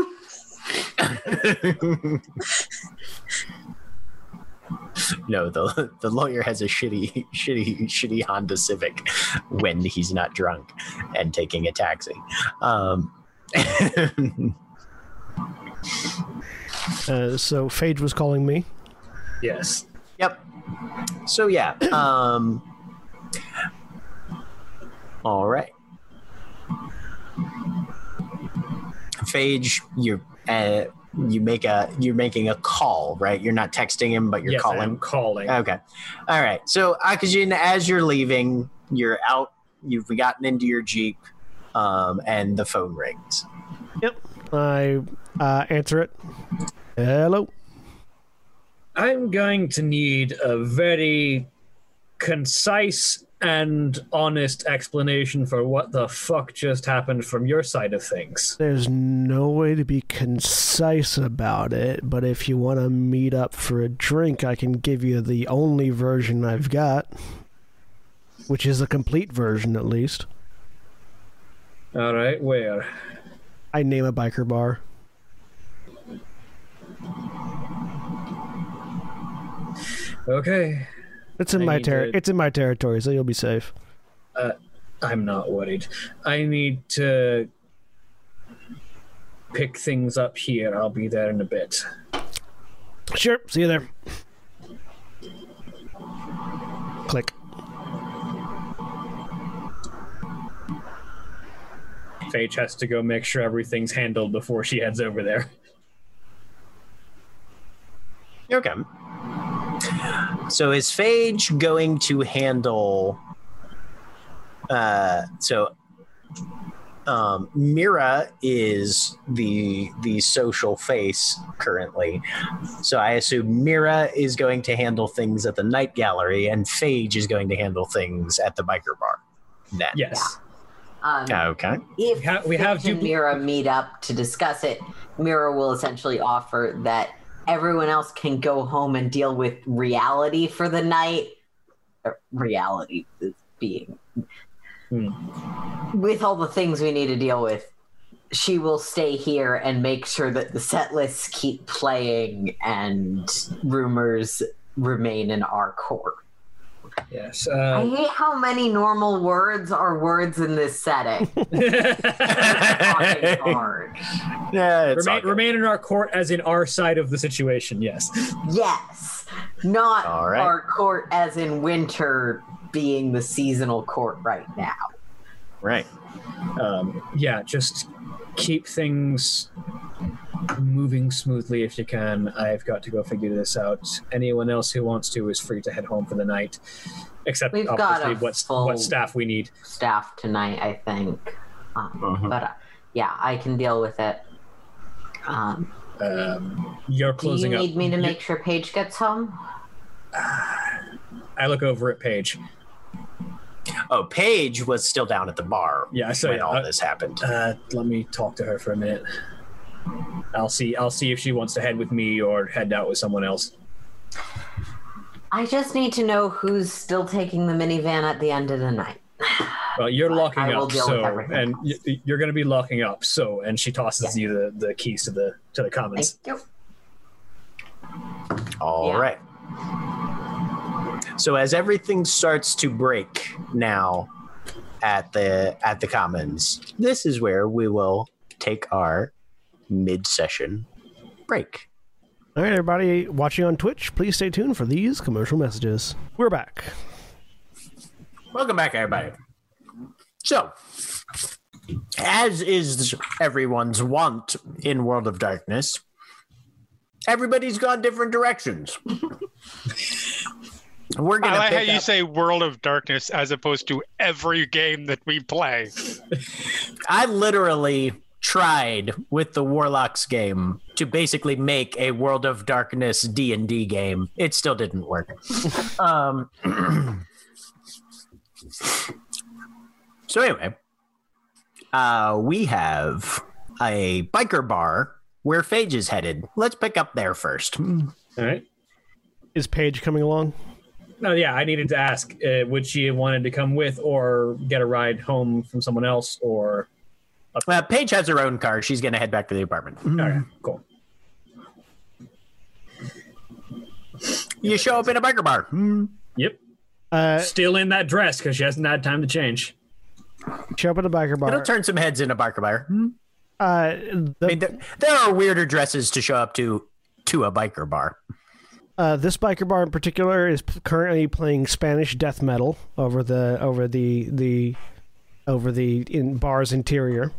[5.28, 9.08] no, the the lawyer has a shitty, shitty, shitty Honda Civic
[9.48, 10.70] when he's not drunk
[11.16, 12.14] and taking a taxi.
[12.62, 13.12] Um,
[17.06, 18.64] Uh, so Phage was calling me.
[19.42, 19.86] Yes.
[20.18, 20.40] Yep.
[21.26, 21.74] So yeah.
[21.92, 22.62] Um
[25.24, 25.70] All right.
[29.28, 30.84] Phage, you're uh,
[31.28, 33.40] you make a you're making a call, right?
[33.40, 34.80] You're not texting him, but you're yes, calling.
[34.80, 35.50] I'm calling.
[35.50, 35.78] Okay.
[36.28, 36.60] All right.
[36.68, 39.52] So Akujin, as you're leaving, you're out.
[39.86, 41.18] You've gotten into your jeep,
[41.74, 43.44] um, and the phone rings.
[44.02, 44.16] Yep.
[44.52, 45.02] I
[45.40, 46.10] uh, answer it.
[46.96, 47.48] Hello.
[48.96, 51.46] I'm going to need a very
[52.18, 58.56] concise and honest explanation for what the fuck just happened from your side of things.
[58.58, 63.54] There's no way to be concise about it, but if you want to meet up
[63.54, 67.06] for a drink, I can give you the only version I've got,
[68.48, 70.26] which is a complete version at least.
[71.94, 72.86] All right, where?
[73.72, 74.80] I name a biker bar.
[80.28, 80.86] Okay,
[81.38, 83.72] It's in I my need ter- to- It's in my territory, so you'll be safe.
[84.34, 84.52] Uh,
[85.02, 85.86] I'm not worried.
[86.24, 87.48] I need to
[89.54, 90.76] pick things up here.
[90.76, 91.84] I'll be there in a bit.
[93.14, 93.38] Sure.
[93.48, 93.88] See you there.
[97.06, 97.32] Click.
[102.32, 105.50] Phage has to go make sure everything's handled before she heads over there.
[108.52, 108.72] Okay.
[110.48, 113.18] So is Phage going to handle?
[114.70, 115.74] Uh, so
[117.06, 122.20] um, Mira is the the social face currently.
[122.82, 127.16] So I assume Mira is going to handle things at the night gallery, and Phage
[127.16, 129.18] is going to handle things at the biker bar.
[129.72, 130.38] Then Yes.
[131.00, 131.78] Um, Okay.
[131.96, 134.80] if We ha- we have Phage Mira meet up to discuss it,
[135.16, 137.10] Mira will essentially offer that
[137.48, 141.28] everyone else can go home and deal with reality for the night.
[142.04, 143.98] Uh, reality is being
[144.90, 145.08] hmm.
[145.98, 147.72] with all the things we need to deal with.
[148.30, 153.26] She will stay here and make sure that the set lists keep playing and
[153.64, 154.42] rumors
[154.76, 156.14] remain in our court.
[157.10, 157.46] Yes.
[157.48, 161.26] I Uh, hate how many normal words are words in this setting.
[162.08, 163.96] Fucking hard.
[164.52, 167.82] Yeah, it's remain, remain in our court as in our side of the situation.
[167.82, 168.10] Yes.
[168.50, 169.24] Yes,
[169.64, 170.40] not All right.
[170.40, 172.42] our court as in winter
[172.72, 174.74] being the seasonal court right now.
[175.62, 175.86] right.
[176.60, 177.42] Um, yeah.
[177.42, 177.88] Just
[178.36, 179.48] keep things
[180.60, 182.28] moving smoothly if you can.
[182.30, 183.86] I've got to go figure this out.
[184.12, 186.58] Anyone else who wants to is free to head home for the night,
[187.26, 189.50] except We've obviously a what full- what staff we need.
[189.62, 191.36] Staff tonight, I think.
[191.76, 192.30] Um, Mhm.
[192.30, 192.48] But uh,
[192.92, 194.20] yeah, I can deal with it.
[195.26, 197.50] Um, Um, you're closing.
[197.50, 197.76] do you need up.
[197.76, 199.36] me to You- make sure Paige gets home?
[200.14, 202.38] I look over at Paige.
[203.90, 206.44] Oh, Paige was still down at the bar Yeah, I saw when you.
[206.44, 207.22] all Uh, this happened.
[207.22, 209.02] Uh, let me talk to her for a minute.
[210.34, 210.76] I'll see.
[210.76, 213.52] I'll see if she wants to head with me or head out with someone else.
[215.32, 218.70] I just need to know who's still taking the minivan at the end of the
[218.70, 219.00] night.
[219.78, 223.04] Well, you're locking I will up, so and y- you're going to be locking up.
[223.04, 226.18] So, and she tosses you the, the keys to the to the commons.
[226.24, 226.44] Thank you.
[228.60, 228.98] All Yeah.
[228.98, 229.18] right.
[231.16, 234.08] So as everything starts to break now
[234.82, 238.08] at the at the commons, this is where we will
[238.40, 239.12] take our
[239.70, 240.66] mid-session
[241.26, 241.68] break.
[242.36, 245.94] All right, everybody watching on Twitch, please stay tuned for these commercial messages.
[246.16, 246.64] We're back.
[248.32, 249.10] Welcome back, everybody.
[250.24, 250.52] So,
[251.98, 255.80] as is everyone's want in World of Darkness,
[257.08, 258.78] everybody's gone different directions.
[260.98, 263.82] We're gonna I like how pick you up- say World of Darkness as opposed to
[263.98, 265.70] every game that we play.
[266.88, 273.32] I literally tried with the Warlocks game to basically make a World of Darkness D
[273.32, 274.10] and D game.
[274.16, 275.16] It still didn't work.
[275.78, 276.30] um,
[280.06, 280.54] so anyway,
[281.72, 283.22] uh, we have
[283.60, 284.92] a biker bar
[285.22, 286.28] where Phage is headed.
[286.36, 287.60] Let's pick up there first.
[287.60, 288.44] All right.
[289.34, 290.32] Is Paige coming along?
[291.00, 294.36] No, yeah, I needed to ask: uh, would she have wanted to come with, or
[294.48, 296.68] get a ride home from someone else, or?
[297.46, 298.62] Uh, Paige has her own car.
[298.62, 299.78] She's going to head back to the apartment.
[299.84, 300.62] All right, cool.
[304.40, 305.42] You show up in a biker bar.
[305.50, 305.86] Hmm.
[306.16, 306.38] Yep.
[306.92, 309.56] Uh, Still in that dress because she hasn't had time to change.
[310.56, 311.28] show up in a biker bar.
[311.30, 312.64] It'll turn some heads in a biker bar.
[312.68, 312.88] Hmm.
[313.40, 313.76] Uh,
[314.22, 316.64] I mean, there, there are weirder dresses to show up to
[317.06, 317.96] to a biker bar.
[318.76, 323.38] uh, this biker bar in particular is p- currently playing Spanish death metal over the
[323.40, 324.56] over the the
[325.28, 327.12] over the in bar's interior,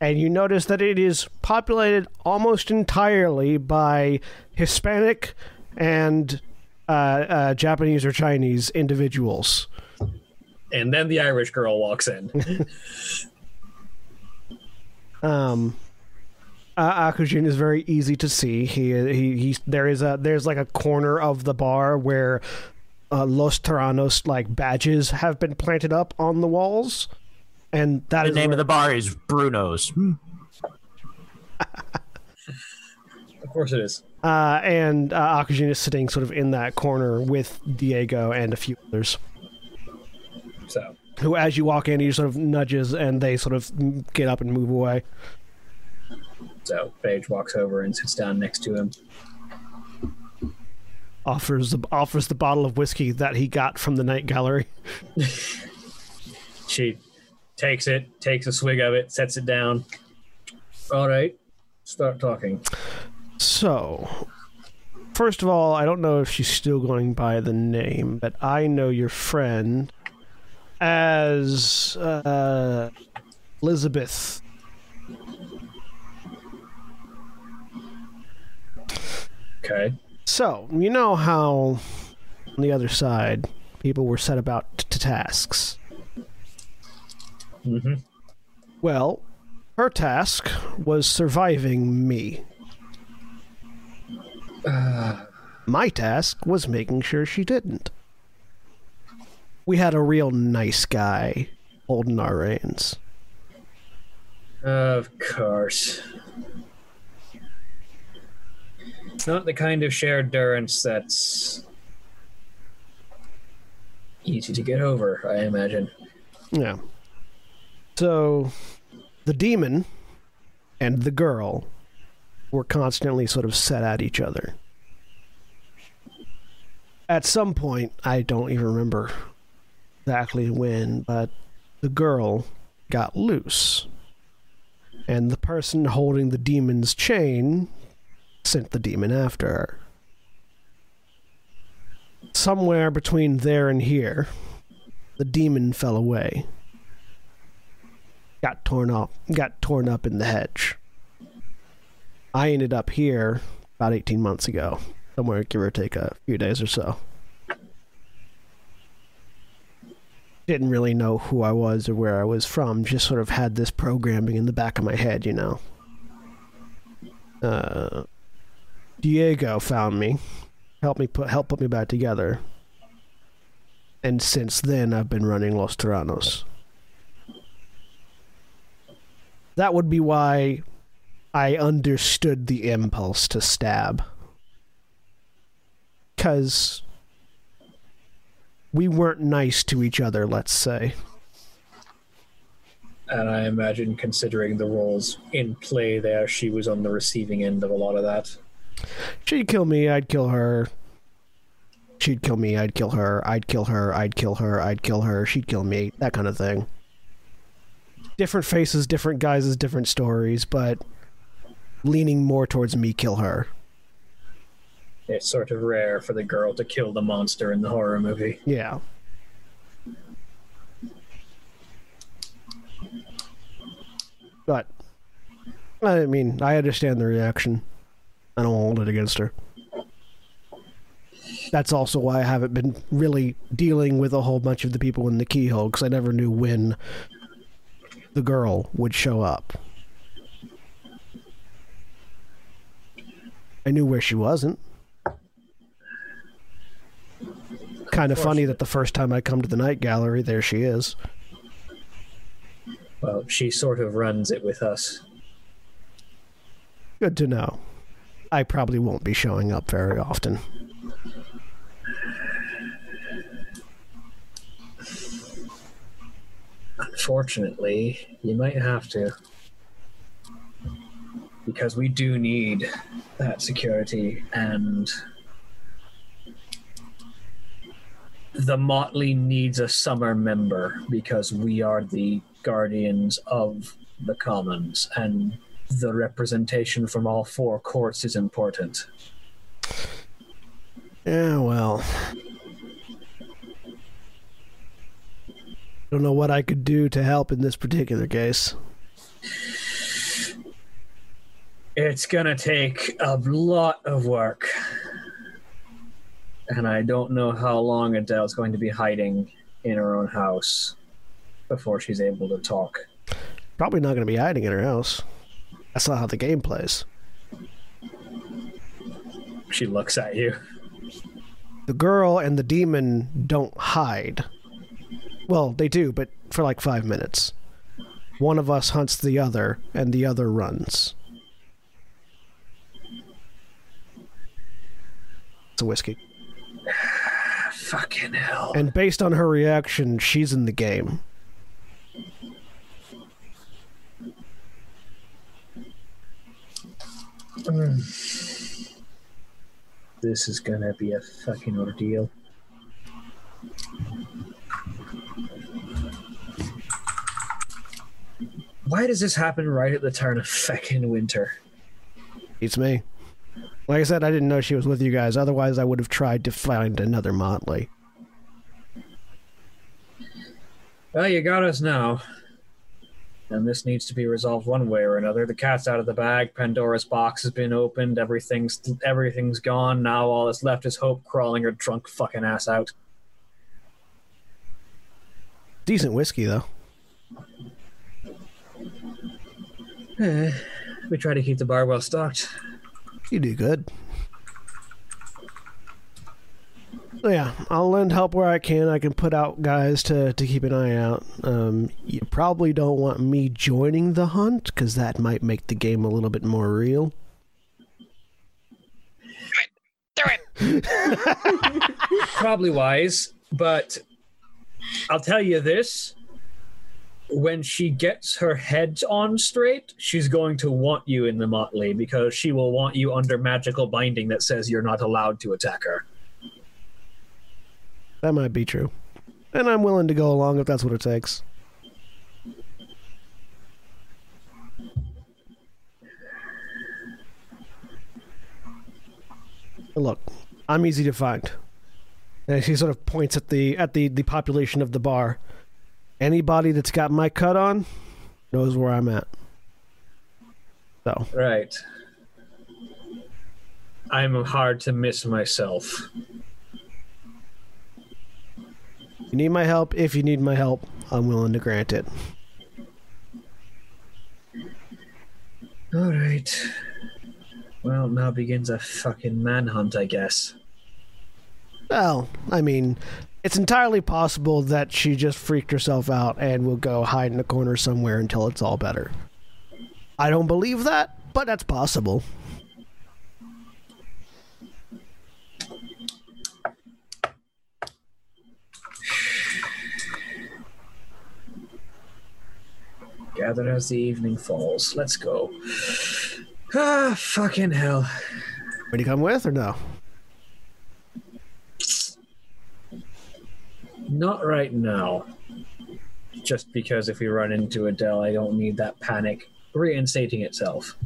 [0.00, 4.20] and you notice that it is populated almost entirely by
[4.54, 5.34] Hispanic
[5.76, 6.40] and
[6.88, 9.68] uh, uh, Japanese or Chinese individuals.
[10.72, 12.66] And then the Irish girl walks in.
[15.22, 15.76] Um,
[16.76, 18.66] uh, Akujin is very easy to see.
[18.66, 19.56] He he he.
[19.66, 22.40] There is a there's like a corner of the bar where
[23.10, 27.08] uh, Los Terranos like badges have been planted up on the walls,
[27.72, 29.88] and that The is name where- of the bar is Bruno's.
[29.90, 30.12] Hmm.
[33.42, 34.02] of course it is.
[34.22, 38.56] uh, and uh, Akujin is sitting sort of in that corner with Diego and a
[38.56, 39.18] few others.
[40.68, 44.28] So Who, as you walk in, he sort of nudges, and they sort of get
[44.28, 45.02] up and move away.
[46.64, 48.90] so Phage walks over and sits down next to him.
[51.24, 54.66] Offers the offers the bottle of whiskey that he got from the night gallery.
[56.68, 56.98] She
[57.56, 59.84] takes it, takes a swig of it, sets it down.
[60.92, 61.36] All right,
[61.84, 62.60] start talking.
[63.38, 64.28] So,
[65.14, 68.66] first of all, I don't know if she's still going by the name, but I
[68.66, 69.92] know your friend
[70.80, 72.90] as uh,
[73.62, 74.42] Elizabeth.
[79.64, 79.94] Okay.
[80.24, 81.80] So, you know how
[82.56, 83.48] on the other side
[83.80, 85.78] people were set about t- to tasks.
[87.66, 87.94] Mm-hmm.
[88.80, 89.20] Well,
[89.76, 90.48] her task
[90.78, 92.44] was surviving me.
[95.66, 97.90] My task was making sure she didn't.
[99.64, 101.48] We had a real nice guy
[101.88, 102.96] holding our reins.
[104.62, 106.00] Of course.
[109.12, 111.64] It's not the kind of shared durance that's
[114.24, 115.90] easy to get over, I imagine.
[116.52, 116.76] Yeah.
[117.98, 118.52] So,
[119.24, 119.86] the demon
[120.78, 121.66] and the girl
[122.50, 124.54] were constantly sort of set at each other.
[127.08, 129.12] At some point, I don't even remember
[130.02, 131.30] exactly when, but
[131.80, 132.44] the girl
[132.90, 133.86] got loose.
[135.08, 137.68] And the person holding the demon's chain
[138.44, 139.78] sent the demon after her.
[142.34, 144.28] Somewhere between there and here,
[145.16, 146.44] the demon fell away
[148.42, 150.76] got torn up got torn up in the hedge.
[152.34, 153.40] I ended up here
[153.78, 154.78] about 18 months ago,
[155.14, 156.98] somewhere give or take a few days or so.
[160.46, 163.56] Didn't really know who I was or where I was from, just sort of had
[163.56, 165.58] this programming in the back of my head, you know.
[167.42, 168.04] Uh,
[169.00, 170.18] Diego found me,
[170.82, 172.40] helped me put help put me back together.
[174.02, 176.44] And since then I've been running Los Terranos.
[179.56, 180.62] That would be why
[181.34, 184.02] I understood the impulse to stab.
[186.14, 186.82] Because
[188.72, 190.94] we weren't nice to each other, let's say.
[193.08, 197.62] And I imagine, considering the roles in play there, she was on the receiving end
[197.62, 198.36] of a lot of that.
[199.24, 200.68] She'd kill me, I'd kill her.
[201.98, 203.26] She'd kill me, I'd kill her.
[203.26, 205.24] I'd kill her, I'd kill her, I'd kill her.
[205.24, 206.66] She'd kill me, that kind of thing.
[208.16, 210.78] Different faces, different guises, different stories, but
[211.84, 213.48] leaning more towards me kill her.
[215.08, 218.40] It's sort of rare for the girl to kill the monster in the horror movie.
[218.44, 218.80] Yeah.
[224.46, 224.66] But
[225.82, 227.62] I mean, I understand the reaction.
[228.36, 229.32] I don't hold it against her.
[231.50, 235.08] That's also why I haven't been really dealing with a whole bunch of the people
[235.08, 236.76] in the keyhold because I never knew when
[238.16, 239.58] the girl would show up.
[243.66, 244.58] I knew where she wasn't.
[247.92, 250.62] Kind of funny that the first time I come to the night gallery, there she
[250.62, 250.96] is.
[253.02, 255.02] Well, she sort of runs it with us.
[256.98, 257.58] Good to know.
[258.32, 260.38] I probably won't be showing up very often.
[266.96, 269.12] Unfortunately, you might have to.
[271.44, 272.70] Because we do need
[273.18, 274.90] that security and
[278.32, 285.36] the Motley needs a summer member because we are the guardians of the commons and
[285.68, 288.86] the representation from all four courts is important.
[291.04, 291.84] Yeah, well.
[295.90, 298.54] Don't know what I could do to help in this particular case.
[301.76, 304.48] It's gonna take a lot of work.
[306.48, 309.30] And I don't know how long Adele's going to be hiding
[309.64, 310.76] in her own house
[311.48, 312.78] before she's able to talk.
[313.56, 315.02] Probably not going to be hiding in her house.
[315.74, 316.84] That's not how the game plays.
[319.50, 320.36] She looks at you.
[321.66, 324.24] The girl and the demon don't hide.
[325.28, 327.32] Well, they do, but for like five minutes.
[328.18, 330.94] One of us hunts the other, and the other runs.
[335.52, 335.98] It's a whiskey.
[337.52, 338.52] Fucking hell.
[338.54, 341.00] And based on her reaction, she's in the game.
[350.00, 352.10] This is gonna be a fucking ordeal.
[358.68, 361.32] Why does this happen right at the turn of fucking winter?
[362.40, 362.82] It's me.
[363.68, 365.16] Like I said, I didn't know she was with you guys.
[365.16, 367.68] Otherwise, I would have tried to find another Motley.
[370.92, 372.00] Well, you got us now.
[373.28, 375.26] And this needs to be resolved one way or another.
[375.26, 376.34] The cat's out of the bag.
[376.34, 377.98] Pandora's box has been opened.
[377.98, 379.82] Everything's everything's gone.
[379.82, 382.70] Now all that's left is Hope crawling her drunk fucking ass out.
[385.64, 386.44] Decent whiskey, though.
[389.98, 390.30] Eh,
[390.90, 392.28] we try to keep the bar well stocked.
[393.10, 393.70] You do good.
[397.02, 398.68] So yeah, I'll lend help where I can.
[398.68, 401.04] I can put out guys to, to keep an eye out.
[401.22, 405.84] Um, you probably don't want me joining the hunt because that might make the game
[405.84, 406.92] a little bit more real.
[407.78, 407.86] Do
[410.40, 411.64] it, do it.
[412.16, 413.78] probably wise, but
[414.90, 415.94] I'll tell you this.
[417.08, 421.72] When she gets her head on straight, she's going to want you in the motley
[421.72, 425.62] because she will want you under magical binding that says you're not allowed to attack
[425.64, 425.86] her.
[428.00, 428.70] That might be true.
[429.32, 431.22] And I'm willing to go along if that's what it takes.
[439.74, 440.00] Look,
[440.48, 441.30] I'm easy to find.
[442.26, 445.18] And she sort of points at the at the, the population of the bar.
[446.00, 447.64] Anybody that's got my cut on
[448.32, 449.06] knows where I'm at.
[450.84, 451.54] So Right.
[453.90, 455.88] I'm hard to miss myself.
[458.36, 459.74] you need my help.
[459.74, 461.86] If you need my help, I'm willing to grant it.
[465.74, 466.50] All right.
[467.62, 470.34] Well, now begins a fucking manhunt, I guess.
[471.68, 472.76] Well, I mean,
[473.26, 477.24] it's entirely possible that she just freaked herself out and will go hide in a
[477.24, 478.92] corner somewhere until it's all better.
[479.98, 482.04] I don't believe that, but that's possible.
[493.16, 494.76] Gather as the evening falls.
[494.76, 495.32] Let's go.
[496.54, 497.90] Ah, fucking hell.
[498.70, 499.56] Would you come with or no?
[503.88, 505.06] Not right now.
[506.24, 510.76] Just because if we run into Adele, I don't need that panic reinstating itself.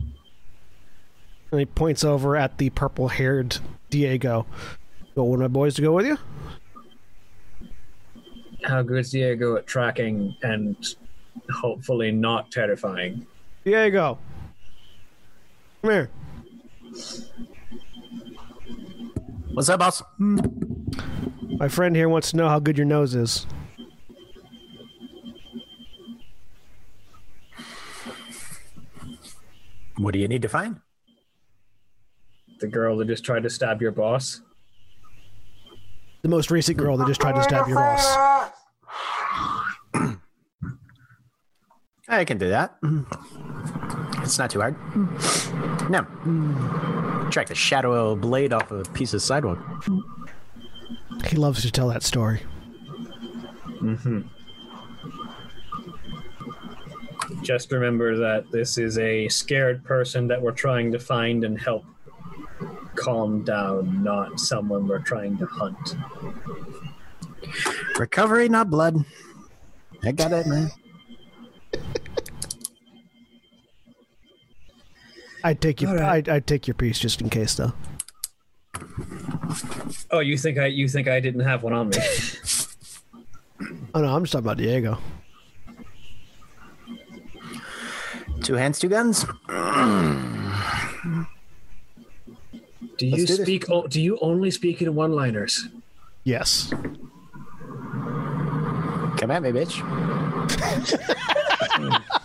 [1.51, 3.59] And he points over at the purple-haired
[3.91, 4.47] Diego.
[5.17, 6.19] You want one of my boys to go with you?
[8.63, 10.77] How good's Diego at tracking and
[11.51, 13.27] hopefully not terrifying?
[13.65, 14.19] Diego,
[15.83, 16.11] come here.
[19.53, 20.01] What's up, boss?
[20.19, 20.39] Hmm.
[21.59, 23.47] My friend here wants to know how good your nose is.
[29.97, 30.81] What do you need to find?
[32.61, 34.41] The girl that just tried to stab your boss?
[36.23, 38.51] The most recent girl that just tried to stab your boss.
[42.09, 42.79] I can do that.
[44.23, 44.77] It's not too hard.
[45.91, 46.07] No.
[47.33, 49.59] Track the shadow of a blade off a piece of sidewalk.
[51.27, 52.43] He loves to tell that story.
[53.81, 54.23] Mm-hmm.
[57.43, 61.85] Just remember that this is a scared person that we're trying to find and help
[62.97, 65.97] calm down, not someone we're trying to hunt.
[67.99, 69.05] Recovery, not blood.
[70.05, 70.71] I got it, man.
[75.43, 76.11] I'd take your All right.
[76.11, 77.73] I'd, I'd take your piece just in case though.
[80.11, 81.99] Oh, you think I you think I didn't have one on me?
[83.93, 84.99] Oh no, I'm just talking about Diego.
[88.43, 89.27] Two hands, two guns.
[92.97, 93.71] Do you Let's do speak?
[93.71, 95.69] Oh, do you only speak in one-liners?
[96.25, 96.69] Yes.
[99.17, 99.81] Come at me, bitch.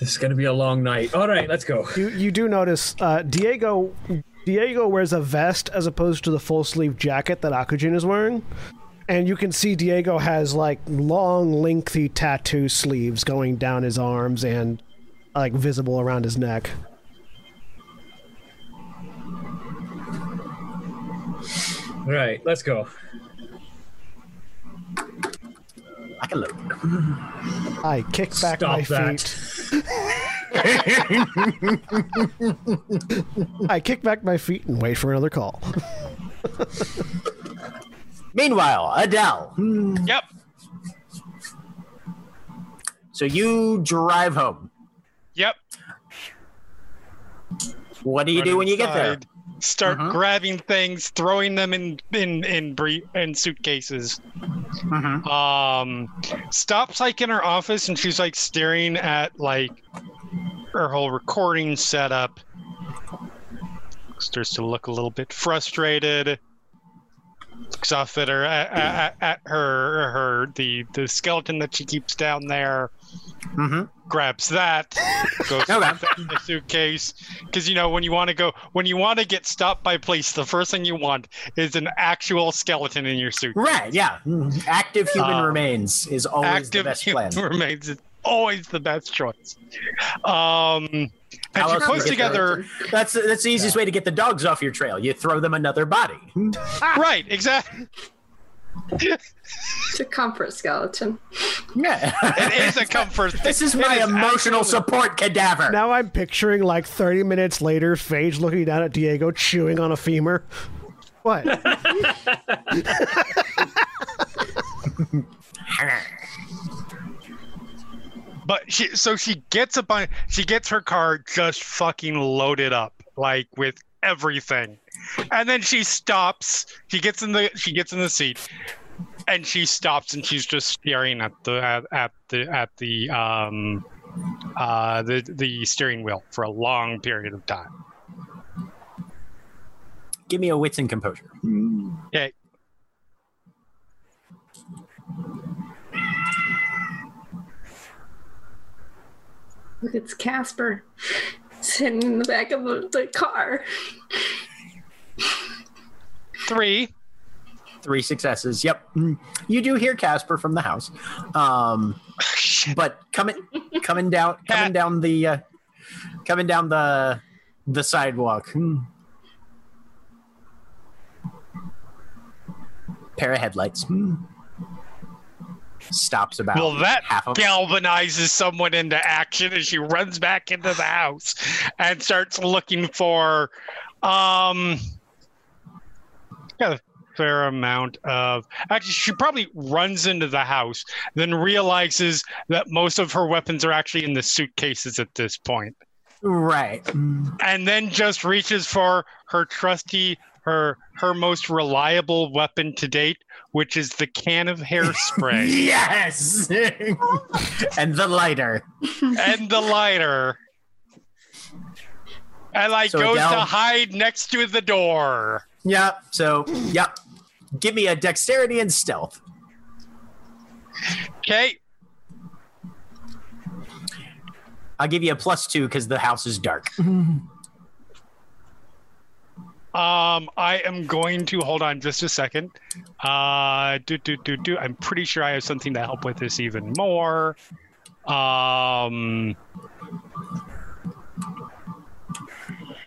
[0.00, 1.14] This is gonna be a long night.
[1.14, 1.88] All right, let's go.
[1.96, 3.94] You you do notice uh, Diego
[4.44, 8.44] Diego wears a vest as opposed to the full sleeve jacket that Akujin is wearing.
[9.08, 14.44] And you can see Diego has like long, lengthy tattoo sleeves going down his arms
[14.44, 14.82] and
[15.34, 16.70] like visible around his neck.
[22.06, 22.86] All right, let's go.
[26.24, 27.84] I can load.
[27.84, 29.20] I kick back Stop my that.
[29.20, 29.84] feet.
[33.68, 35.60] I kick back my feet and wait for another call.
[38.32, 39.52] Meanwhile, Adele.
[40.06, 40.24] Yep.
[43.12, 44.70] So you drive home.
[45.34, 45.56] Yep.
[48.02, 49.12] What do you do when you get there?
[49.14, 49.26] Inside,
[49.60, 50.10] Start Mhm.
[50.10, 54.20] grabbing things, throwing them in in in brief, in suitcases.
[54.40, 55.26] Mhm.
[55.26, 59.70] Um, stops like in her office, and she's like staring at like
[60.72, 62.40] her whole recording setup.
[64.18, 66.38] Starts to look a little bit frustrated.
[67.70, 72.14] Looks off at her at, at, at her her the the skeleton that she keeps
[72.14, 72.90] down there.
[73.54, 73.88] Mhm.
[74.08, 74.90] Grabs that,
[75.48, 75.78] goes Okay.
[75.80, 77.14] that in the suitcase.
[77.46, 79.96] Because you know when you want to go when you want to get stopped by
[79.96, 83.54] police, the first thing you want is an actual skeleton in your suit.
[83.56, 84.18] Right, yeah.
[84.66, 87.30] Active human Um, remains is always the best plan.
[87.36, 89.56] remains is always the best choice.
[90.24, 91.10] Um, and
[91.54, 94.72] she you puts together That's that's the easiest way to get the dogs off your
[94.72, 94.98] trail.
[94.98, 96.18] You throw them another body.
[96.96, 97.86] right, exactly.
[98.92, 101.18] It's a comfort skeleton.
[101.74, 102.12] Yeah.
[102.22, 103.32] It is a comfort.
[103.32, 103.40] thing.
[103.44, 105.70] this is It my emotional absolutely- support cadaver.
[105.70, 109.96] Now I'm picturing like 30 minutes later, Phage looking down at Diego, chewing on a
[109.96, 110.44] femur.
[111.22, 111.46] What?
[118.46, 120.10] But she, so she gets a bunch.
[120.28, 124.76] She gets her car just fucking loaded up, like with everything,
[125.30, 126.66] and then she stops.
[126.88, 127.50] She gets in the.
[127.54, 128.48] She gets in the seat,
[129.28, 133.84] and she stops, and she's just staring at the at, at the at the um
[134.56, 137.84] uh the the steering wheel for a long period of time.
[140.28, 141.30] Give me a wits and composure.
[142.06, 142.32] Okay.
[149.82, 150.82] Look, it's Casper
[151.60, 153.62] sitting in the back of the, the car.
[156.48, 156.88] Three.
[157.82, 158.64] Three successes.
[158.64, 158.94] Yep.
[158.96, 159.18] Mm.
[159.48, 160.90] You do hear Casper from the house.
[161.34, 162.00] Um,
[162.76, 163.36] but coming
[163.82, 165.38] coming down coming down the uh,
[166.24, 167.20] coming down the
[167.66, 168.50] the sidewalk.
[168.50, 168.78] Hmm.
[173.18, 173.84] Pair of headlights.
[173.84, 174.14] Hmm.
[175.90, 181.34] Stops about Well, that galvanizes someone into action as she runs back into the house
[181.78, 183.50] and starts looking for
[184.02, 184.78] um
[186.58, 186.80] got a
[187.16, 193.12] fair amount of actually she probably runs into the house then realizes that most of
[193.12, 195.76] her weapons are actually in the suitcases at this point
[196.22, 196.82] right.
[197.40, 203.18] And then just reaches for her trusty her her most reliable weapon to date
[203.52, 206.50] which is the can of hairspray Yes.
[207.78, 208.64] and the lighter.
[209.00, 210.36] and the lighter.
[212.52, 215.46] And like So goes to hide next to the door.
[215.64, 215.98] Yep.
[216.10, 216.86] So yeah.
[217.60, 219.20] Give me a dexterity and stealth.
[221.18, 221.58] Okay.
[224.78, 226.68] I'll give you a plus two because the house is dark.
[229.74, 232.52] Um, I am going to hold on just a second.
[233.02, 234.56] Uh, do do do do.
[234.56, 237.34] I'm pretty sure I have something to help with this even more.
[238.06, 239.34] Um,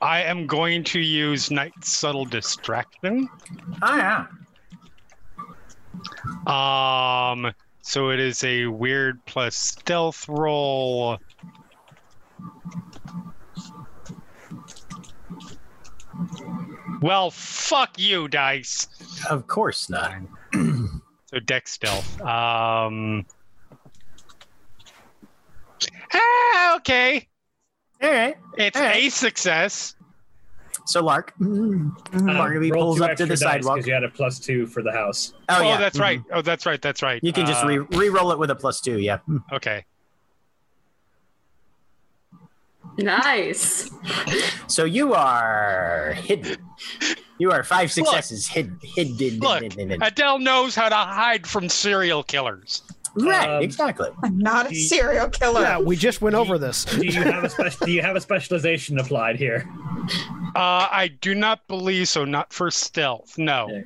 [0.01, 3.29] I am going to use night subtle distraction.
[3.81, 4.25] Oh yeah.
[6.45, 11.17] Um, so it is a weird plus stealth roll.
[17.01, 18.87] Well, fuck you, dice.
[19.29, 20.15] Of course not.
[20.53, 22.21] So deck stealth.
[22.21, 23.25] Um.
[26.13, 27.27] Ah, okay.
[28.01, 28.37] All right.
[28.57, 28.95] It's All right.
[29.05, 29.95] a success.
[30.85, 33.75] So Lark, Um, Barnaby pulls up to the sidewalk.
[33.77, 35.33] because you had a plus two for the house.
[35.49, 36.01] Oh, Oh, yeah, that's mhm.
[36.01, 36.21] right.
[36.31, 36.81] Oh, that's right.
[36.81, 37.21] That's right.
[37.23, 38.97] You can just Uh, re re-roll it with a plus two.
[38.99, 39.17] Yeah.
[39.27, 39.43] Mm.
[39.51, 39.85] Okay.
[42.97, 43.91] Nice.
[44.67, 46.57] So you are hidden.
[47.37, 48.79] You are five successes hidden.
[48.81, 49.39] Hidden.
[49.39, 50.01] Look, hidden, hidden.
[50.03, 52.81] Adele knows how to hide from serial killers.
[53.19, 53.49] Right.
[53.49, 54.09] Um, exactly.
[54.23, 55.61] I'm not a you- serial killer.
[55.61, 56.85] Yeah, we just went over this.
[56.85, 57.85] Do you have a special?
[57.85, 59.67] do you have a specialization applied here?
[60.55, 62.25] Uh, I do not believe so.
[62.25, 63.37] Not for stealth.
[63.37, 63.67] No.
[63.71, 63.81] Yeah.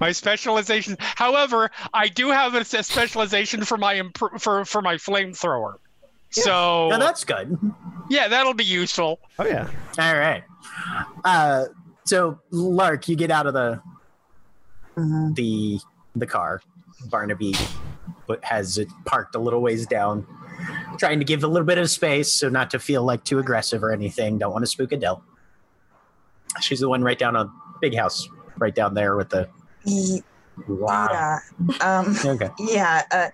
[0.00, 0.96] My specialization.
[1.00, 5.74] However, I do have a specialization for my impr- for for my flamethrower.
[6.30, 7.58] So No, that's good.
[8.08, 9.20] yeah, that'll be useful.
[9.38, 9.68] Oh yeah.
[9.98, 10.44] All right.
[11.24, 11.64] Uh,
[12.04, 13.80] so Lark, you get out of the
[14.96, 15.34] Mhm.
[15.34, 15.80] the
[16.16, 16.60] the car.
[17.10, 17.54] Barnaby
[18.32, 20.26] put, has it parked a little ways down,
[20.98, 23.82] trying to give a little bit of space so not to feel like too aggressive
[23.82, 24.38] or anything.
[24.38, 25.22] Don't want to spook Adele.
[26.60, 27.50] She's the one right down on
[27.80, 28.28] big house,
[28.58, 29.48] right down there with the.
[30.68, 31.08] Wow.
[31.10, 31.38] Yeah.
[31.80, 32.50] Um, Okay.
[32.58, 33.02] yeah.
[33.10, 33.28] Uh,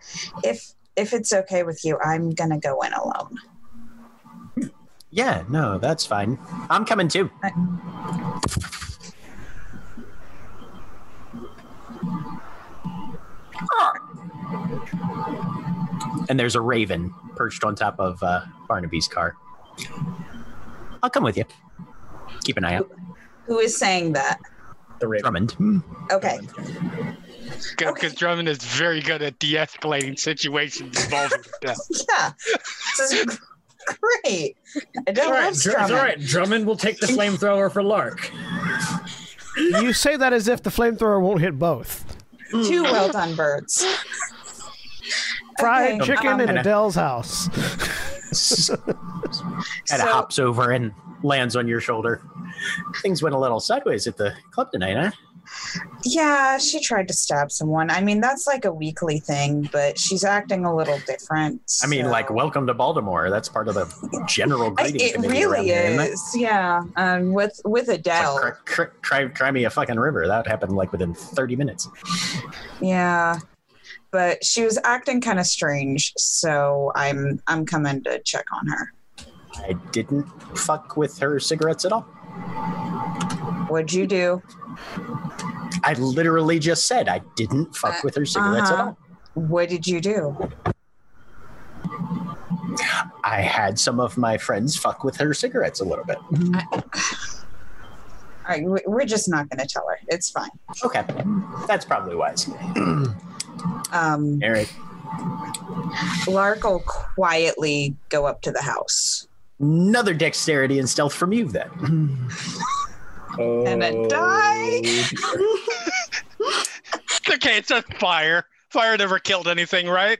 [0.45, 3.39] if if it's okay with you, I'm gonna go in alone.
[5.11, 5.45] Yeah.
[5.49, 6.39] No, that's fine.
[6.71, 7.31] I'm coming too.
[16.29, 19.35] And there's a raven perched on top of uh, Barnaby's car.
[21.03, 21.45] I'll come with you.
[22.45, 22.91] Keep an eye out.
[23.47, 24.41] Who is saying that?
[25.01, 25.23] The raven.
[25.47, 25.83] Drummond.
[26.11, 26.39] Okay.
[27.77, 28.09] Because Okay.
[28.11, 31.79] Drummond is very good at de-escalating situations involving death.
[32.09, 32.33] Yeah.
[32.99, 33.39] This is
[34.25, 34.57] great.
[35.07, 35.93] I don't All right, love it's all Drummond.
[35.95, 36.21] right.
[36.21, 38.31] Drummond will take the flamethrower for Lark.
[39.57, 42.05] You say that as if the flamethrower won't hit both.
[42.51, 43.85] Two well done birds.
[45.59, 47.49] Fried Okay, chicken um, in and a- Adele's house.
[48.69, 48.79] and
[49.31, 49.35] it
[49.87, 52.23] So- hops over and lands on your shoulder.
[53.03, 55.11] Things went a little sideways at the club tonight, huh?
[56.05, 57.91] Yeah, she tried to stab someone.
[57.91, 61.63] I mean, that's like a weekly thing, but she's acting a little different.
[61.83, 63.31] I mean, like, welcome to Baltimore.
[63.31, 66.11] That's part of the general I- greeting it really here, isn't it?
[66.13, 66.37] is.
[66.37, 68.35] Yeah, um, with with It's Adele.
[68.43, 70.27] like, cr- cr- try, try me a fucking river.
[70.27, 71.89] That happened like within 30 minutes.
[72.83, 73.39] Yeah,
[74.11, 78.93] but she was acting kind of strange, so I'm I'm coming to check on her.
[79.57, 80.25] I didn't
[80.57, 82.03] fuck with her cigarettes at all.
[83.69, 84.43] What'd you do?
[85.85, 88.89] I literally just said I didn't fuck with her cigarettes at Uh-huh.
[88.89, 88.99] all.
[89.35, 90.37] What did you do?
[93.25, 96.19] I had some of my friends fuck with her cigarettes a little bit.
[96.33, 96.83] All
[98.49, 99.99] right, we- we're just not going to tell her.
[100.09, 100.51] It's fine.
[100.85, 101.05] Okay,
[101.67, 102.49] that's probably wise.
[103.93, 104.69] Um, Eric,
[106.27, 109.27] Lark will quietly go up to the house.
[109.61, 112.29] another dexterity and stealth from you then.
[113.41, 114.79] Oh, And a die.
[117.31, 118.47] okay, it's just fire.
[118.71, 120.19] Fire never killed anything, right?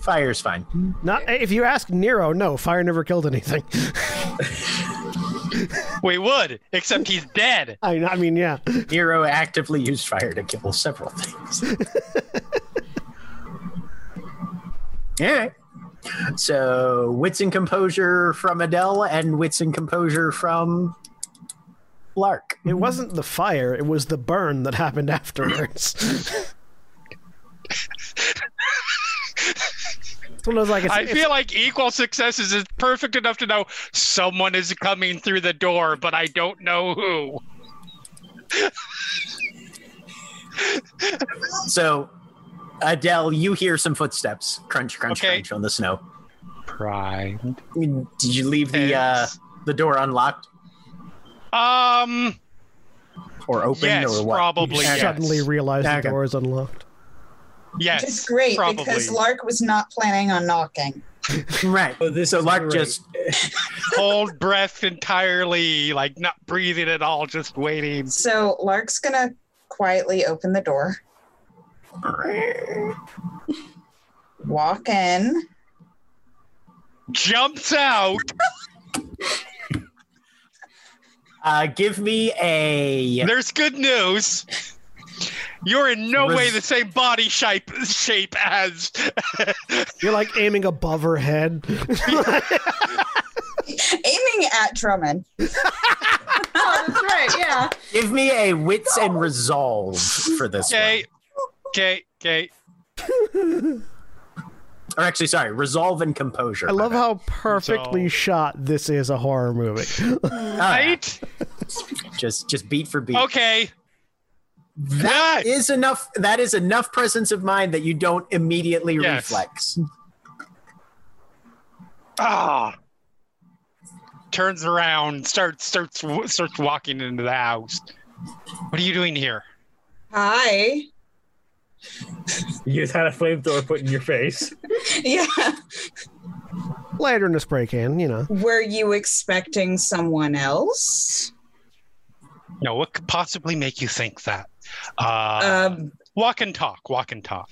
[0.00, 0.64] Fire's fine.
[1.02, 3.62] Not if you ask Nero, no, fire never killed anything.
[6.02, 7.76] We would, except he's dead.
[7.82, 8.58] I, I mean, yeah.
[8.90, 11.76] Nero actively used fire to kill several things.
[15.20, 15.52] All right.
[16.36, 20.96] So, wits and composure from Adele and wits and composure from
[22.16, 22.58] Lark.
[22.64, 26.44] It wasn't the fire; it was the burn that happened afterwards.
[30.44, 34.54] One of those like I feel like equal successes is perfect enough to know someone
[34.54, 37.38] is coming through the door, but I don't know who.
[41.66, 42.08] So,
[42.82, 45.36] Adele, you hear some footsteps crunch, crunch, Okay.
[45.36, 46.00] crunch on the snow.
[46.66, 47.38] Pride.
[47.74, 49.26] Did you leave the uh,
[49.66, 50.46] the door unlocked
[51.52, 52.38] Um.
[53.48, 54.36] or open Yes, or what?
[54.36, 54.76] probably.
[54.76, 55.00] you yes.
[55.00, 56.84] suddenly realize the door is unlocked.
[57.78, 58.02] Yes.
[58.02, 58.84] Which is great probably.
[58.84, 61.02] because Lark was not planning on knocking.
[61.62, 61.94] Right.
[62.00, 62.72] Oh, this so is Lark great.
[62.72, 63.02] just
[63.94, 68.06] hold breath entirely, like not breathing at all, just waiting.
[68.08, 69.30] So Lark's gonna
[69.68, 70.96] quietly open the door,
[74.46, 75.42] walk in.
[77.12, 78.18] Jumps out.
[81.42, 84.46] uh, give me a There's good news.
[85.64, 88.92] You're in no Res- way the same body shape shape as
[90.02, 91.64] You're like aiming above her head.
[93.68, 95.24] Aiming at Drummond.
[96.62, 97.28] Oh, that's right.
[97.38, 97.70] Yeah.
[97.92, 99.98] give me a wits and resolve
[100.36, 101.04] for this Okay.
[101.04, 101.04] Okay,
[101.70, 102.02] okay.
[102.20, 102.52] Kate.
[104.98, 106.68] Or actually, sorry, resolve and composure.
[106.68, 106.98] I love bad.
[106.98, 109.86] how perfectly So- shot this is a horror movie.
[110.24, 111.20] Ah, Right?
[112.18, 113.16] just just beat for beat.
[113.16, 113.70] Okay.
[114.76, 116.08] That is enough.
[116.16, 119.30] That is enough presence of mind that you don't immediately Yes.
[119.30, 119.78] reflex.
[122.18, 122.74] Ah.
[124.32, 127.80] Turns around, starts starts starts walking into the house.
[128.70, 129.44] What are you doing here?
[130.12, 130.82] Hi.
[132.64, 134.52] You just had a flamethrower put in your face.
[135.04, 135.26] Yeah.
[136.98, 138.26] Lighter in the spray can, you know.
[138.28, 141.32] Were you expecting someone else?
[142.62, 144.48] No, what could possibly make you think that?
[144.98, 145.92] Uh, Um.
[146.16, 146.88] walk and talk.
[146.90, 147.48] Walk and talk.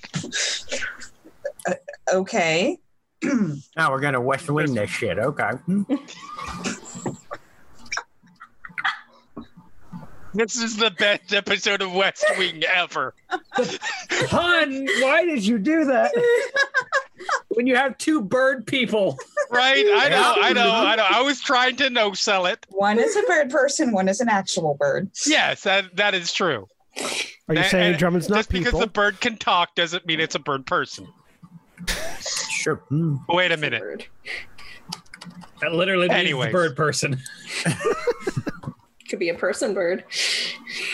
[2.13, 2.79] Okay.
[3.77, 5.19] Now we're gonna west wing this shit.
[5.19, 5.51] Okay.
[10.35, 13.15] This is the best episode of West Wing ever.
[13.31, 16.13] Hun, why did you do that?
[17.49, 19.19] when you have two bird people.
[19.51, 19.85] Right?
[19.95, 21.07] I know, I know, I know.
[21.09, 22.65] I was trying to no sell it.
[22.71, 25.11] One is a bird person, one is an actual bird.
[25.27, 26.69] Yes, that that is true.
[27.49, 30.21] Are you And- saying and Drummond's not just because the bird can talk doesn't mean
[30.21, 31.09] it's a bird person.
[32.51, 32.77] Sure.
[32.77, 33.17] Hmm.
[33.29, 33.81] Wait a minute.
[33.81, 34.07] Bird.
[35.63, 36.53] That literally means Anyways.
[36.53, 37.19] bird person.
[39.09, 40.05] Could be a person bird.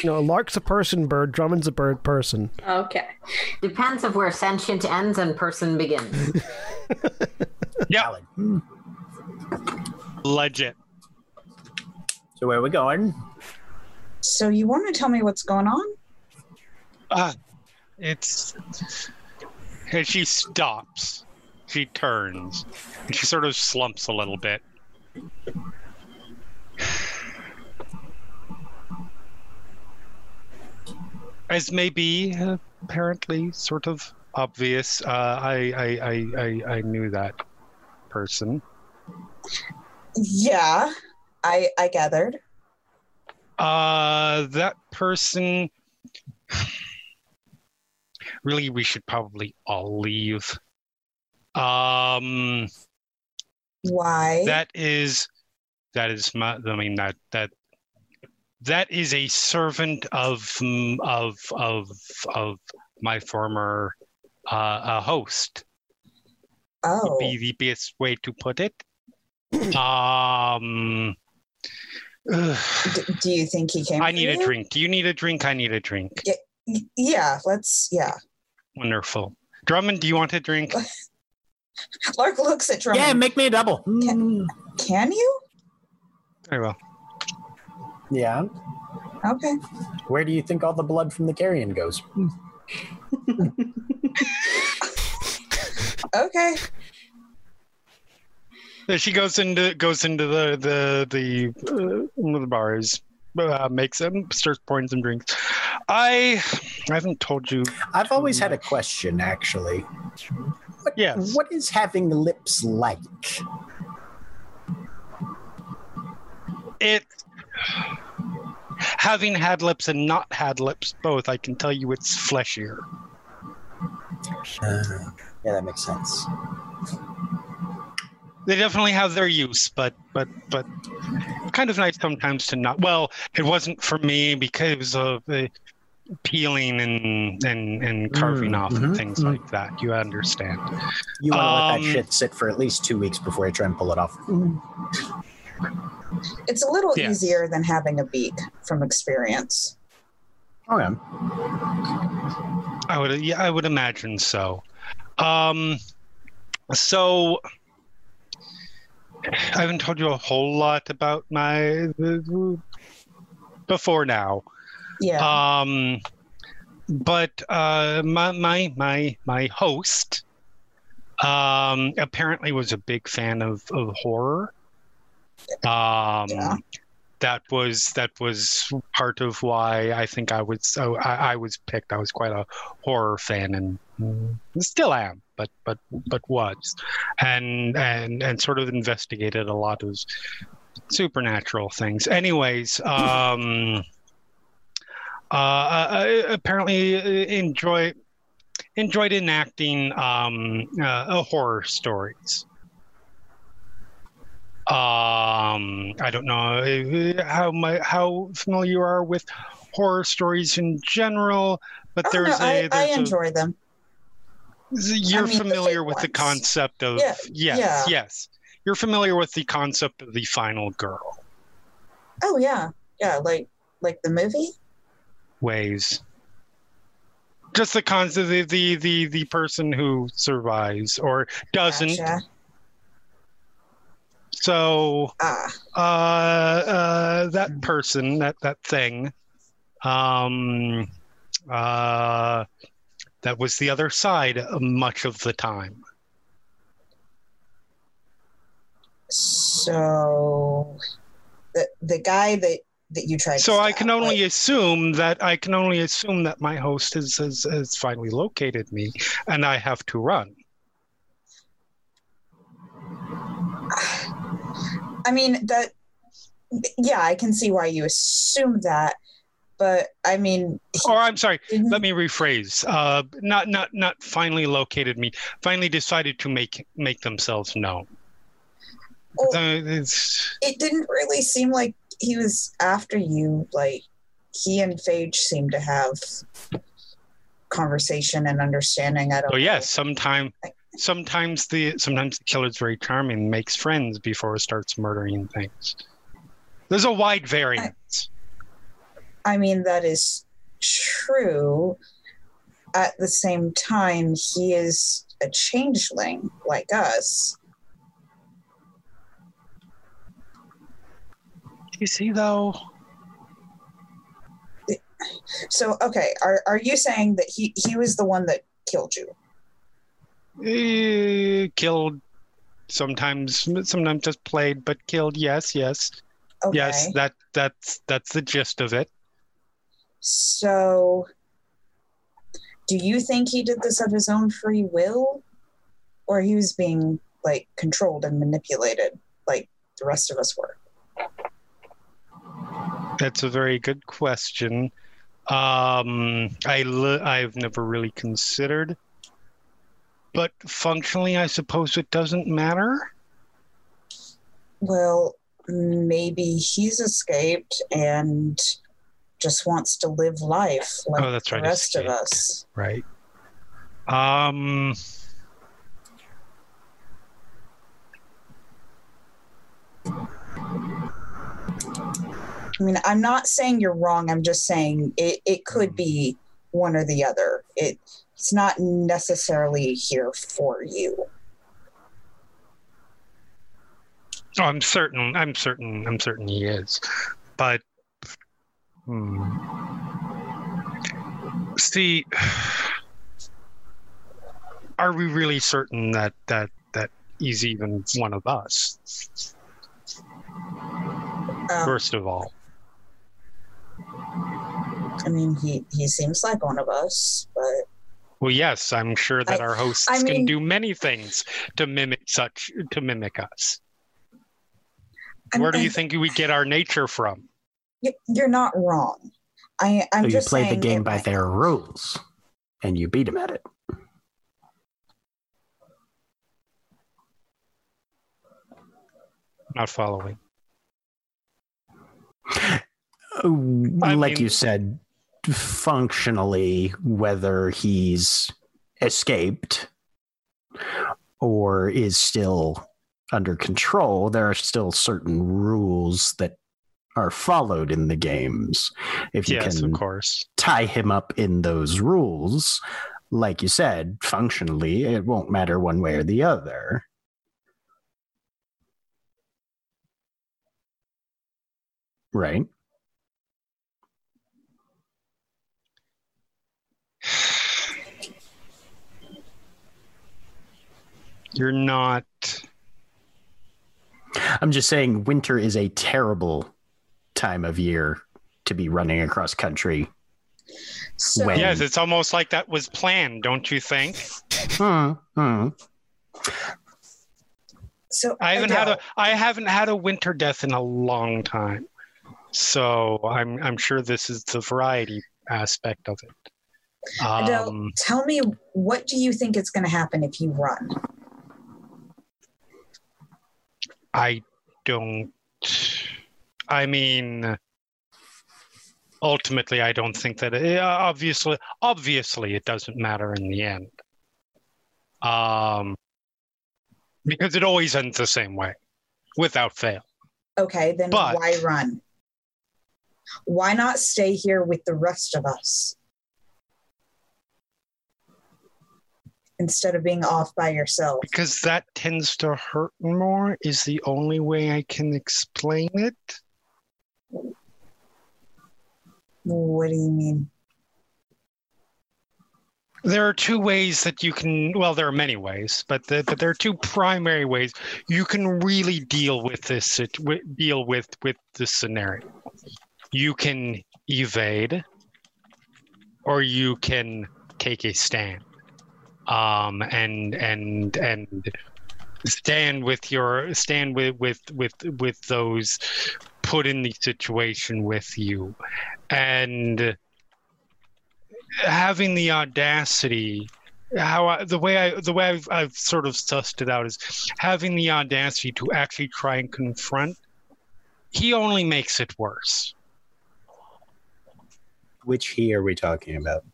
[0.04, 2.50] No, Lark's a person bird, Drummond's a bird person.
[2.66, 3.08] Okay.
[3.60, 6.32] Depends of where sentient ends and person begins.
[7.88, 8.62] Yeah, Valid.
[10.24, 10.76] Legit.
[12.36, 13.12] So where are we going?
[14.20, 15.84] So you want to tell me what's going on?
[17.10, 17.34] Ah,
[17.98, 18.54] it's.
[19.92, 21.26] And she stops.
[21.66, 22.64] She turns.
[23.10, 24.62] She sort of slumps a little bit.
[31.54, 32.34] As may be
[32.82, 37.36] apparently sort of obvious, uh, I, I, I, I, I knew that
[38.10, 38.60] person.
[40.16, 40.92] Yeah,
[41.44, 42.40] I I gathered.
[43.56, 45.70] Uh, that person.
[48.42, 50.58] Really, we should probably all leave.
[51.54, 52.66] Um,
[53.82, 54.42] Why?
[54.46, 55.28] that is,
[55.92, 56.58] that is my.
[56.66, 57.52] I mean that that
[58.64, 61.88] that is a servant of mm, of of
[62.34, 62.58] of
[63.00, 63.92] my former
[64.50, 65.64] uh, uh host.
[66.84, 68.74] oh, Be the best way to put it.
[69.76, 71.14] Um.
[72.32, 72.58] ugh.
[72.94, 74.02] D- do you think he came?
[74.02, 74.70] I for need a drink.
[74.70, 75.44] Do you need a drink?
[75.44, 76.12] I need a drink.
[76.66, 77.88] Y- Yeah, let's.
[77.92, 78.14] Yeah.
[78.76, 79.36] Wonderful.
[79.66, 80.74] Drummond, do you want a drink?
[82.18, 83.06] Lark looks at Drummond.
[83.06, 83.78] Yeah, make me a double.
[83.78, 84.44] Hmm.
[84.78, 85.40] Can you?
[86.48, 86.76] Very well.
[88.14, 88.44] Yeah.
[89.24, 89.54] Okay.
[90.08, 92.02] Where do you think all the blood from the carrion goes?
[96.14, 96.54] Okay.
[98.96, 103.00] She goes into goes into the the the uh, one of the bars.
[103.38, 105.34] uh, makes them stirs pouring some drinks.
[105.88, 106.42] I
[106.90, 107.64] I haven't told you.
[107.94, 109.80] I've always had a question, actually.
[109.80, 111.34] What, Yes.
[111.34, 112.98] What is having lips like?
[116.80, 117.06] It
[118.98, 122.78] having had lips and not had lips both, I can tell you it's fleshier.
[124.62, 124.82] Uh,
[125.44, 126.24] yeah, that makes sense.
[128.46, 130.66] They definitely have their use, but but but
[131.52, 132.80] kind of nice sometimes to not.
[132.80, 135.50] Well, it wasn't for me because of the
[136.24, 139.24] peeling and and and carving Mm, off mhm, and things mhm.
[139.24, 139.72] like that.
[139.80, 140.60] You understand?
[141.20, 143.52] You want to let Um, that shit sit for at least two weeks before you
[143.52, 144.14] try and pull it off.
[146.46, 147.22] It's a little Yes.
[147.22, 148.34] easier than having a beak
[148.66, 149.76] from experience.
[150.70, 150.88] Okay.
[152.88, 154.62] I would yeah, I would imagine so.
[155.18, 155.76] Um
[156.72, 157.38] so
[159.26, 161.88] I haven't told you a whole lot about my
[163.66, 164.42] before now.
[165.00, 165.20] Yeah.
[165.60, 166.00] Um
[166.88, 170.24] but uh my my my my host
[171.22, 174.53] um apparently was a big fan of of horror.
[175.64, 176.56] Um Yeah.
[177.20, 181.58] that was that was part of why I think I was so I, I was
[181.66, 181.92] picked.
[181.92, 182.44] I was quite a
[182.82, 183.78] horror fan and
[184.58, 186.74] still am, but but but was,
[187.20, 189.96] and and and sort of investigated a lot of
[190.90, 192.06] supernatural things.
[192.06, 193.82] Anyways, um,
[195.30, 197.00] uh, I apparently uh,
[197.32, 197.92] enjoy
[198.76, 202.46] enjoyed enacting um, uh, horror stories.
[204.66, 209.24] Um, I don't know how my how familiar you are with
[209.74, 211.60] horror stories in general,
[211.94, 213.54] but Oh, there's no, a I, I there's a- enjoy them.
[214.70, 217.84] you're mean, familiar fake with the concept of Yeah, yes, yeah.
[217.88, 218.28] yes.
[218.64, 221.18] You're familiar with the concept of the final girl
[222.22, 222.70] Oh yeah,
[223.00, 223.48] yeah, like
[223.82, 224.48] like the movie.
[225.42, 226.02] ways.
[227.54, 231.98] Just the concept the the the, the person who survives or doesn't.
[231.98, 232.22] Gotcha.
[234.42, 239.12] So Ah, uh, uh, that person, that that thing,
[239.84, 240.86] um,
[241.48, 242.44] uh,
[243.22, 245.82] that was the other side much of the time.
[249.10, 250.78] so
[251.54, 252.58] the the guy that
[252.90, 253.36] that you tried.
[253.36, 256.56] to So I stab, can only like- assume that I can only assume that my
[256.56, 258.92] host has, has has finally located me,
[259.28, 260.34] and I have to run.
[265.06, 265.72] I mean that.
[266.78, 268.94] Yeah, I can see why you assume that,
[269.58, 272.64] but I mean, Or I'm sorry, didn't- let me rephrase.
[272.66, 275.10] Uh, not not not finally located me.
[275.42, 277.86] Finally decided to make make themselves known.
[279.16, 283.48] Well, it's- it didn't really seem like he was after you.
[283.52, 283.82] Like
[284.32, 285.92] he and Phage seemed to have
[287.48, 289.12] conversation and understanding.
[289.12, 289.34] I don't.
[289.34, 290.32] Oh yes, sometime
[290.76, 295.76] sometimes the sometimes the killer's very charming, makes friends before it starts murdering things.
[296.68, 298.10] There's a wide variance.
[299.24, 300.24] I mean that is
[300.60, 301.76] true.
[302.74, 307.36] At the same time, he is a changeling like us.
[311.78, 312.54] You see though,
[315.50, 319.08] So okay, are are you saying that he he was the one that killed you?
[320.42, 322.00] Eh, killed
[322.68, 325.90] sometimes sometimes just played but killed yes yes
[326.44, 326.56] Okay.
[326.56, 328.88] yes that that's that's the gist of it
[330.00, 331.06] So,
[332.68, 335.22] do you think he did this of his own free will,
[336.06, 339.48] or he was being like controlled and manipulated, like
[339.78, 340.56] the rest of us were?
[342.98, 344.70] that's a very good question
[345.30, 348.76] um I I've never really considered
[350.14, 352.90] but functionally i suppose it doesn't matter
[354.60, 355.16] Well,
[355.46, 358.38] maybe he's escaped and
[359.20, 362.46] just wants to live life like Oh, that's the right, rest of us.
[362.54, 362.84] right
[363.88, 364.72] um
[369.86, 370.06] I
[372.62, 374.10] mean, I'm not saying you're wrong.
[374.10, 376.16] I'm just saying it, it could be
[376.52, 377.42] one or the other.
[377.56, 377.78] It
[378.14, 381.06] it's not necessarily here for you.
[384.38, 385.14] Oh, I'm certain.
[385.16, 385.86] I'm certain.
[385.86, 386.80] I'm certain he is.
[387.36, 387.62] But
[388.84, 389.30] hmm.
[391.56, 392.04] see,
[394.78, 398.78] are we really certain that that that he's even one of us?
[401.16, 402.32] Um, First of all,
[403.78, 407.68] I mean, he he seems like one of us, but
[408.24, 411.24] Well, yes, I'm sure that I- our hosts I can do many things
[411.58, 413.60] to mimic such to mimic us.
[415.34, 417.28] I'm- Where do you I'm- think we get our nature from?
[418.08, 419.12] you're not wrong.
[419.60, 421.98] I I'm So you just play the game by their rules,
[422.62, 423.42] and you beat them at it.
[429.54, 430.18] Not following.
[433.22, 434.78] Oh, like mean- you said,
[435.26, 438.30] functionally, whether he's
[438.80, 439.68] escaped
[441.20, 442.66] or is still
[443.12, 446.36] under control, there are still certain rules that
[446.96, 448.70] are followed in the games.
[449.12, 450.24] If you Yes, can of course.
[450.36, 452.60] tie him up in those rules,
[453.10, 456.84] like you said, functionally, it won't matter one way or the other.
[462.12, 462.46] Right?
[471.34, 472.04] You're not.
[474.40, 476.48] I'm just saying, winter is a terrible
[477.14, 477.98] time of year
[478.44, 479.88] to be running across country.
[480.96, 483.96] So, When- Yes, it's almost like that was planned, don't you think?
[484.52, 485.48] Hmm, hmm.
[487.90, 491.22] so I haven't had a Adele, I haven't had a winter death in a long
[491.22, 491.66] time.
[492.30, 496.10] So I'm I'm sure this is the variety aspect of it.
[497.00, 498.20] Adele, Um, tell me
[498.52, 500.68] what do you think is going to happen if you run?
[503.94, 504.22] I
[504.64, 505.12] don't.
[506.48, 507.38] I mean,
[509.00, 510.34] ultimately, I don't think that.
[510.34, 513.70] It, obviously, obviously, it doesn't matter in the end.
[515.00, 515.76] Um,
[517.04, 518.54] because it always ends the same way,
[519.16, 519.82] without fail.
[520.38, 521.80] Okay, then But- why run?
[523.26, 525.76] Why not stay here with the rest of us
[529.38, 531.00] instead of being off by yourself?
[531.02, 533.36] Because that tends to hurt more.
[533.42, 535.94] Is the only way I can explain it.
[539.24, 540.30] What do you mean?
[542.86, 544.52] There are two ways that you can.
[544.52, 547.54] Well, there are many ways, but the, but there are two primary ways
[547.88, 549.80] you can really deal with this.
[550.36, 552.06] Deal with with this scenario.
[552.92, 554.62] You can evade,
[556.04, 557.06] or you can
[557.38, 558.22] take a stand,
[559.08, 561.26] um, and and and
[562.06, 565.58] stand with your stand with with with with those
[566.22, 568.34] put in the situation with you,
[568.90, 569.76] and
[571.38, 573.30] having the audacity
[573.76, 576.78] how I, the way I the way I've, I've sort of sussed it out is
[577.18, 579.96] having the audacity to actually try and confront
[580.90, 582.54] he only makes it worse
[584.84, 586.24] Which he are we talking about?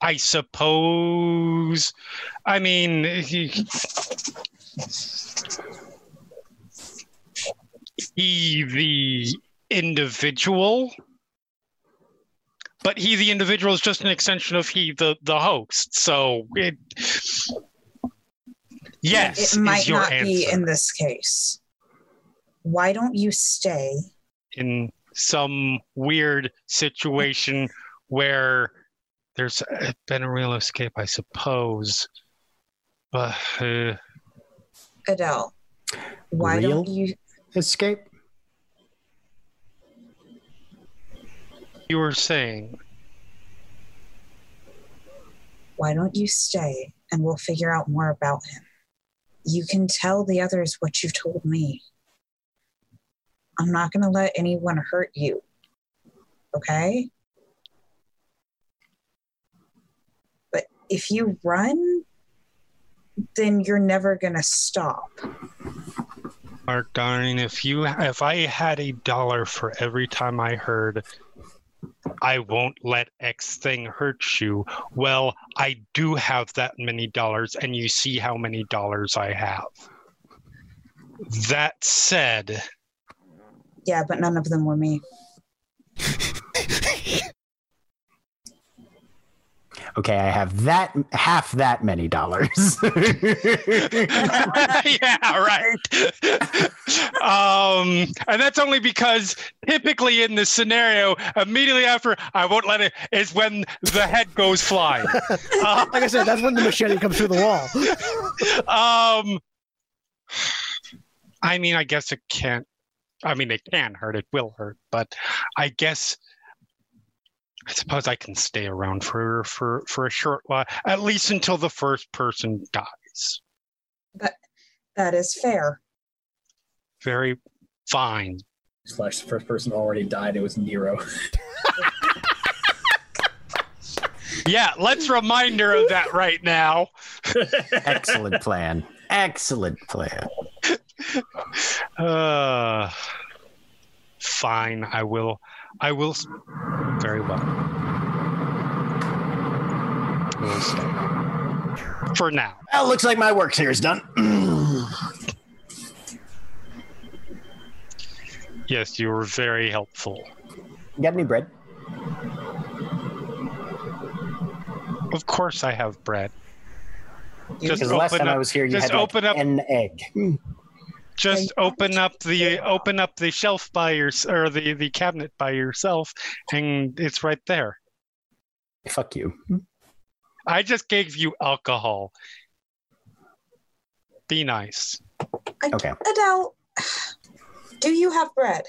[0.00, 1.92] I suppose
[2.44, 3.48] I mean he,
[8.14, 9.36] he the
[9.70, 10.92] individual
[12.82, 16.76] but he the individual is just an extension of he the the host so it
[19.00, 21.60] yes it might not answer be in this case.
[22.62, 23.94] Why don't you stay?
[24.56, 27.68] in some weird situation
[28.08, 28.72] where
[29.36, 32.08] there's uh, been a real escape i suppose
[33.12, 33.94] but uh,
[35.08, 35.54] Adele,
[36.30, 36.70] why Real?
[36.70, 37.14] don't you
[37.54, 38.00] Escape?
[41.88, 42.76] you were saying
[45.76, 48.62] why don't you stay and we'll figure out more about him?
[49.44, 51.82] You can tell the others what you've told me.
[53.58, 55.42] I'm not going to let anyone hurt you.
[56.54, 57.10] Okay?
[60.50, 62.04] But if you run,
[63.34, 65.10] then you're never going to stop.
[66.66, 71.04] Lark darling, if you if I had a dollar for every time I heard
[72.22, 74.64] I won't let X thing hurt you,
[74.94, 79.64] well, I do have that many dollars and you see how many dollars I have.
[81.48, 82.62] That said,
[83.86, 85.00] Yeah, but none of them were me.
[89.98, 92.48] Okay, I have that half that many dollars.
[92.82, 92.90] yeah,
[95.22, 95.78] right.
[97.22, 99.36] um, and that's only because
[99.66, 104.60] typically in this scenario, immediately after I won't let it is when the head goes
[104.60, 105.06] flying.
[105.62, 107.62] Uh, Like I said, that's when the machete comes through the wall.
[108.68, 109.38] um,
[111.42, 112.66] I mean, I guess it can't.
[113.24, 114.14] I mean, it can hurt.
[114.16, 114.76] It will hurt.
[114.90, 115.14] But
[115.56, 116.18] I guess
[117.66, 121.56] I suppose I can stay around for for for a short while, at least until
[121.56, 123.40] the first person dies.
[124.14, 124.34] That
[124.96, 125.80] That is fair.
[127.02, 127.38] Very
[127.88, 128.38] fine.
[128.84, 130.36] Slash the first person already died.
[130.36, 130.98] It was Nero.
[134.46, 136.88] Yeah, let's remind her of that right now.
[137.72, 138.86] Excellent plan.
[139.10, 140.28] Excellent plan.
[141.98, 142.90] Uh,
[144.20, 144.84] fine.
[144.84, 145.40] I will.
[145.80, 146.14] I will.
[147.00, 147.40] Very well.
[150.32, 152.14] I will stay.
[152.14, 152.56] For now.
[152.72, 154.02] Well, looks like my work here is done.
[158.68, 160.24] Yes, you were very helpful.
[161.00, 161.48] Got any bread?
[165.12, 166.32] Of course, I have bread.
[167.60, 169.60] Just Because last time I up- was here, you just had like open up- an
[169.68, 170.02] egg.
[171.16, 175.52] Just open up the open up the shelf by your or the the cabinet by
[175.52, 176.12] yourself,
[176.52, 177.78] and it's right there.
[178.88, 179.32] Fuck you.
[180.46, 182.12] I just gave you alcohol.
[184.28, 185.00] Be nice.
[185.64, 185.92] Okay.
[186.10, 186.54] Adele,
[187.80, 188.64] do you have bread?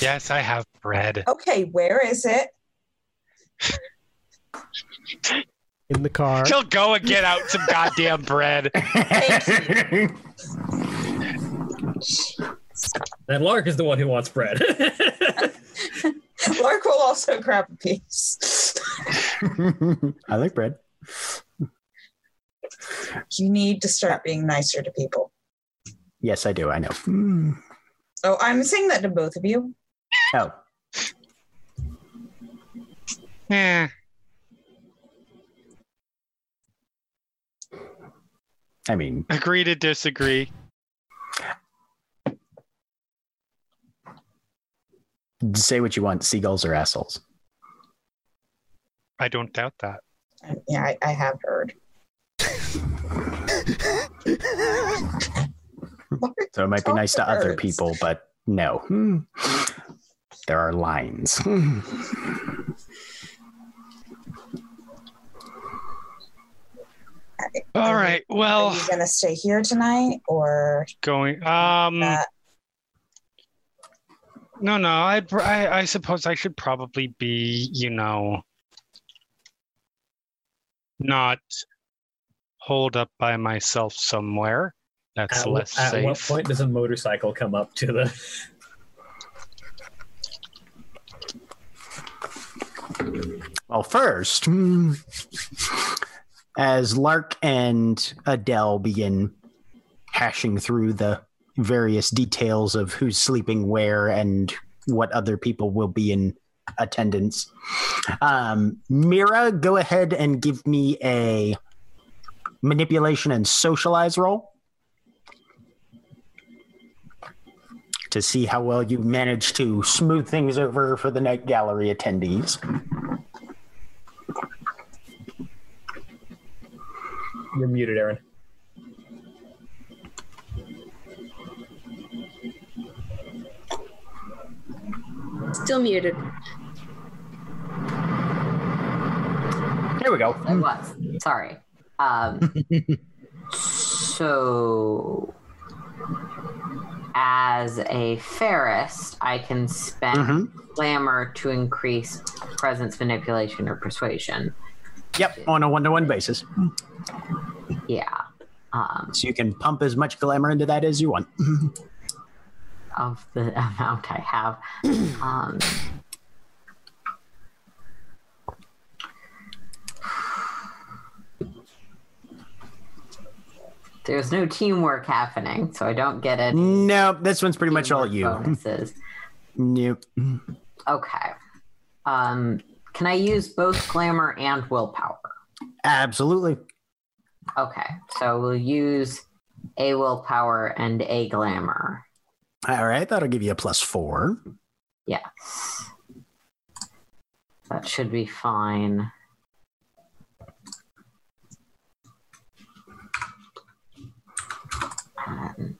[0.00, 1.24] Yes, I have bread.
[1.26, 2.48] Okay, where is it?
[5.88, 6.44] In the car.
[6.46, 8.70] She'll go and get out some goddamn bread.
[13.28, 14.60] and Lark is the one who wants bread.
[16.60, 18.74] Lark will also grab a piece.
[20.28, 20.76] I like bread.
[23.38, 25.32] You need to start being nicer to people.
[26.20, 26.70] Yes, I do.
[26.70, 27.54] I know.
[28.24, 29.74] Oh, I'm saying that to both of you.
[30.34, 30.50] Oh,
[33.48, 33.86] Eh,
[38.88, 40.50] I mean, agree to disagree.
[45.54, 46.24] Say what you want.
[46.24, 47.20] Seagulls are assholes.
[49.18, 50.00] I don't doubt that.
[50.68, 51.74] Yeah, I, I have heard.
[56.54, 58.78] So it might be nice to to other people, but no.
[58.88, 59.18] Hmm.
[60.46, 61.36] There are lines.
[61.38, 61.80] Hmm.
[67.74, 68.22] All right.
[68.30, 71.42] Are Well, you gonna stay here tonight, or going.
[71.44, 72.02] Um.
[74.60, 74.88] No, no.
[74.88, 78.42] I'd, I, I suppose I should probably be, you know,
[80.98, 81.38] not
[82.58, 84.74] holed up by myself somewhere.
[85.14, 86.04] That's at, less at safe.
[86.04, 88.20] what point does a motorcycle come up to the?
[93.68, 94.92] Well, first, hmm,
[96.56, 99.34] as Lark and Adele begin
[100.10, 101.22] hashing through the
[101.56, 104.54] various details of who's sleeping where and
[104.86, 106.36] what other people will be in
[106.78, 107.50] attendance,
[108.20, 111.56] um, Mira, go ahead and give me a
[112.62, 114.52] manipulation and socialize roll
[118.10, 122.58] to see how well you manage to smooth things over for the night gallery attendees.
[127.58, 128.18] You're muted, Erin.
[135.52, 136.14] Still muted.
[140.02, 140.36] Here we go.
[140.46, 140.94] I was.
[141.22, 141.56] Sorry.
[141.98, 142.52] Um,
[143.52, 145.34] so,
[147.14, 150.50] as a Fairest, I can spend Mhm.
[150.74, 152.22] glamour to increase
[152.58, 154.54] presence, manipulation, or persuasion.
[155.18, 156.44] Yep, on a one to one basis.
[157.88, 158.04] Yeah.
[158.72, 161.26] Um, So you can pump as much glamour into that as you want.
[162.96, 164.58] of the amount I have.
[165.22, 165.58] Um,
[174.04, 176.54] there's no teamwork happening, so I don't get it.
[176.54, 178.24] No, this one's pretty much all you.
[178.24, 178.94] Bonuses.
[179.56, 180.04] Nope.
[180.88, 181.30] Okay.
[182.04, 182.60] Um,
[182.92, 185.18] can I use both glamour and willpower?
[185.84, 186.56] Absolutely.
[187.58, 187.86] Okay,
[188.18, 189.22] so we'll use
[189.78, 192.05] a willpower and a glamour.
[192.68, 194.38] All right, that'll give you a plus four.
[195.06, 195.20] Yeah.
[197.70, 199.12] That should be fine.
[205.28, 205.76] And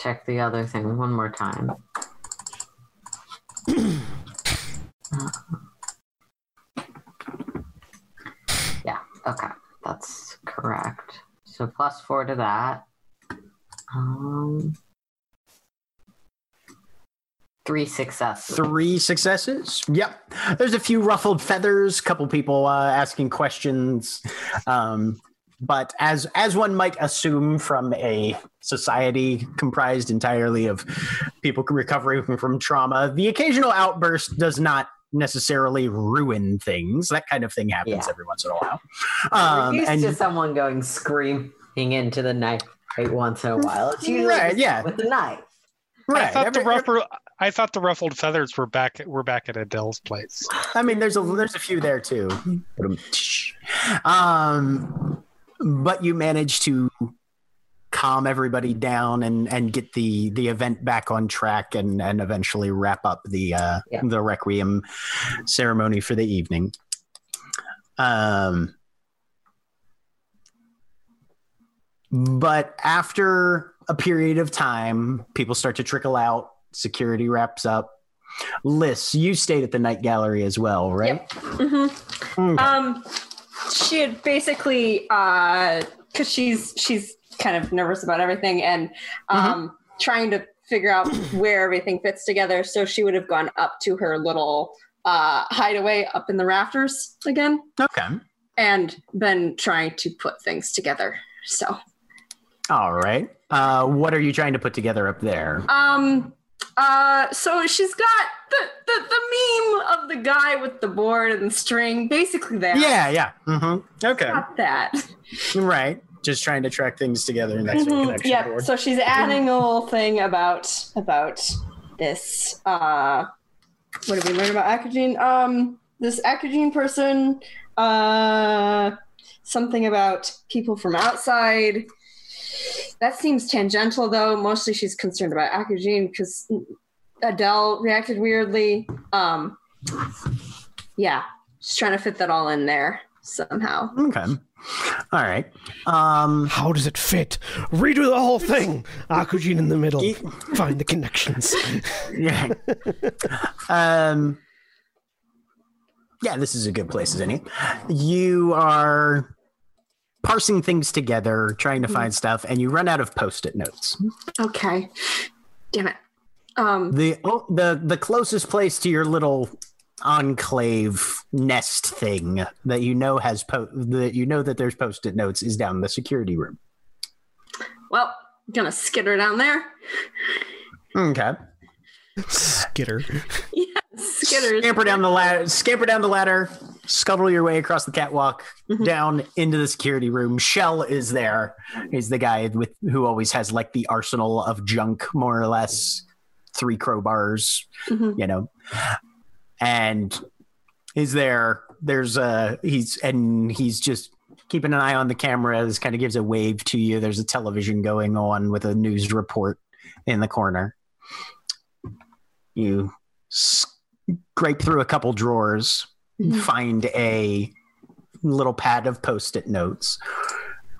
[0.00, 1.70] check the other thing one more time.
[8.84, 9.48] yeah, okay.
[9.84, 11.20] That's correct.
[11.44, 12.87] So plus four to that.
[13.94, 14.74] Um,
[17.66, 18.56] three successes.
[18.56, 19.82] Three successes.
[19.90, 20.32] Yep.
[20.58, 22.00] There's a few ruffled feathers.
[22.00, 24.22] Couple people uh, asking questions.
[24.66, 25.20] Um,
[25.60, 30.86] but as as one might assume from a society comprised entirely of
[31.42, 37.08] people recovering from trauma, the occasional outburst does not necessarily ruin things.
[37.08, 38.10] That kind of thing happens Yeah.
[38.10, 38.80] every once in a while.
[39.32, 42.62] Um, used and to someone going screaming into the night
[42.98, 43.90] right once in a while.
[43.90, 44.82] It's usually Right, just yeah.
[44.82, 45.40] with the knife.
[46.10, 47.02] I right, thought the every- ruffled
[47.40, 50.46] I thought the ruffled feathers were back were back at Adele's place.
[50.74, 52.28] I mean, there's a there's a few there too.
[54.04, 55.22] Um,
[55.60, 56.90] but you managed to
[57.90, 62.70] calm everybody down and and get the the event back on track and and eventually
[62.70, 64.00] wrap up the uh Yeah.
[64.04, 64.82] the requiem
[65.46, 66.72] ceremony for the evening.
[67.98, 68.74] Um,
[72.10, 76.52] but after a period of time, people start to trickle out.
[76.72, 77.90] Security wraps up.
[78.62, 81.30] Liss, you stayed at the night gallery as well, right?
[81.32, 81.86] hmm
[82.38, 82.62] Okay.
[82.62, 83.02] Um,
[83.72, 85.82] she had basically, uh,
[86.14, 88.90] cause she's she's kind of nervous about everything and
[89.28, 92.62] um, trying to figure out where everything fits together.
[92.62, 97.16] So she would have gone up to her little uh, hideaway up in the rafters
[97.26, 98.08] again okay.
[98.56, 101.16] and been trying to put things together.
[101.44, 101.78] So,
[102.70, 103.30] All right.
[103.50, 105.64] Uh, what are you trying to put together up there?
[105.68, 106.32] um,
[106.76, 108.56] uh, so she's got the,
[108.86, 112.78] the the meme of the guy with the board and the string, basically that.
[112.78, 113.30] Yeah, yeah.
[113.46, 114.06] Mm-hmm.
[114.06, 114.26] Okay.
[114.26, 114.92] Got that.
[115.54, 116.02] Right.
[116.24, 117.62] Just trying to track things together.
[117.62, 118.44] That's a Mhm, connection Yep.
[118.46, 118.64] board.
[118.64, 121.40] So she's adding a little thing about about
[121.98, 122.60] this.
[122.64, 123.24] Uh,
[124.06, 125.18] what did we learn about Akujin?
[125.18, 127.40] Um, this Akujin person.
[127.76, 128.92] Uh,
[129.42, 131.86] something about people from outside.
[133.00, 134.36] That seems tangential, though.
[134.36, 136.50] Mostly, she's concerned about Akujin because
[137.22, 138.88] Adele reacted weirdly.
[139.12, 139.56] Um,
[140.96, 141.22] yeah,
[141.60, 143.90] she's trying to fit that all in there somehow.
[143.98, 144.24] Okay.
[145.12, 145.46] All right.
[145.86, 147.38] Um, How does it fit?
[147.70, 148.84] Redo the whole thing.
[149.08, 150.02] Akujin in the middle.
[150.02, 150.14] Ye-
[150.54, 151.54] Find the connections.
[152.16, 152.48] yeah.
[153.68, 154.38] um,
[156.22, 157.42] yeah, this is a good place, isn't it?
[157.88, 159.36] You are
[160.22, 163.96] parsing things together, trying to find stuff, and you run out of post-it notes.
[164.40, 164.88] Okay.
[165.72, 165.96] Damn it.
[166.56, 169.48] Um, The oh, the the closest place to your little
[170.02, 175.42] enclave nest thing that you know has po- that you know that there's post-it notes
[175.42, 176.58] is down in the security room.
[177.90, 178.14] well,
[178.52, 179.64] gonna skitter down there.
[180.96, 181.32] Okay.
[182.28, 183.02] Skitter.
[183.52, 184.60] Yeah, skitters.
[184.60, 185.48] Scamper down the ladder.
[185.48, 186.50] Scamper down the ladder.
[186.86, 188.42] Scuttle your way across the catwalk
[188.84, 190.38] down into the security room.
[190.38, 191.54] Shell is there.
[191.90, 196.02] He's the guy with who always has like the arsenal of junk, more or less.
[196.56, 198.18] Three crowbars, Mhm.
[198.18, 198.50] you know,
[199.60, 200.18] and
[200.94, 201.62] he's there.
[201.80, 204.10] There's a he's and he's just
[204.48, 205.64] keeping an eye on the camera.
[205.64, 206.98] This kind of gives a wave to you.
[206.98, 209.60] There's a television going on with a news report
[210.06, 210.74] in the corner.
[212.54, 212.92] You
[214.36, 215.86] scrape through a couple drawers,
[216.20, 216.38] mm-hmm.
[216.40, 217.52] find a
[218.22, 219.98] little pad of post it notes.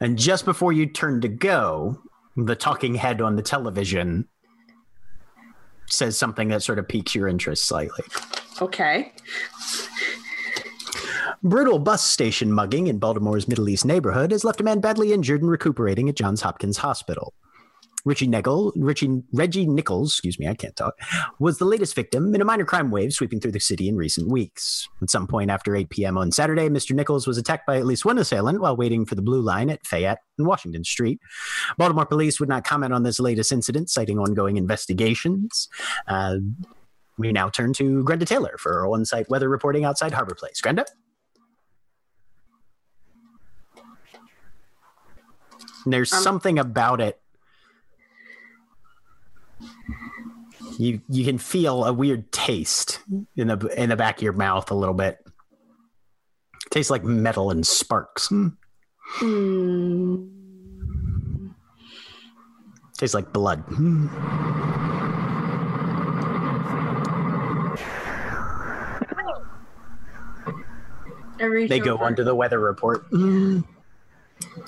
[0.00, 2.00] And just before you turn to go,
[2.36, 4.28] the talking head on the television
[5.86, 8.04] says something that sort of piques your interest slightly.
[8.60, 9.12] Okay.
[11.42, 15.40] Brutal bus station mugging in Baltimore's Middle East neighborhood has left a man badly injured
[15.40, 17.32] and recuperating at Johns Hopkins Hospital.
[18.04, 20.94] Richie Nickel, Richie, Reggie Nichols, excuse me, I can't talk,
[21.38, 24.28] was the latest victim in a minor crime wave sweeping through the city in recent
[24.28, 24.88] weeks.
[25.02, 26.16] At some point after 8 p.m.
[26.16, 26.94] on Saturday, Mr.
[26.94, 29.84] Nichols was attacked by at least one assailant while waiting for the Blue Line at
[29.86, 31.20] Fayette and Washington Street.
[31.76, 35.68] Baltimore police would not comment on this latest incident, citing ongoing investigations.
[36.06, 36.36] Uh,
[37.18, 40.62] we now turn to Grenda Taylor for on site weather reporting outside Harborplace.
[40.62, 40.84] Grenda?
[45.86, 47.20] There's Um, something about it.
[50.78, 53.00] You you can feel a weird taste
[53.36, 55.18] in the in the back of your mouth a little bit.
[56.70, 58.28] tastes like metal and sparks.
[58.28, 58.50] Hmm.
[62.96, 63.64] Tastes like blood.
[71.40, 73.04] I They go under the weather report.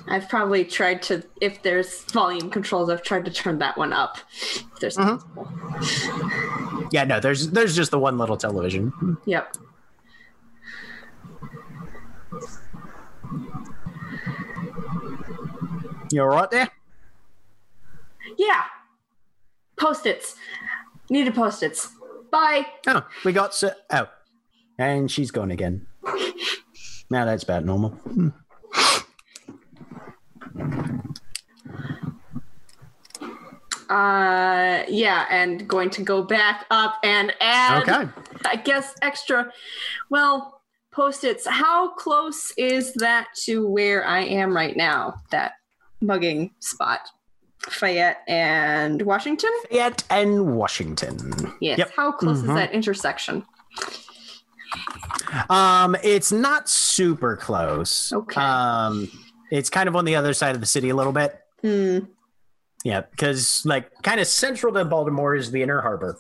[0.09, 4.19] I've probably tried to, if there's volume controls, I've tried to turn that one up.
[4.43, 5.49] If there's possible.
[6.93, 8.93] Yeah, no, there's there's just the one little television.
[9.27, 9.57] Yep.
[16.13, 16.69] You all right there?
[18.37, 18.63] Yeah.
[19.77, 20.35] Post-its.
[21.09, 21.89] Needed post-its.
[22.33, 22.67] Bye.
[22.87, 23.73] Oh, we got so.
[23.91, 24.09] Oh,
[24.79, 25.87] and she's gone again.
[27.11, 27.91] Now that's about normal.
[27.91, 28.29] Hmm.
[33.89, 38.09] Uh, yeah, and going to go back up and add, Okay.
[38.47, 39.53] I guess, extra.
[40.11, 40.63] Well,
[40.93, 41.47] post-its.
[41.47, 45.15] How close is that to where I am right now?
[45.33, 45.53] That
[46.01, 47.01] mugging spot,
[47.69, 49.51] Fayette and Washington.
[49.69, 51.53] Fayette and Washington.
[51.61, 51.79] Yes.
[51.79, 51.93] Yep.
[51.97, 52.49] How close Mhm.
[52.51, 53.45] is that intersection?
[55.49, 58.13] Um, it's not super close.
[58.13, 58.41] Okay.
[58.41, 59.11] Um,
[59.51, 61.39] it's kind of on the other side of the city a little bit.
[61.63, 61.99] Hmm.
[62.85, 66.19] Yeah, because like kind of central to Baltimore is the Inner Harbor.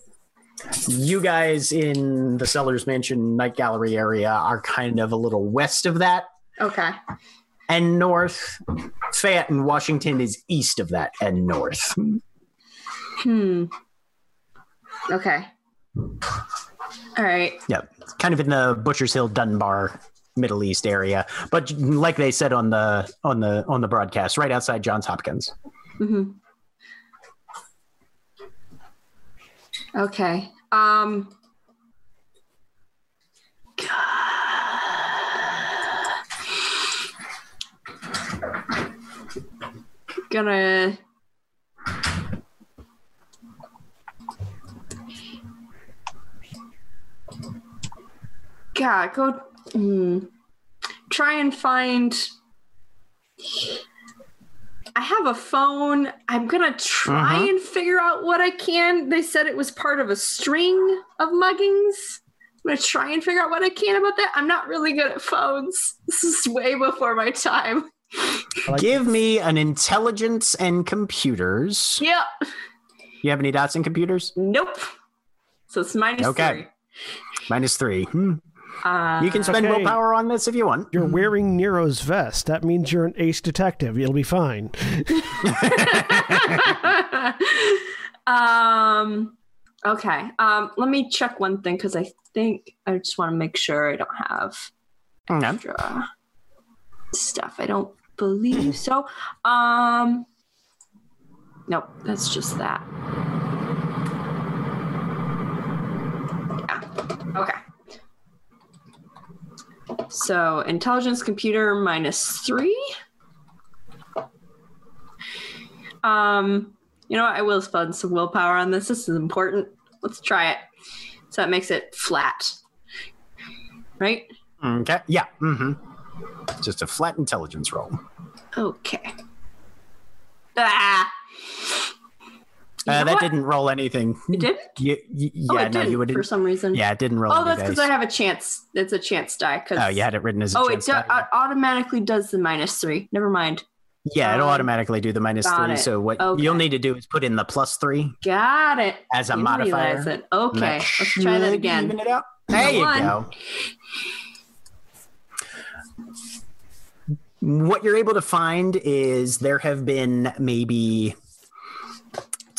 [0.88, 5.86] You guys in the Sellers Mansion Night Gallery area are kind of a little west
[5.86, 6.24] of that,
[6.60, 6.90] Okay.
[7.70, 8.60] and north.
[9.14, 11.94] Fayette and Washington is east of that and north.
[13.22, 13.64] Hmm.
[15.10, 15.46] Okay.
[15.96, 17.54] All right.
[17.68, 17.82] Yeah,
[18.18, 19.98] kind of in the Butchers Hill Dunbar
[20.36, 24.50] Middle East area, but like they said on the on the on the broadcast, right
[24.50, 25.52] outside Johns Hopkins.
[25.98, 26.30] hmm
[29.94, 30.50] Okay.
[30.72, 31.34] Um.
[40.30, 40.96] Gonna.
[48.74, 49.42] God, go.
[49.72, 50.18] Hmm.
[51.10, 52.14] Try and find.
[54.96, 56.12] I have a phone.
[56.28, 57.48] I'm gonna try Mhm.
[57.50, 59.08] and figure out what I can.
[59.08, 62.20] They said it was part of a string of muggings.
[62.64, 64.32] I'm gonna try and figure out what I can about that.
[64.34, 65.94] I'm not really good at phones.
[66.06, 67.90] This is way before my time.
[68.78, 71.98] Give me an intelligence and computers.
[72.02, 72.26] Yep.
[73.22, 74.32] You have any dots in computers?
[74.36, 74.76] Nope.
[75.68, 76.48] So it's minus Okay.
[76.52, 76.66] three.
[77.48, 78.04] Minus three.
[78.04, 78.34] Hmm.
[78.84, 79.74] Uh, You can spend Okay.
[79.76, 80.88] willpower on this if you want.
[80.92, 82.46] You're wearing Nero's vest.
[82.46, 83.98] That means you're an ace detective.
[83.98, 84.70] You'll be fine.
[88.26, 89.36] um.
[89.84, 90.30] Okay.
[90.38, 90.70] Um.
[90.76, 93.96] Let me check one thing because I think I just want to make sure I
[93.96, 94.56] don't have
[95.30, 96.08] extra
[97.14, 97.56] stuff.
[97.58, 99.06] I don't believe so.
[99.44, 100.26] Um.
[101.68, 101.88] Nope.
[102.04, 102.82] That's just that.
[106.58, 106.80] Yeah.
[107.36, 107.58] Okay.
[110.08, 112.94] So intelligence computer minus three.
[116.02, 116.74] Um,
[117.08, 117.34] you know what?
[117.34, 118.88] I will spend some willpower on this.
[118.88, 119.68] This is important.
[120.02, 120.58] Let's try it.
[121.28, 122.52] So that makes it flat.
[123.98, 124.26] Right?
[124.64, 125.00] Okay.
[125.06, 125.26] Yeah.
[125.40, 125.72] Mm-hmm.
[126.62, 127.90] Just a flat intelligence roll.
[128.56, 129.14] Okay.
[130.56, 131.10] Ah.
[132.90, 133.20] You Uh, that what?
[133.20, 134.20] didn't roll anything.
[134.28, 134.58] It didn't?
[134.78, 136.12] You, you, Oh, yeah, it no, did you would.
[136.12, 136.74] for some reason.
[136.74, 137.32] Yeah, it didn't roll.
[137.32, 137.78] Oh, that's because.
[137.78, 138.66] I have a chance.
[138.74, 139.62] It's a chance die.
[139.66, 141.26] Cause, Oh, you had it written as a Oh, chance it do- die.
[141.32, 143.08] au- automatically does the minus three.
[143.12, 143.64] Never mind.
[144.14, 145.72] Yeah, it'll um, automatically do the three.
[145.74, 145.78] it.
[145.78, 146.42] So what Okay.
[146.42, 148.96] you'll need to do is put in the plus three Got it.
[149.12, 150.08] as a Didn't modifier.
[150.08, 150.24] it.
[150.32, 151.84] Okay, let's try that again.
[151.84, 152.24] even it out.
[152.48, 153.26] There you go.
[157.40, 161.14] What you're able to find is there have been maybe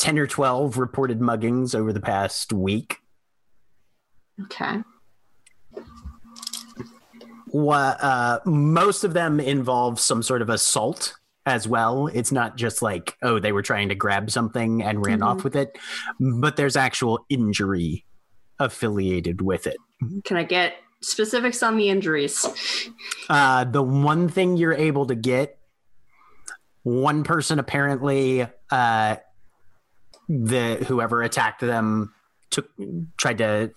[0.01, 2.97] 10 or 12 reported muggings over the past week.
[4.43, 4.77] Okay.
[7.51, 11.13] What, uh, most of them involve some sort of assault
[11.45, 12.07] as well.
[12.07, 15.25] It's not just like, oh, they were trying to grab something and ran Mhm.
[15.25, 15.77] off with it,
[16.19, 18.05] but there's actual injury
[18.59, 19.77] affiliated with it.
[20.23, 22.43] Can I get specifics on the injuries?
[23.29, 25.59] Uh, the one thing you're able to get,
[26.83, 29.17] one person apparently, uh,
[30.31, 32.13] the whoever attacked them
[32.49, 32.69] took
[33.17, 33.71] tried to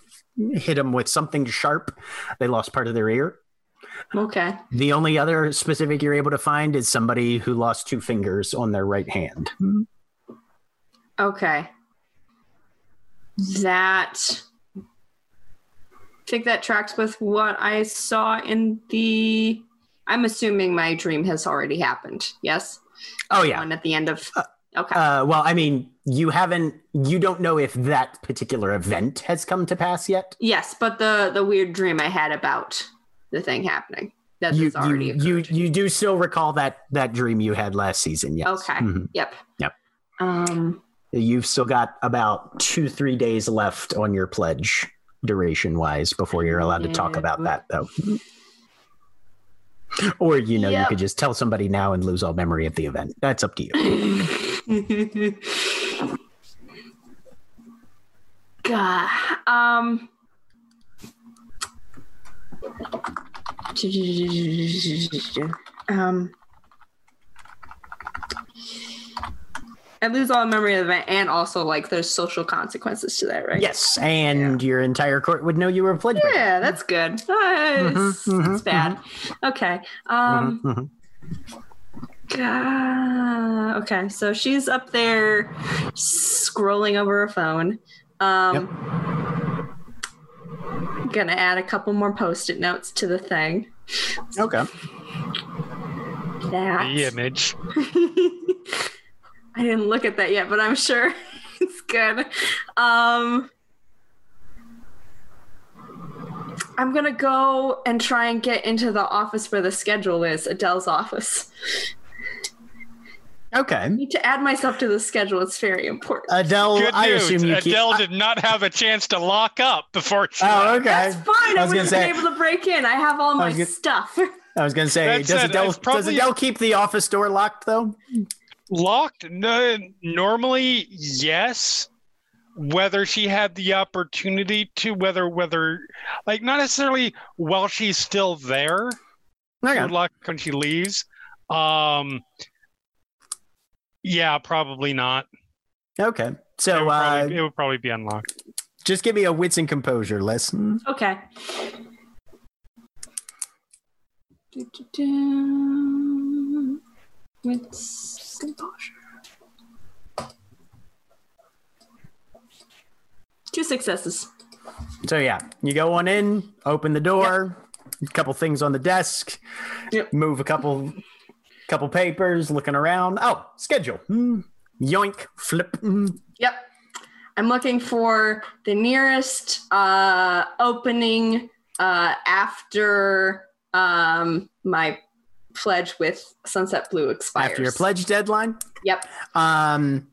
[0.53, 1.97] hit them with something sharp.
[2.39, 3.39] They lost part of their ear.
[4.13, 4.57] Okay.
[4.71, 8.71] The only other specific you're able to find is somebody who lost two fingers on
[8.71, 9.51] their right hand.
[11.19, 11.69] Okay.
[13.61, 14.41] That.
[14.77, 19.61] I think that tracks with what I saw in the.
[20.07, 22.27] I'm assuming my dream has already happened.
[22.41, 22.79] Yes.
[23.29, 23.59] Oh yeah.
[23.59, 24.29] One at the end of.
[24.35, 24.43] Uh,
[24.77, 24.95] Okay.
[24.95, 26.75] Uh, well, I mean, you haven't.
[26.93, 30.35] You don't know if that particular event has come to pass yet.
[30.39, 32.81] yes, but the the weird dream I had about
[33.31, 35.49] the thing happening that You already you, occurred.
[35.51, 38.37] you you do still recall that that dream you had last season.
[38.37, 38.47] Yes.
[38.47, 38.73] Okay.
[38.79, 39.09] Mhm.
[39.13, 39.33] Yep.
[39.59, 39.73] Yep.
[40.19, 40.81] Um.
[41.11, 44.85] You've still got about two, three days left on your pledge,
[45.25, 47.87] duration wise, before you're allowed to talk about that, though.
[50.19, 52.85] Or, you know, you could just tell somebody now and lose all memory of the
[52.85, 53.13] event.
[53.21, 55.31] That's up to you.
[58.63, 59.09] God.
[59.47, 60.09] Um.
[65.89, 66.31] Um.
[70.05, 73.47] I lose all memory of the event, and also like there's social consequences to that,
[73.47, 73.59] right?
[73.59, 76.37] Yes, and your entire court would know you were a pledge breaker.
[76.37, 77.13] Yeah, that's good.
[77.13, 78.99] Uh, it's, Mhm, it's bad.
[79.43, 79.79] Okay.
[80.05, 80.61] Um.
[80.63, 80.89] Mhm,
[82.37, 85.45] Ah, okay, so she's up there
[85.95, 87.79] scrolling over her phone.
[88.19, 88.69] Um,
[91.11, 93.71] Gonna add a couple more post-it notes to the thing.
[94.37, 94.65] Okay.
[96.51, 97.55] That The image.
[99.57, 101.13] I didn't look at that yet, but I'm sure
[101.61, 102.25] it's good.
[102.77, 103.49] Um,
[106.77, 110.87] I'm gonna go and try and get into the office where the schedule is, Adele's
[110.87, 111.51] office.
[113.55, 113.75] Okay.
[113.75, 115.41] I need to add myself to the schedule.
[115.41, 116.27] It's very important.
[116.37, 117.23] Adele, Good I news.
[117.23, 117.67] assume you keep.
[117.73, 120.83] Adele did not have a chance to lock up before she Oh, okay.
[120.83, 121.57] That's fine.
[121.57, 122.07] I I, was would gonna have say.
[122.11, 122.85] been able to break in.
[122.85, 124.19] I have all my was gonna- stuff.
[124.57, 127.29] I was gonna say, That does said, Adele probably- does Adele keep the office door
[127.29, 127.95] locked though?
[128.69, 129.29] Locked?
[129.29, 131.87] No, normally, yes.
[132.57, 135.81] Whether she had the opportunity to, whether whether
[136.25, 138.89] like not necessarily while she's still there,
[139.65, 139.79] Okay.
[139.79, 141.03] or locked when she leaves.
[141.49, 142.21] Um,
[144.03, 145.25] yeah, probably not.
[145.99, 146.27] Okay.
[146.27, 148.33] it, So would uh, it would probably be unlocked.
[148.85, 150.79] just give me a wits and composure lesson.
[150.87, 151.17] Okay.
[154.53, 156.34] Do-do-do.
[157.45, 157.61] With
[158.39, 158.93] composure.
[163.51, 164.27] Two successes.
[165.07, 167.55] So yeah, you go on in, open the door,
[168.01, 169.39] a couple things on the desk,
[169.91, 170.11] Yep.
[170.11, 170.91] move a couple
[171.69, 173.19] couple papers, looking around.
[173.21, 173.97] Oh, schedule.
[174.07, 174.41] Hmm.
[174.81, 175.77] Yoink, flip.
[175.77, 176.07] Hmm.
[176.39, 176.53] Yep.
[177.37, 181.49] I'm looking for the nearest uh, opening
[181.79, 184.99] uh, after um, my
[185.55, 187.51] pledge with Sunset Blue expires.
[187.51, 189.05] After your pledge deadline, Yep.
[189.33, 190.07] um,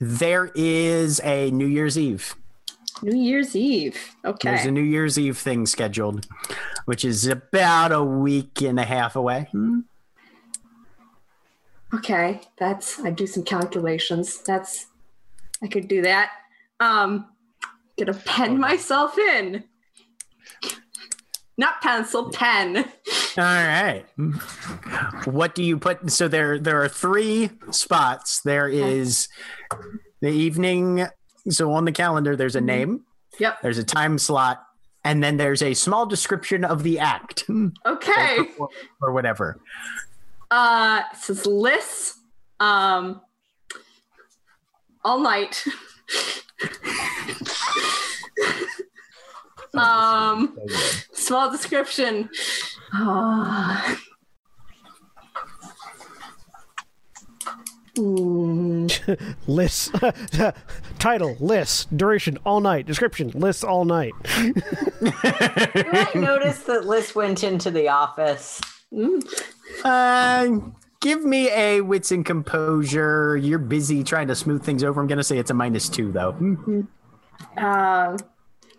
[0.00, 2.34] there is a New Year's Eve.
[3.02, 3.96] New Year's Eve.
[4.24, 4.50] Okay.
[4.50, 6.26] There's a New Year's Eve thing scheduled,
[6.84, 9.48] which is about a week and a half away.
[9.52, 9.80] Hmm.
[11.94, 14.38] Okay, that's I do some calculations.
[14.42, 14.86] That's
[15.62, 16.30] I could do that.
[16.80, 17.26] Um
[17.98, 19.64] gonna pen myself in.
[21.58, 22.76] Not pencil, pen.
[23.36, 24.04] All right.
[25.24, 26.10] What do you put?
[26.10, 28.40] So there, there are three spots.
[28.42, 29.28] There is
[30.20, 31.06] the evening.
[31.50, 33.04] So on the calendar, there's a name.
[33.40, 33.60] Yep.
[33.62, 34.64] There's a time slot,
[35.04, 37.44] and then there's a small description of the act
[37.86, 38.38] Okay.
[38.58, 38.68] or,
[39.02, 39.60] or whatever.
[40.50, 42.14] Uh it says Liss.
[42.60, 43.20] Um
[45.04, 45.64] all night.
[49.74, 50.56] um
[51.12, 52.28] small description.
[52.92, 53.98] Ah.
[57.96, 58.86] Hmm.
[59.48, 59.92] List
[61.00, 64.12] title list duration all night description list all night.
[64.36, 68.60] Did I notice that Liss went into the office?
[69.84, 70.48] Uh,
[71.00, 73.36] give me a wits and composure.
[73.36, 75.00] You're busy trying to smooth things over.
[75.00, 76.36] I'm gonna say it's a minus two though.
[77.56, 78.16] Um,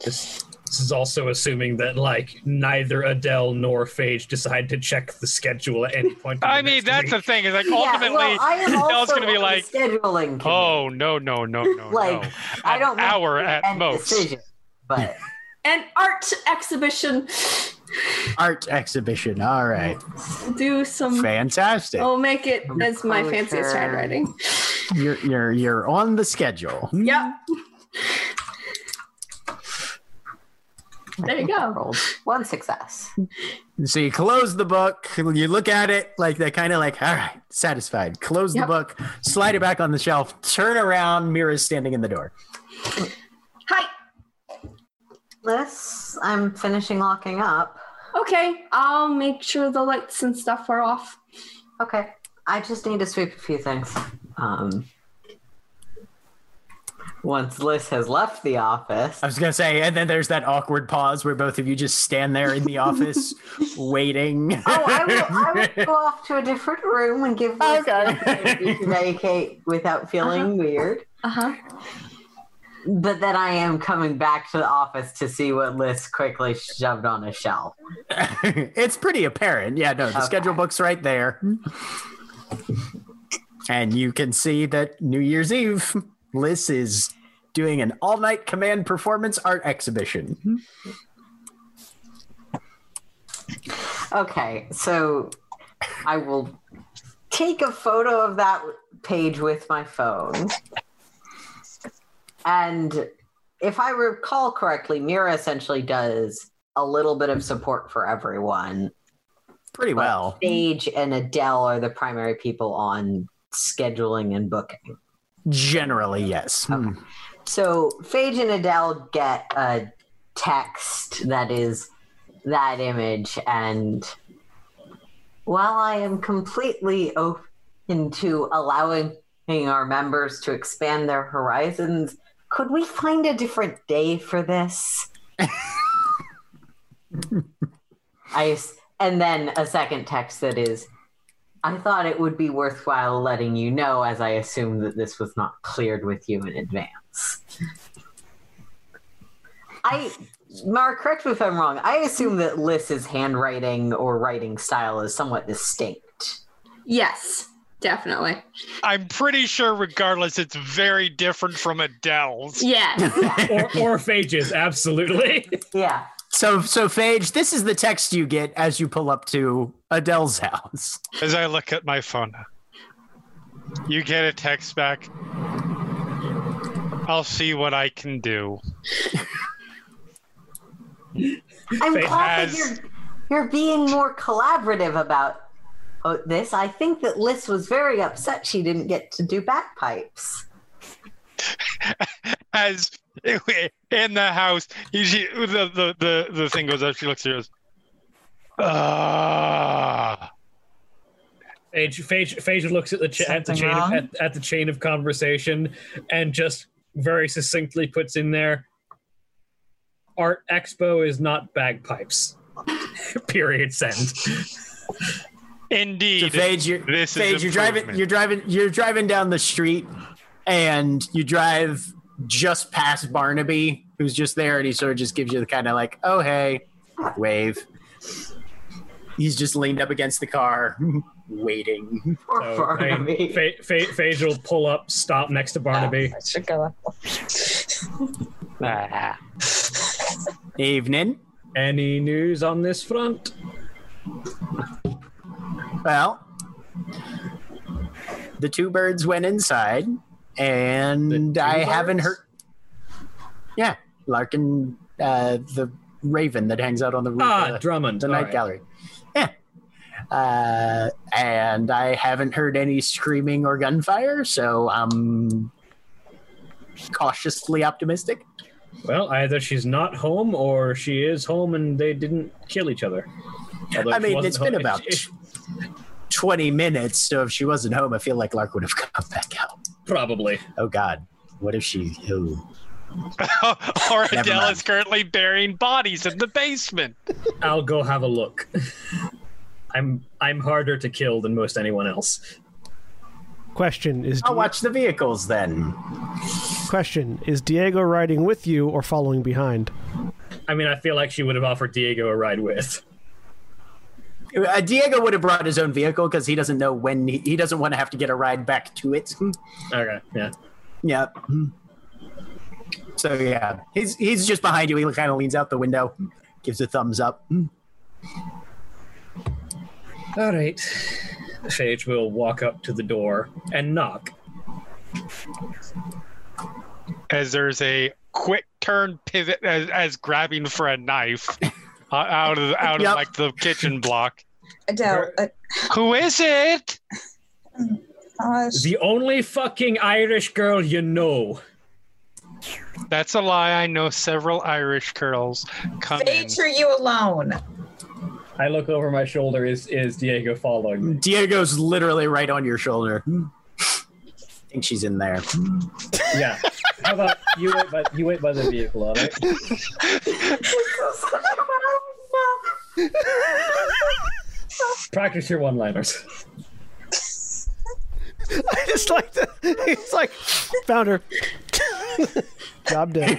[0.03, 5.25] This, this is also assuming that like neither Adele nor Phage decide to check the
[5.25, 6.43] schedule at any point.
[6.43, 7.45] I mean, next that's the thing.
[7.45, 10.39] Is like Yeah, ultimately, well, I am Adele's going to be like, scheduling.
[10.45, 12.29] "Oh no, no, no, no, like no."
[12.63, 14.09] I An don't make hour at most.
[14.09, 14.39] decision,
[14.87, 15.17] but
[15.65, 17.27] an art exhibition.
[18.37, 19.41] Art exhibition.
[19.41, 19.97] All right.
[20.55, 21.23] Do some.
[21.23, 21.99] Fantastic.
[21.99, 24.31] I'll make it as my fanciest handwriting.
[24.93, 26.91] You're you're you're on the schedule.
[26.93, 27.31] Yep.
[31.25, 31.93] There you go.
[32.23, 33.09] one success.
[33.85, 37.13] So you close the book, you look at it like that, kind of like, all
[37.15, 38.19] right, satisfied.
[38.19, 38.63] Close Yep.
[38.63, 42.31] the book, slide it back on the shelf, turn around, Mira's standing in the door.
[43.69, 43.85] Hi.
[45.43, 47.77] Liss, I'm finishing locking up.
[48.19, 51.17] Okay, I'll make sure the lights and stuff are off.
[51.81, 52.07] Okay,
[52.47, 53.95] I just need to sweep a few things.
[54.37, 54.85] Um,
[57.23, 60.87] once Liss has left the office, I was gonna say, and then there's that awkward
[60.87, 63.33] pause where both of you just stand there in the office
[63.77, 64.53] waiting.
[64.53, 68.15] oh, I will, I will go off to a different room and give Liss Okay.
[68.57, 71.03] to vacate without feeling weird.
[71.23, 71.55] Uh huh.
[72.87, 77.05] But then I am coming back to the office to see what Liss quickly shoved
[77.05, 77.73] on a shelf.
[78.09, 79.77] it's pretty apparent.
[79.77, 80.25] Yeah, no, the Okay.
[80.25, 81.41] schedule book's right there.
[83.69, 85.93] And you can see that New Year's Eve,
[86.33, 87.13] Liss is
[87.53, 90.61] doing an all night command performance art exhibition.
[94.11, 95.29] Okay, so
[96.05, 96.49] I will
[97.29, 98.63] take a photo of that
[99.03, 100.47] page with my phone.
[102.45, 103.09] And
[103.61, 108.91] if I recall correctly, Mira essentially does a little bit of support for everyone.
[109.73, 110.37] Pretty well.
[110.41, 114.97] Phage and Adele are the primary people on scheduling and booking.
[115.49, 116.65] Generally, yes.
[116.65, 116.93] Hmm.
[117.45, 119.87] So Phage and Adele get a
[120.35, 121.89] text that is
[122.45, 124.05] that image, and
[125.45, 129.15] while I am completely open to allowing
[129.49, 132.15] our members to expand their horizons,
[132.49, 135.09] could we find a different day for this?
[138.33, 140.87] I s- and then a second text that is
[141.63, 145.35] I thought it would be worthwhile letting you know as I assume that this was
[145.35, 147.41] not cleared with you in advance.
[149.83, 150.11] I
[150.65, 151.79] Mark, correct me if I'm wrong.
[151.83, 156.39] I assume that Liss's handwriting or writing style is somewhat distinct.
[156.85, 157.49] Yes,
[157.81, 158.41] definitely.
[158.81, 162.63] I'm pretty sure, regardless, it's very different from Adele's.
[162.63, 162.99] Yes.
[163.51, 165.47] or, or Phage's, absolutely.
[165.73, 166.05] Yeah.
[166.29, 170.39] So, so Phage, this is the text you get as you pull up to Adele's
[170.39, 170.99] house.
[171.21, 172.33] As I look at my phone,
[173.87, 175.09] you get a text back.
[177.07, 178.59] I'll see what I can do.
[181.15, 182.91] I'm Faith glad has- that you're
[183.31, 185.41] you're being more collaborative about
[186.03, 186.53] uh, this.
[186.53, 190.45] I think that Liss was very upset she didn't get to do backpipes.
[192.53, 192.91] As
[193.91, 196.95] in the house, he, she, the, the the the thing goes up.
[196.95, 197.49] She looks at us.
[198.59, 200.31] Ah.
[201.73, 204.69] Phage, Phage, Phage looks at the cha- at the chain of, at, at the chain
[204.69, 205.73] of conversation
[206.11, 208.65] and just very succinctly puts in there.
[210.17, 212.35] Art Expo is not bagpipes.
[213.27, 213.71] Period.
[213.73, 214.13] Send.
[215.69, 216.31] Indeed.
[216.31, 219.87] So Phage, you're, This is Phage, you're driving, you're driving, you're driving down the street,
[220.47, 221.93] and you drive
[222.27, 225.67] just past Barnaby, who's just there, and he sort of just gives you the kind
[225.67, 226.61] of like, "Oh hey,"
[227.17, 227.65] wave.
[229.17, 230.77] He's just leaned up against the car,
[231.29, 232.17] waiting.
[232.27, 233.31] Poor So, I Barnaby.
[233.33, 236.13] Pha- Pha- Phage will pull up, stop next to Barnaby.
[236.15, 236.73] I should go.
[238.61, 239.17] Ah.
[240.57, 241.19] Evening.
[241.55, 243.33] Any news on this front?
[245.83, 246.25] Well,
[248.39, 249.87] the two birds went inside,
[250.39, 252.17] and I haven't heard.
[253.57, 253.75] Yeah,
[254.07, 257.21] Larkin, uh, the raven that hangs out on the roof.
[257.23, 258.01] Ah, of Drummond.
[258.01, 258.31] the night right.
[258.31, 258.61] gallery.
[259.15, 259.29] Yeah.
[260.09, 265.51] Uh, and I haven't heard any screaming or gunfire, so I'm
[266.93, 268.25] cautiously optimistic.
[268.85, 273.07] Well, either she's not home or she is home and they didn't kill each other.
[273.75, 275.09] Although I mean, it's been about if-
[276.11, 279.33] 20 minutes, so if she wasn't home, I feel like Lark would have come back
[279.39, 279.68] out.
[279.89, 280.39] Probably.
[280.57, 281.05] Oh, God.
[281.39, 281.95] What if she.
[282.07, 282.37] Who?
[283.91, 284.51] or Never Adele mind.
[284.53, 286.95] is currently burying bodies in the basement.
[287.41, 288.47] I'll go have a look.
[289.75, 292.39] I'm I'm harder to kill than most anyone else.
[293.53, 295.73] Question is I'll watch the vehicles then.
[296.67, 299.69] question is Diego riding with you or following behind?
[300.47, 302.81] I mean, I feel like she would have offered Diego a ride with.
[304.35, 307.35] Uh, Diego would have brought his own vehicle because he doesn't know when he, he
[307.35, 309.15] doesn't want to have to get a ride back to it.
[309.73, 310.31] Okay, yeah.
[310.83, 311.07] Yeah.
[312.95, 314.75] So yeah, he's he's just behind you.
[314.77, 315.93] He kind of leans out the window,
[316.43, 317.25] gives a thumbs up.
[320.17, 320.57] All right.
[321.45, 324.11] Phage will walk up to the door and knock.
[327.09, 331.37] As there's a quick turn pivot as, as grabbing for a knife
[331.91, 332.89] uh, out of out Yep.
[332.89, 334.23] of like the kitchen block.
[334.67, 335.27] Adele, uh,
[335.73, 336.79] Who is it?
[338.19, 341.41] uh, The only fucking Irish girl you know.
[342.89, 343.51] That's a lie.
[343.51, 345.45] I know several Irish girls
[345.81, 346.07] come in.
[346.07, 347.33] Phage, are you alone?
[348.39, 349.45] I look over my shoulder.
[349.45, 350.93] Is is Diego following me?
[350.95, 353.03] Diego's literally right on your shoulder.
[354.49, 355.21] I think she's in there.
[356.15, 356.39] Yeah.
[356.83, 359.13] How about you wait by you wait by the vehicle, all right?
[364.91, 366.03] Practice your one-liners.
[368.31, 369.27] I just like the.
[369.65, 370.11] He's like,
[370.65, 371.01] found her.
[372.69, 373.15] Job done.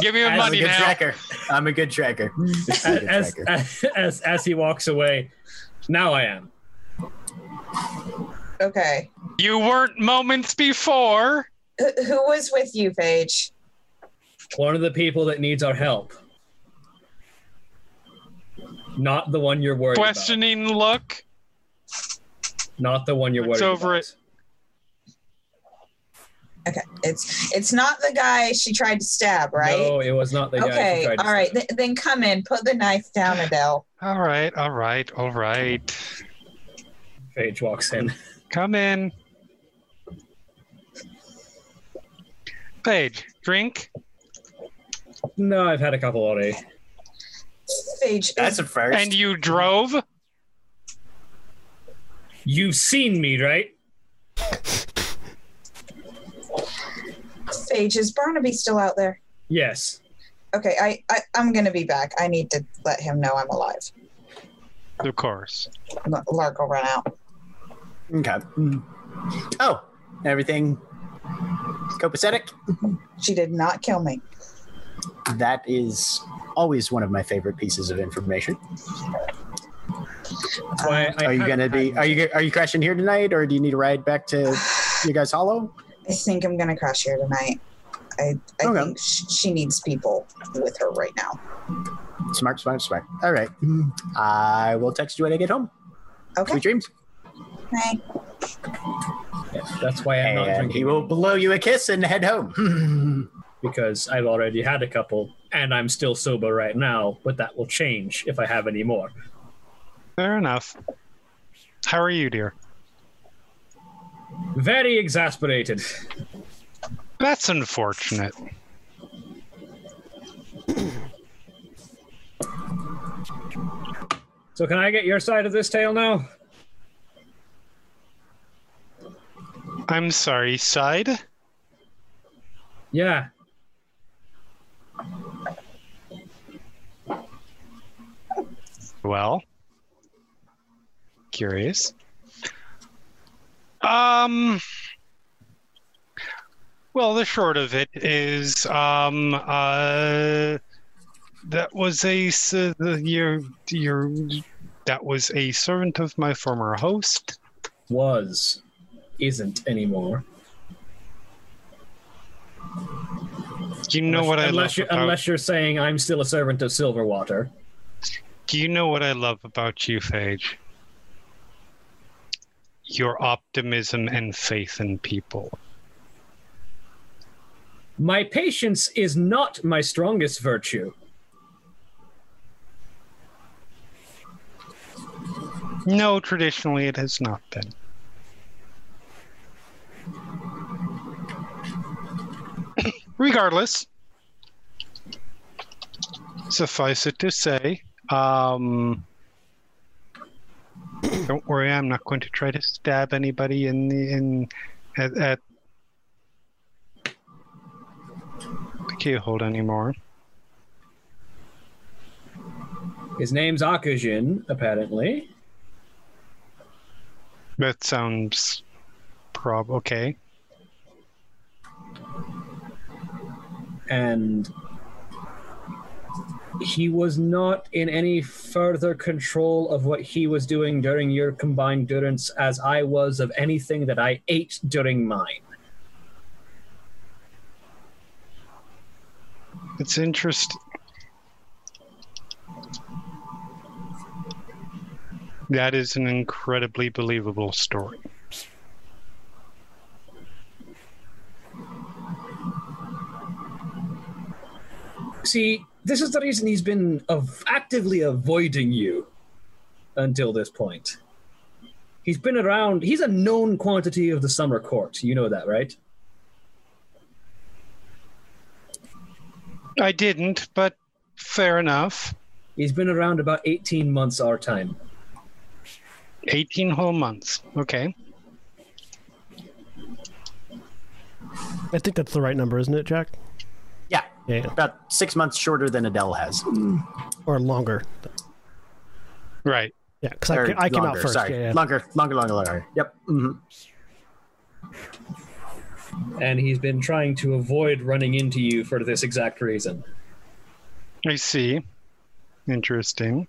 [0.00, 0.78] Give me your As I'm a money good now.
[0.78, 1.14] tracker.
[1.50, 2.30] I'm a good tracker.
[2.36, 3.50] I'm a good As, tracker.
[3.50, 5.30] as as as he walks away,
[5.88, 6.50] now I am.
[8.60, 9.10] Okay.
[9.38, 11.48] You weren't moments before.
[11.78, 13.50] Who, who was with you, Phage?
[14.56, 16.12] One of the people that needs our help.
[18.98, 21.02] Not the one you're worried Questioning look.
[21.02, 21.22] about.
[22.78, 24.04] Not the one you're worried It's over about.
[24.04, 24.16] it.
[26.68, 26.80] Okay.
[27.02, 29.78] It's it's not the guy she tried to stab, right?
[29.78, 30.66] No, it was not the guy.
[30.66, 31.04] who okay.
[31.06, 31.48] tried to All right.
[31.48, 31.66] stab.
[31.68, 32.44] Th- then come in.
[32.44, 33.84] Put the knife down, Adele.
[34.00, 35.84] All right, all right, all right.
[37.36, 38.12] Phage walks in.
[38.52, 39.10] Come in.
[42.84, 43.90] Phage, drink.
[45.36, 46.54] No, I've had a couple already.
[48.04, 48.98] Phage, uh, That's a first.
[48.98, 49.94] And you drove?
[52.44, 53.70] You've seen me, right?
[57.46, 59.18] Phage, is Barnaby still out there?
[59.48, 60.00] Yes.
[60.54, 62.12] Okay, I, I I'm gonna be back.
[62.18, 63.78] I need to let him know I'm alive.
[65.00, 65.68] Of course.
[66.06, 67.16] L- Lark will run out.
[68.14, 68.38] Okay.
[69.60, 69.82] Oh,
[70.24, 70.78] everything
[72.00, 72.50] copacetic.
[73.20, 74.20] She did not kill me.
[75.36, 76.20] That is
[76.56, 78.56] always one of my favorite pieces of information.
[79.88, 81.94] That's why I Are you gonna be?
[81.96, 84.56] Are you are you crashing here tonight, or do you need a ride back to
[85.04, 85.74] you guys Hollow?
[86.08, 87.60] I think I'm gonna crash here tonight.
[88.18, 88.82] I I Okay.
[88.84, 91.40] think sh- she needs people with her right now.
[92.32, 93.04] Smart, smart, smart.
[93.22, 93.48] All right.
[93.48, 93.90] Hmm.
[94.16, 95.70] I will text you when I get home.
[96.38, 96.52] Okay.
[96.52, 96.90] Sweet dreams.
[97.74, 98.00] Hey.
[99.52, 102.24] Yes, that's why I'm not And drinking he will blow you a kiss and head
[102.24, 103.30] home.
[103.62, 107.18] because I've already had a couple, and I'm still sober right now.
[107.22, 109.10] But that will change if I have any more.
[110.16, 110.76] Fair enough.
[111.86, 112.54] How are you, dear?
[114.56, 115.82] Very exasperated.
[117.18, 118.34] That's unfortunate.
[124.54, 126.28] So can I get your side of this tale now?
[129.88, 131.08] I'm sorry, side?
[132.92, 133.28] Yeah.
[139.02, 139.42] Well,
[141.32, 141.94] curious.
[143.80, 144.60] Um.
[146.94, 150.58] Well, the short of it is, um, uh,
[151.48, 154.10] that was a the your your
[154.84, 157.38] that was a servant of my former host.
[157.88, 158.62] Was.
[159.18, 160.24] Isn't anymore.
[163.88, 166.20] Do you know unless, what I unless love you're, about, unless you're saying I'm still
[166.20, 167.50] a servant of Silverwater.
[168.46, 170.54] Do you know what I love about you, Phage?
[172.84, 175.50] Your optimism and faith in people.
[177.98, 180.92] My patience is not my strongest virtue.
[185.86, 187.72] No, traditionally it has not been.
[193.22, 193.86] Regardless,
[196.48, 199.04] suffice it to say, um,
[201.28, 204.48] don't worry, I'm not going to try to stab anybody in the in
[204.98, 205.38] at, at
[207.04, 209.94] the keyhole anymore.
[213.20, 215.30] His name's Akujin, apparently.
[217.56, 218.64] That sounds
[219.32, 220.16] prob okay.
[223.88, 224.52] And
[226.60, 231.88] he was not in any further control of what he was doing during your combined
[231.88, 235.40] durance as I was of anything that I ate during mine.
[239.78, 240.60] It's interesting.
[245.50, 247.98] That is an incredibly believable story.
[255.24, 259.06] See, this is the reason he's been of actively avoiding you
[259.96, 260.98] until this point.
[262.02, 265.02] He's been around, he's a known quantity of the summer court.
[265.02, 265.76] You know that, right?
[269.80, 270.76] I didn't, but
[271.16, 272.14] fair enough.
[272.56, 274.76] He's been around about 18 months our time.
[276.28, 277.42] 18 whole months.
[277.56, 277.94] Okay.
[281.72, 283.08] I think that's the right number, isn't it, Jack?
[284.26, 284.52] Yeah, Yeah, yeah.
[284.52, 286.44] about six months shorter than Adele has.
[287.26, 287.82] or longer.
[289.44, 289.74] Right.
[290.00, 291.14] Yeah, because I, I came out first.
[291.14, 291.52] Sorry, Yeah, yeah.
[291.52, 292.66] longer, longer, longer, longer.
[292.76, 292.94] Yep.
[293.06, 293.32] hmm
[296.20, 299.84] And he's been trying to avoid running into you for this exact reason.
[301.06, 301.60] I see.
[302.48, 303.26] Interesting.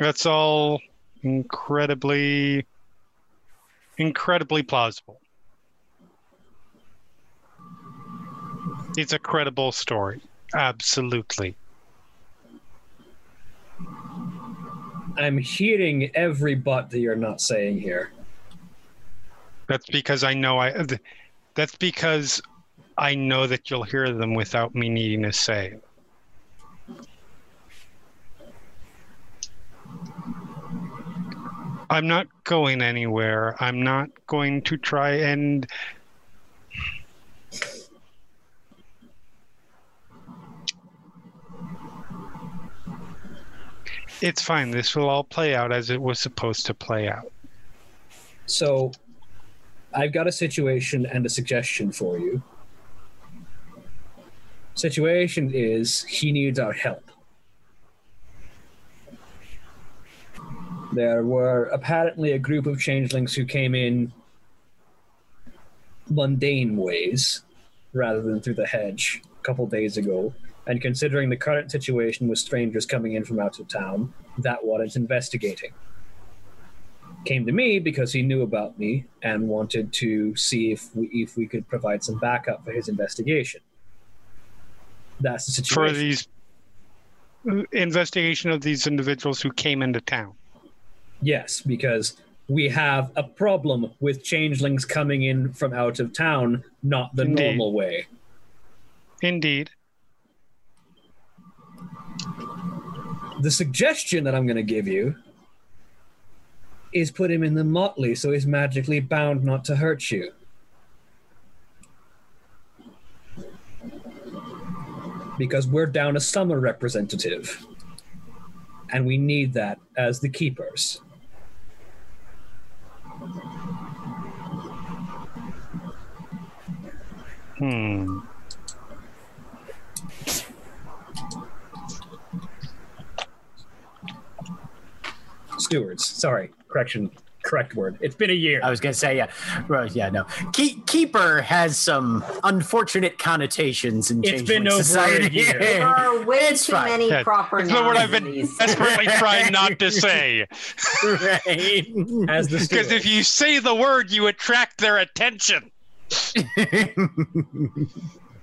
[0.00, 0.80] That's all
[1.22, 2.66] incredibly,
[3.96, 5.20] incredibly plausible.
[8.96, 10.20] It's a credible story.
[10.54, 11.56] Absolutely.
[15.16, 18.12] I'm hearing every but that you're not saying here.
[19.68, 20.86] That's because I know I.
[21.54, 22.40] That's because
[22.96, 25.72] I know that you'll hear them without me needing to say.
[25.72, 25.87] it.
[31.90, 33.56] I'm not going anywhere.
[33.62, 35.66] I'm not going to try and.
[44.20, 44.70] It's fine.
[44.70, 47.30] This will all play out as it was supposed to play out.
[48.46, 48.92] So,
[49.94, 52.42] I've got a situation and a suggestion for you.
[54.74, 57.10] Situation is he needs our help.
[60.92, 64.12] There were apparently a group of changelings who came in
[66.08, 67.42] mundane ways
[67.92, 70.32] rather than through the hedge a couple days ago.
[70.66, 74.96] And considering the current situation with strangers coming in from out of town, that warrants
[74.96, 75.72] investigating
[77.24, 81.36] came to me because he knew about me and wanted to see if we if
[81.36, 83.60] we could provide some backup for his investigation.
[85.20, 85.94] That's the situation.
[85.94, 86.28] For these
[87.50, 90.34] uh, investigation of these individuals who came into town.
[91.20, 92.16] Yes, because
[92.48, 97.44] we have a problem with changelings coming in from out of town, not the Indeed.
[97.44, 98.06] normal way.
[99.22, 99.70] Indeed.
[103.40, 105.14] The suggestion that I'm going to give you
[106.92, 110.32] is put him in the motley so he's magically bound not to hurt you.
[115.36, 117.64] Because we're down a summer representative.
[118.90, 121.00] And we need that as the keepers.
[127.58, 128.20] Hmm.
[135.58, 136.06] Stewards.
[136.06, 137.10] Sorry, correction,
[137.48, 137.96] correct word.
[138.00, 138.60] It's been a year.
[138.62, 139.30] I was gonna say, yeah,
[139.68, 140.24] right, yeah, no.
[140.52, 145.34] Keep, keeper has some unfortunate connotations in It's changeling been over a society.
[145.36, 145.58] year.
[145.58, 146.88] There are way It's too fine.
[146.90, 150.46] many Yeah, proper That's the word I've been desperately trying not to say.
[151.02, 151.86] right.
[152.28, 155.70] as the Because if you say the word, you attract their attention.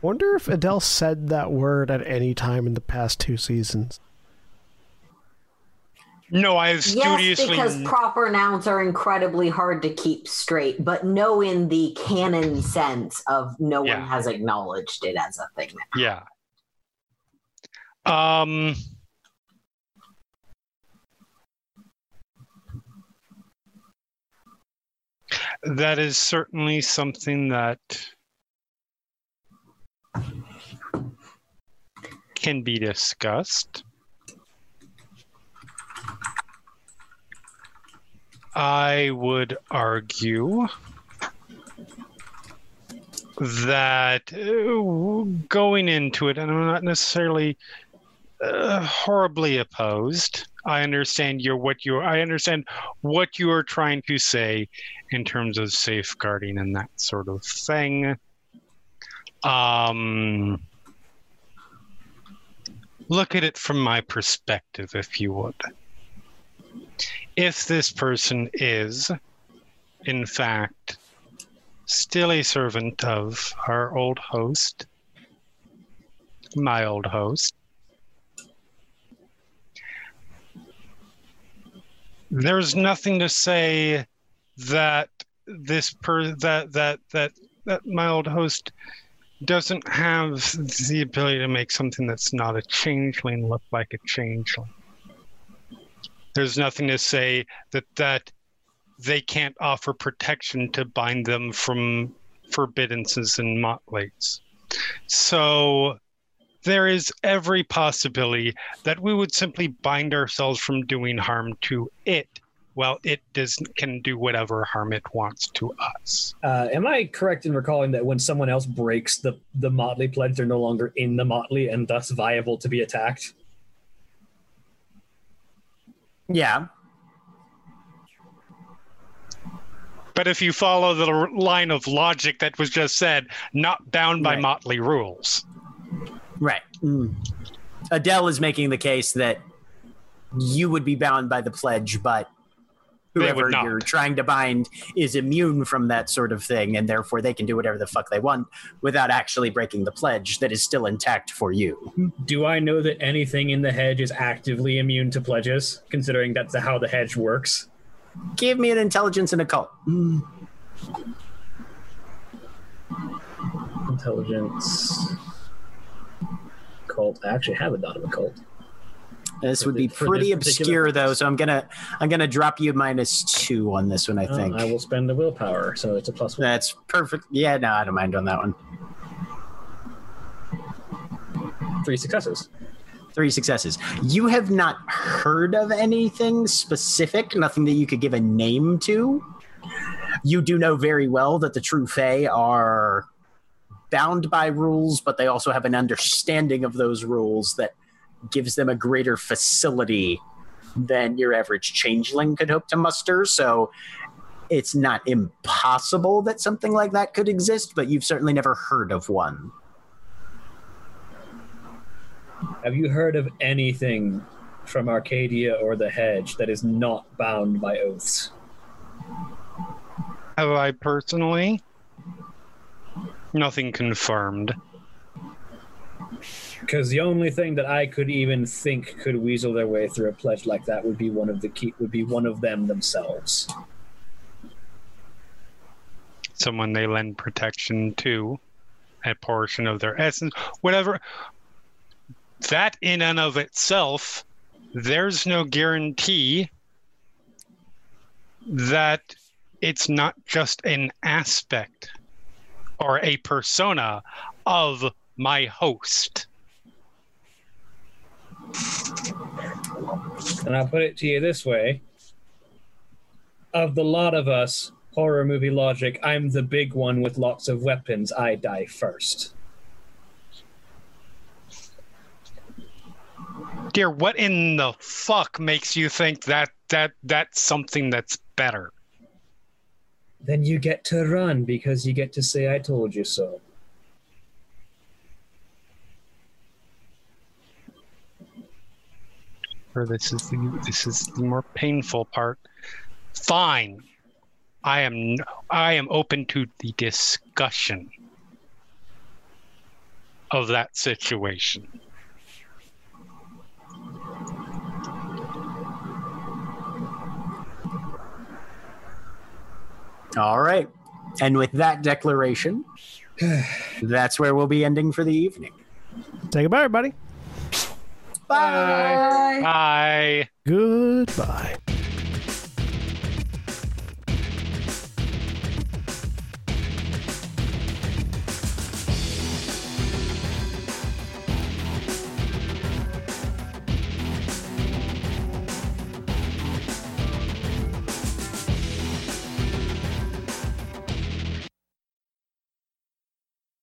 [0.02, 4.00] Wonder if Adele said that word at any time in the past two seasons.
[6.32, 11.42] No, I have Yes, because proper nouns are incredibly hard to keep straight, but no
[11.42, 14.00] in the canon sense of no Yeah.
[14.00, 15.72] one has acknowledged it as a thing.
[15.96, 16.24] yeah.
[18.06, 18.76] Um.
[25.64, 27.80] That is certainly something that
[32.36, 33.84] can be discussed.
[38.56, 40.68] I would argue
[43.38, 47.58] that uh, going into it, and I'm not necessarily
[48.42, 50.48] uh, horribly opposed.
[50.66, 52.66] I understand your what you I understand
[53.02, 54.68] what you are trying to say
[55.12, 58.18] in terms of safeguarding and that sort of thing.
[59.44, 60.62] Um,
[63.10, 65.56] look at it from my perspective, if you would.
[67.36, 69.12] If this person is,
[70.06, 70.98] in fact,
[71.86, 74.88] still a servant of our old host,
[76.56, 77.54] my old host,
[82.32, 84.06] there's nothing to say
[84.58, 85.10] that
[85.48, 87.32] this per that that that
[87.66, 88.72] that my old host
[89.44, 90.40] doesn't have
[90.90, 94.70] the ability to make something that's not a changeling look like a changeling.
[96.36, 98.32] There's nothing to say that that
[99.00, 102.14] they can't offer protection to bind them from
[102.52, 104.42] forbiddances and motleys.
[105.08, 105.98] So
[106.64, 112.40] there is every possibility that we would simply bind ourselves from doing harm to it
[112.74, 115.72] while it does can do whatever harm it wants to
[116.04, 116.36] us.
[116.44, 120.36] Uh, am I correct in recalling that when someone else breaks the the Motley pledge,
[120.36, 123.34] they're no longer in the Motley and thus viable to be attacked?
[126.28, 126.68] Yeah.
[130.14, 131.06] But if you follow the
[131.38, 134.42] line of logic that was just said, not bound by Right.
[134.42, 135.46] motley rules.
[136.40, 136.62] Right.
[136.82, 137.14] Mm.
[137.92, 139.40] Adele is making the case that
[140.40, 142.35] you would be bound by the pledge, but They would
[143.16, 147.34] whoever you're trying to bind is immune from that sort of thing, and therefore they
[147.34, 148.48] can do whatever the fuck they want
[148.82, 152.12] without actually breaking the pledge that is still intact for you.
[152.26, 156.56] Do I know that anything in the hedge is actively immune to pledges, considering that's
[156.56, 157.70] how the hedge works?
[158.36, 159.72] Give me an intelligence and occult.
[163.90, 165.16] Intelligence.
[166.88, 167.20] Cult.
[167.26, 168.36] I actually have a dot of occult.
[169.46, 173.76] This would be pretty obscure though, so I'm gonna I'm gonna drop you minus two
[173.76, 174.18] on this one.
[174.18, 176.48] I think I will spend the willpower, so it's a plus one.
[176.48, 177.26] that's perfect.
[177.30, 178.56] Yeah, no, I don't mind on that one.
[181.86, 182.50] Three successes.
[183.14, 183.78] Three successes.
[184.02, 189.24] You have not heard of anything specific, nothing that you could give a name to.
[190.24, 193.06] You do know very well that the True Fae are
[193.92, 197.76] bound by rules, but they also have an understanding of those rules that
[198.32, 200.20] gives them a greater facility
[200.76, 203.26] than your average changeling could hope to muster.
[203.26, 203.72] So
[204.50, 209.10] it's not impossible that something like that could exist, but you've certainly never heard of
[209.10, 209.52] one.
[212.64, 214.24] Have you heard of anything
[214.66, 218.32] from Arcadia or the Hedge that is not bound by oaths?
[220.38, 221.62] Have I personally?
[223.34, 224.54] Nothing confirmed.
[226.66, 230.14] Because the only thing that I could even think could weasel their way through a
[230.14, 233.48] pledge like that would be one of the key would be one of them themselves.
[236.34, 238.40] Someone they lend protection to,
[239.06, 241.00] a portion of their essence, whatever.
[242.50, 244.26] That in and of itself,
[244.74, 246.50] there's no guarantee
[248.48, 249.16] that
[249.62, 251.92] it's not just an aspect
[252.80, 254.02] or a persona
[254.48, 254.84] of
[255.16, 256.26] my host.
[260.46, 261.82] And I'll put it to you this way.
[263.54, 267.64] Of the lot of us, horror movie logic, I'm the big one with lots of
[267.64, 268.12] weapons.
[268.12, 269.34] I die first.
[273.74, 278.72] Dear, what in the fuck makes you think that that that's something that's better?
[280.22, 283.42] Then you get to run because you get to say I told you so.
[289.76, 292.40] Or this is the this is the more painful part.
[293.14, 293.82] Fine.
[294.64, 295.18] I am
[295.50, 297.90] I am open to the discussion
[300.32, 301.68] of that situation.
[310.18, 310.70] All right.
[311.22, 312.64] And with that declaration,
[313.82, 315.52] that's where we'll be ending for the evening.
[316.34, 316.94] Say goodbye, everybody.
[318.28, 319.40] Bye.
[319.42, 320.30] Bye.
[320.48, 321.58] Goodbye.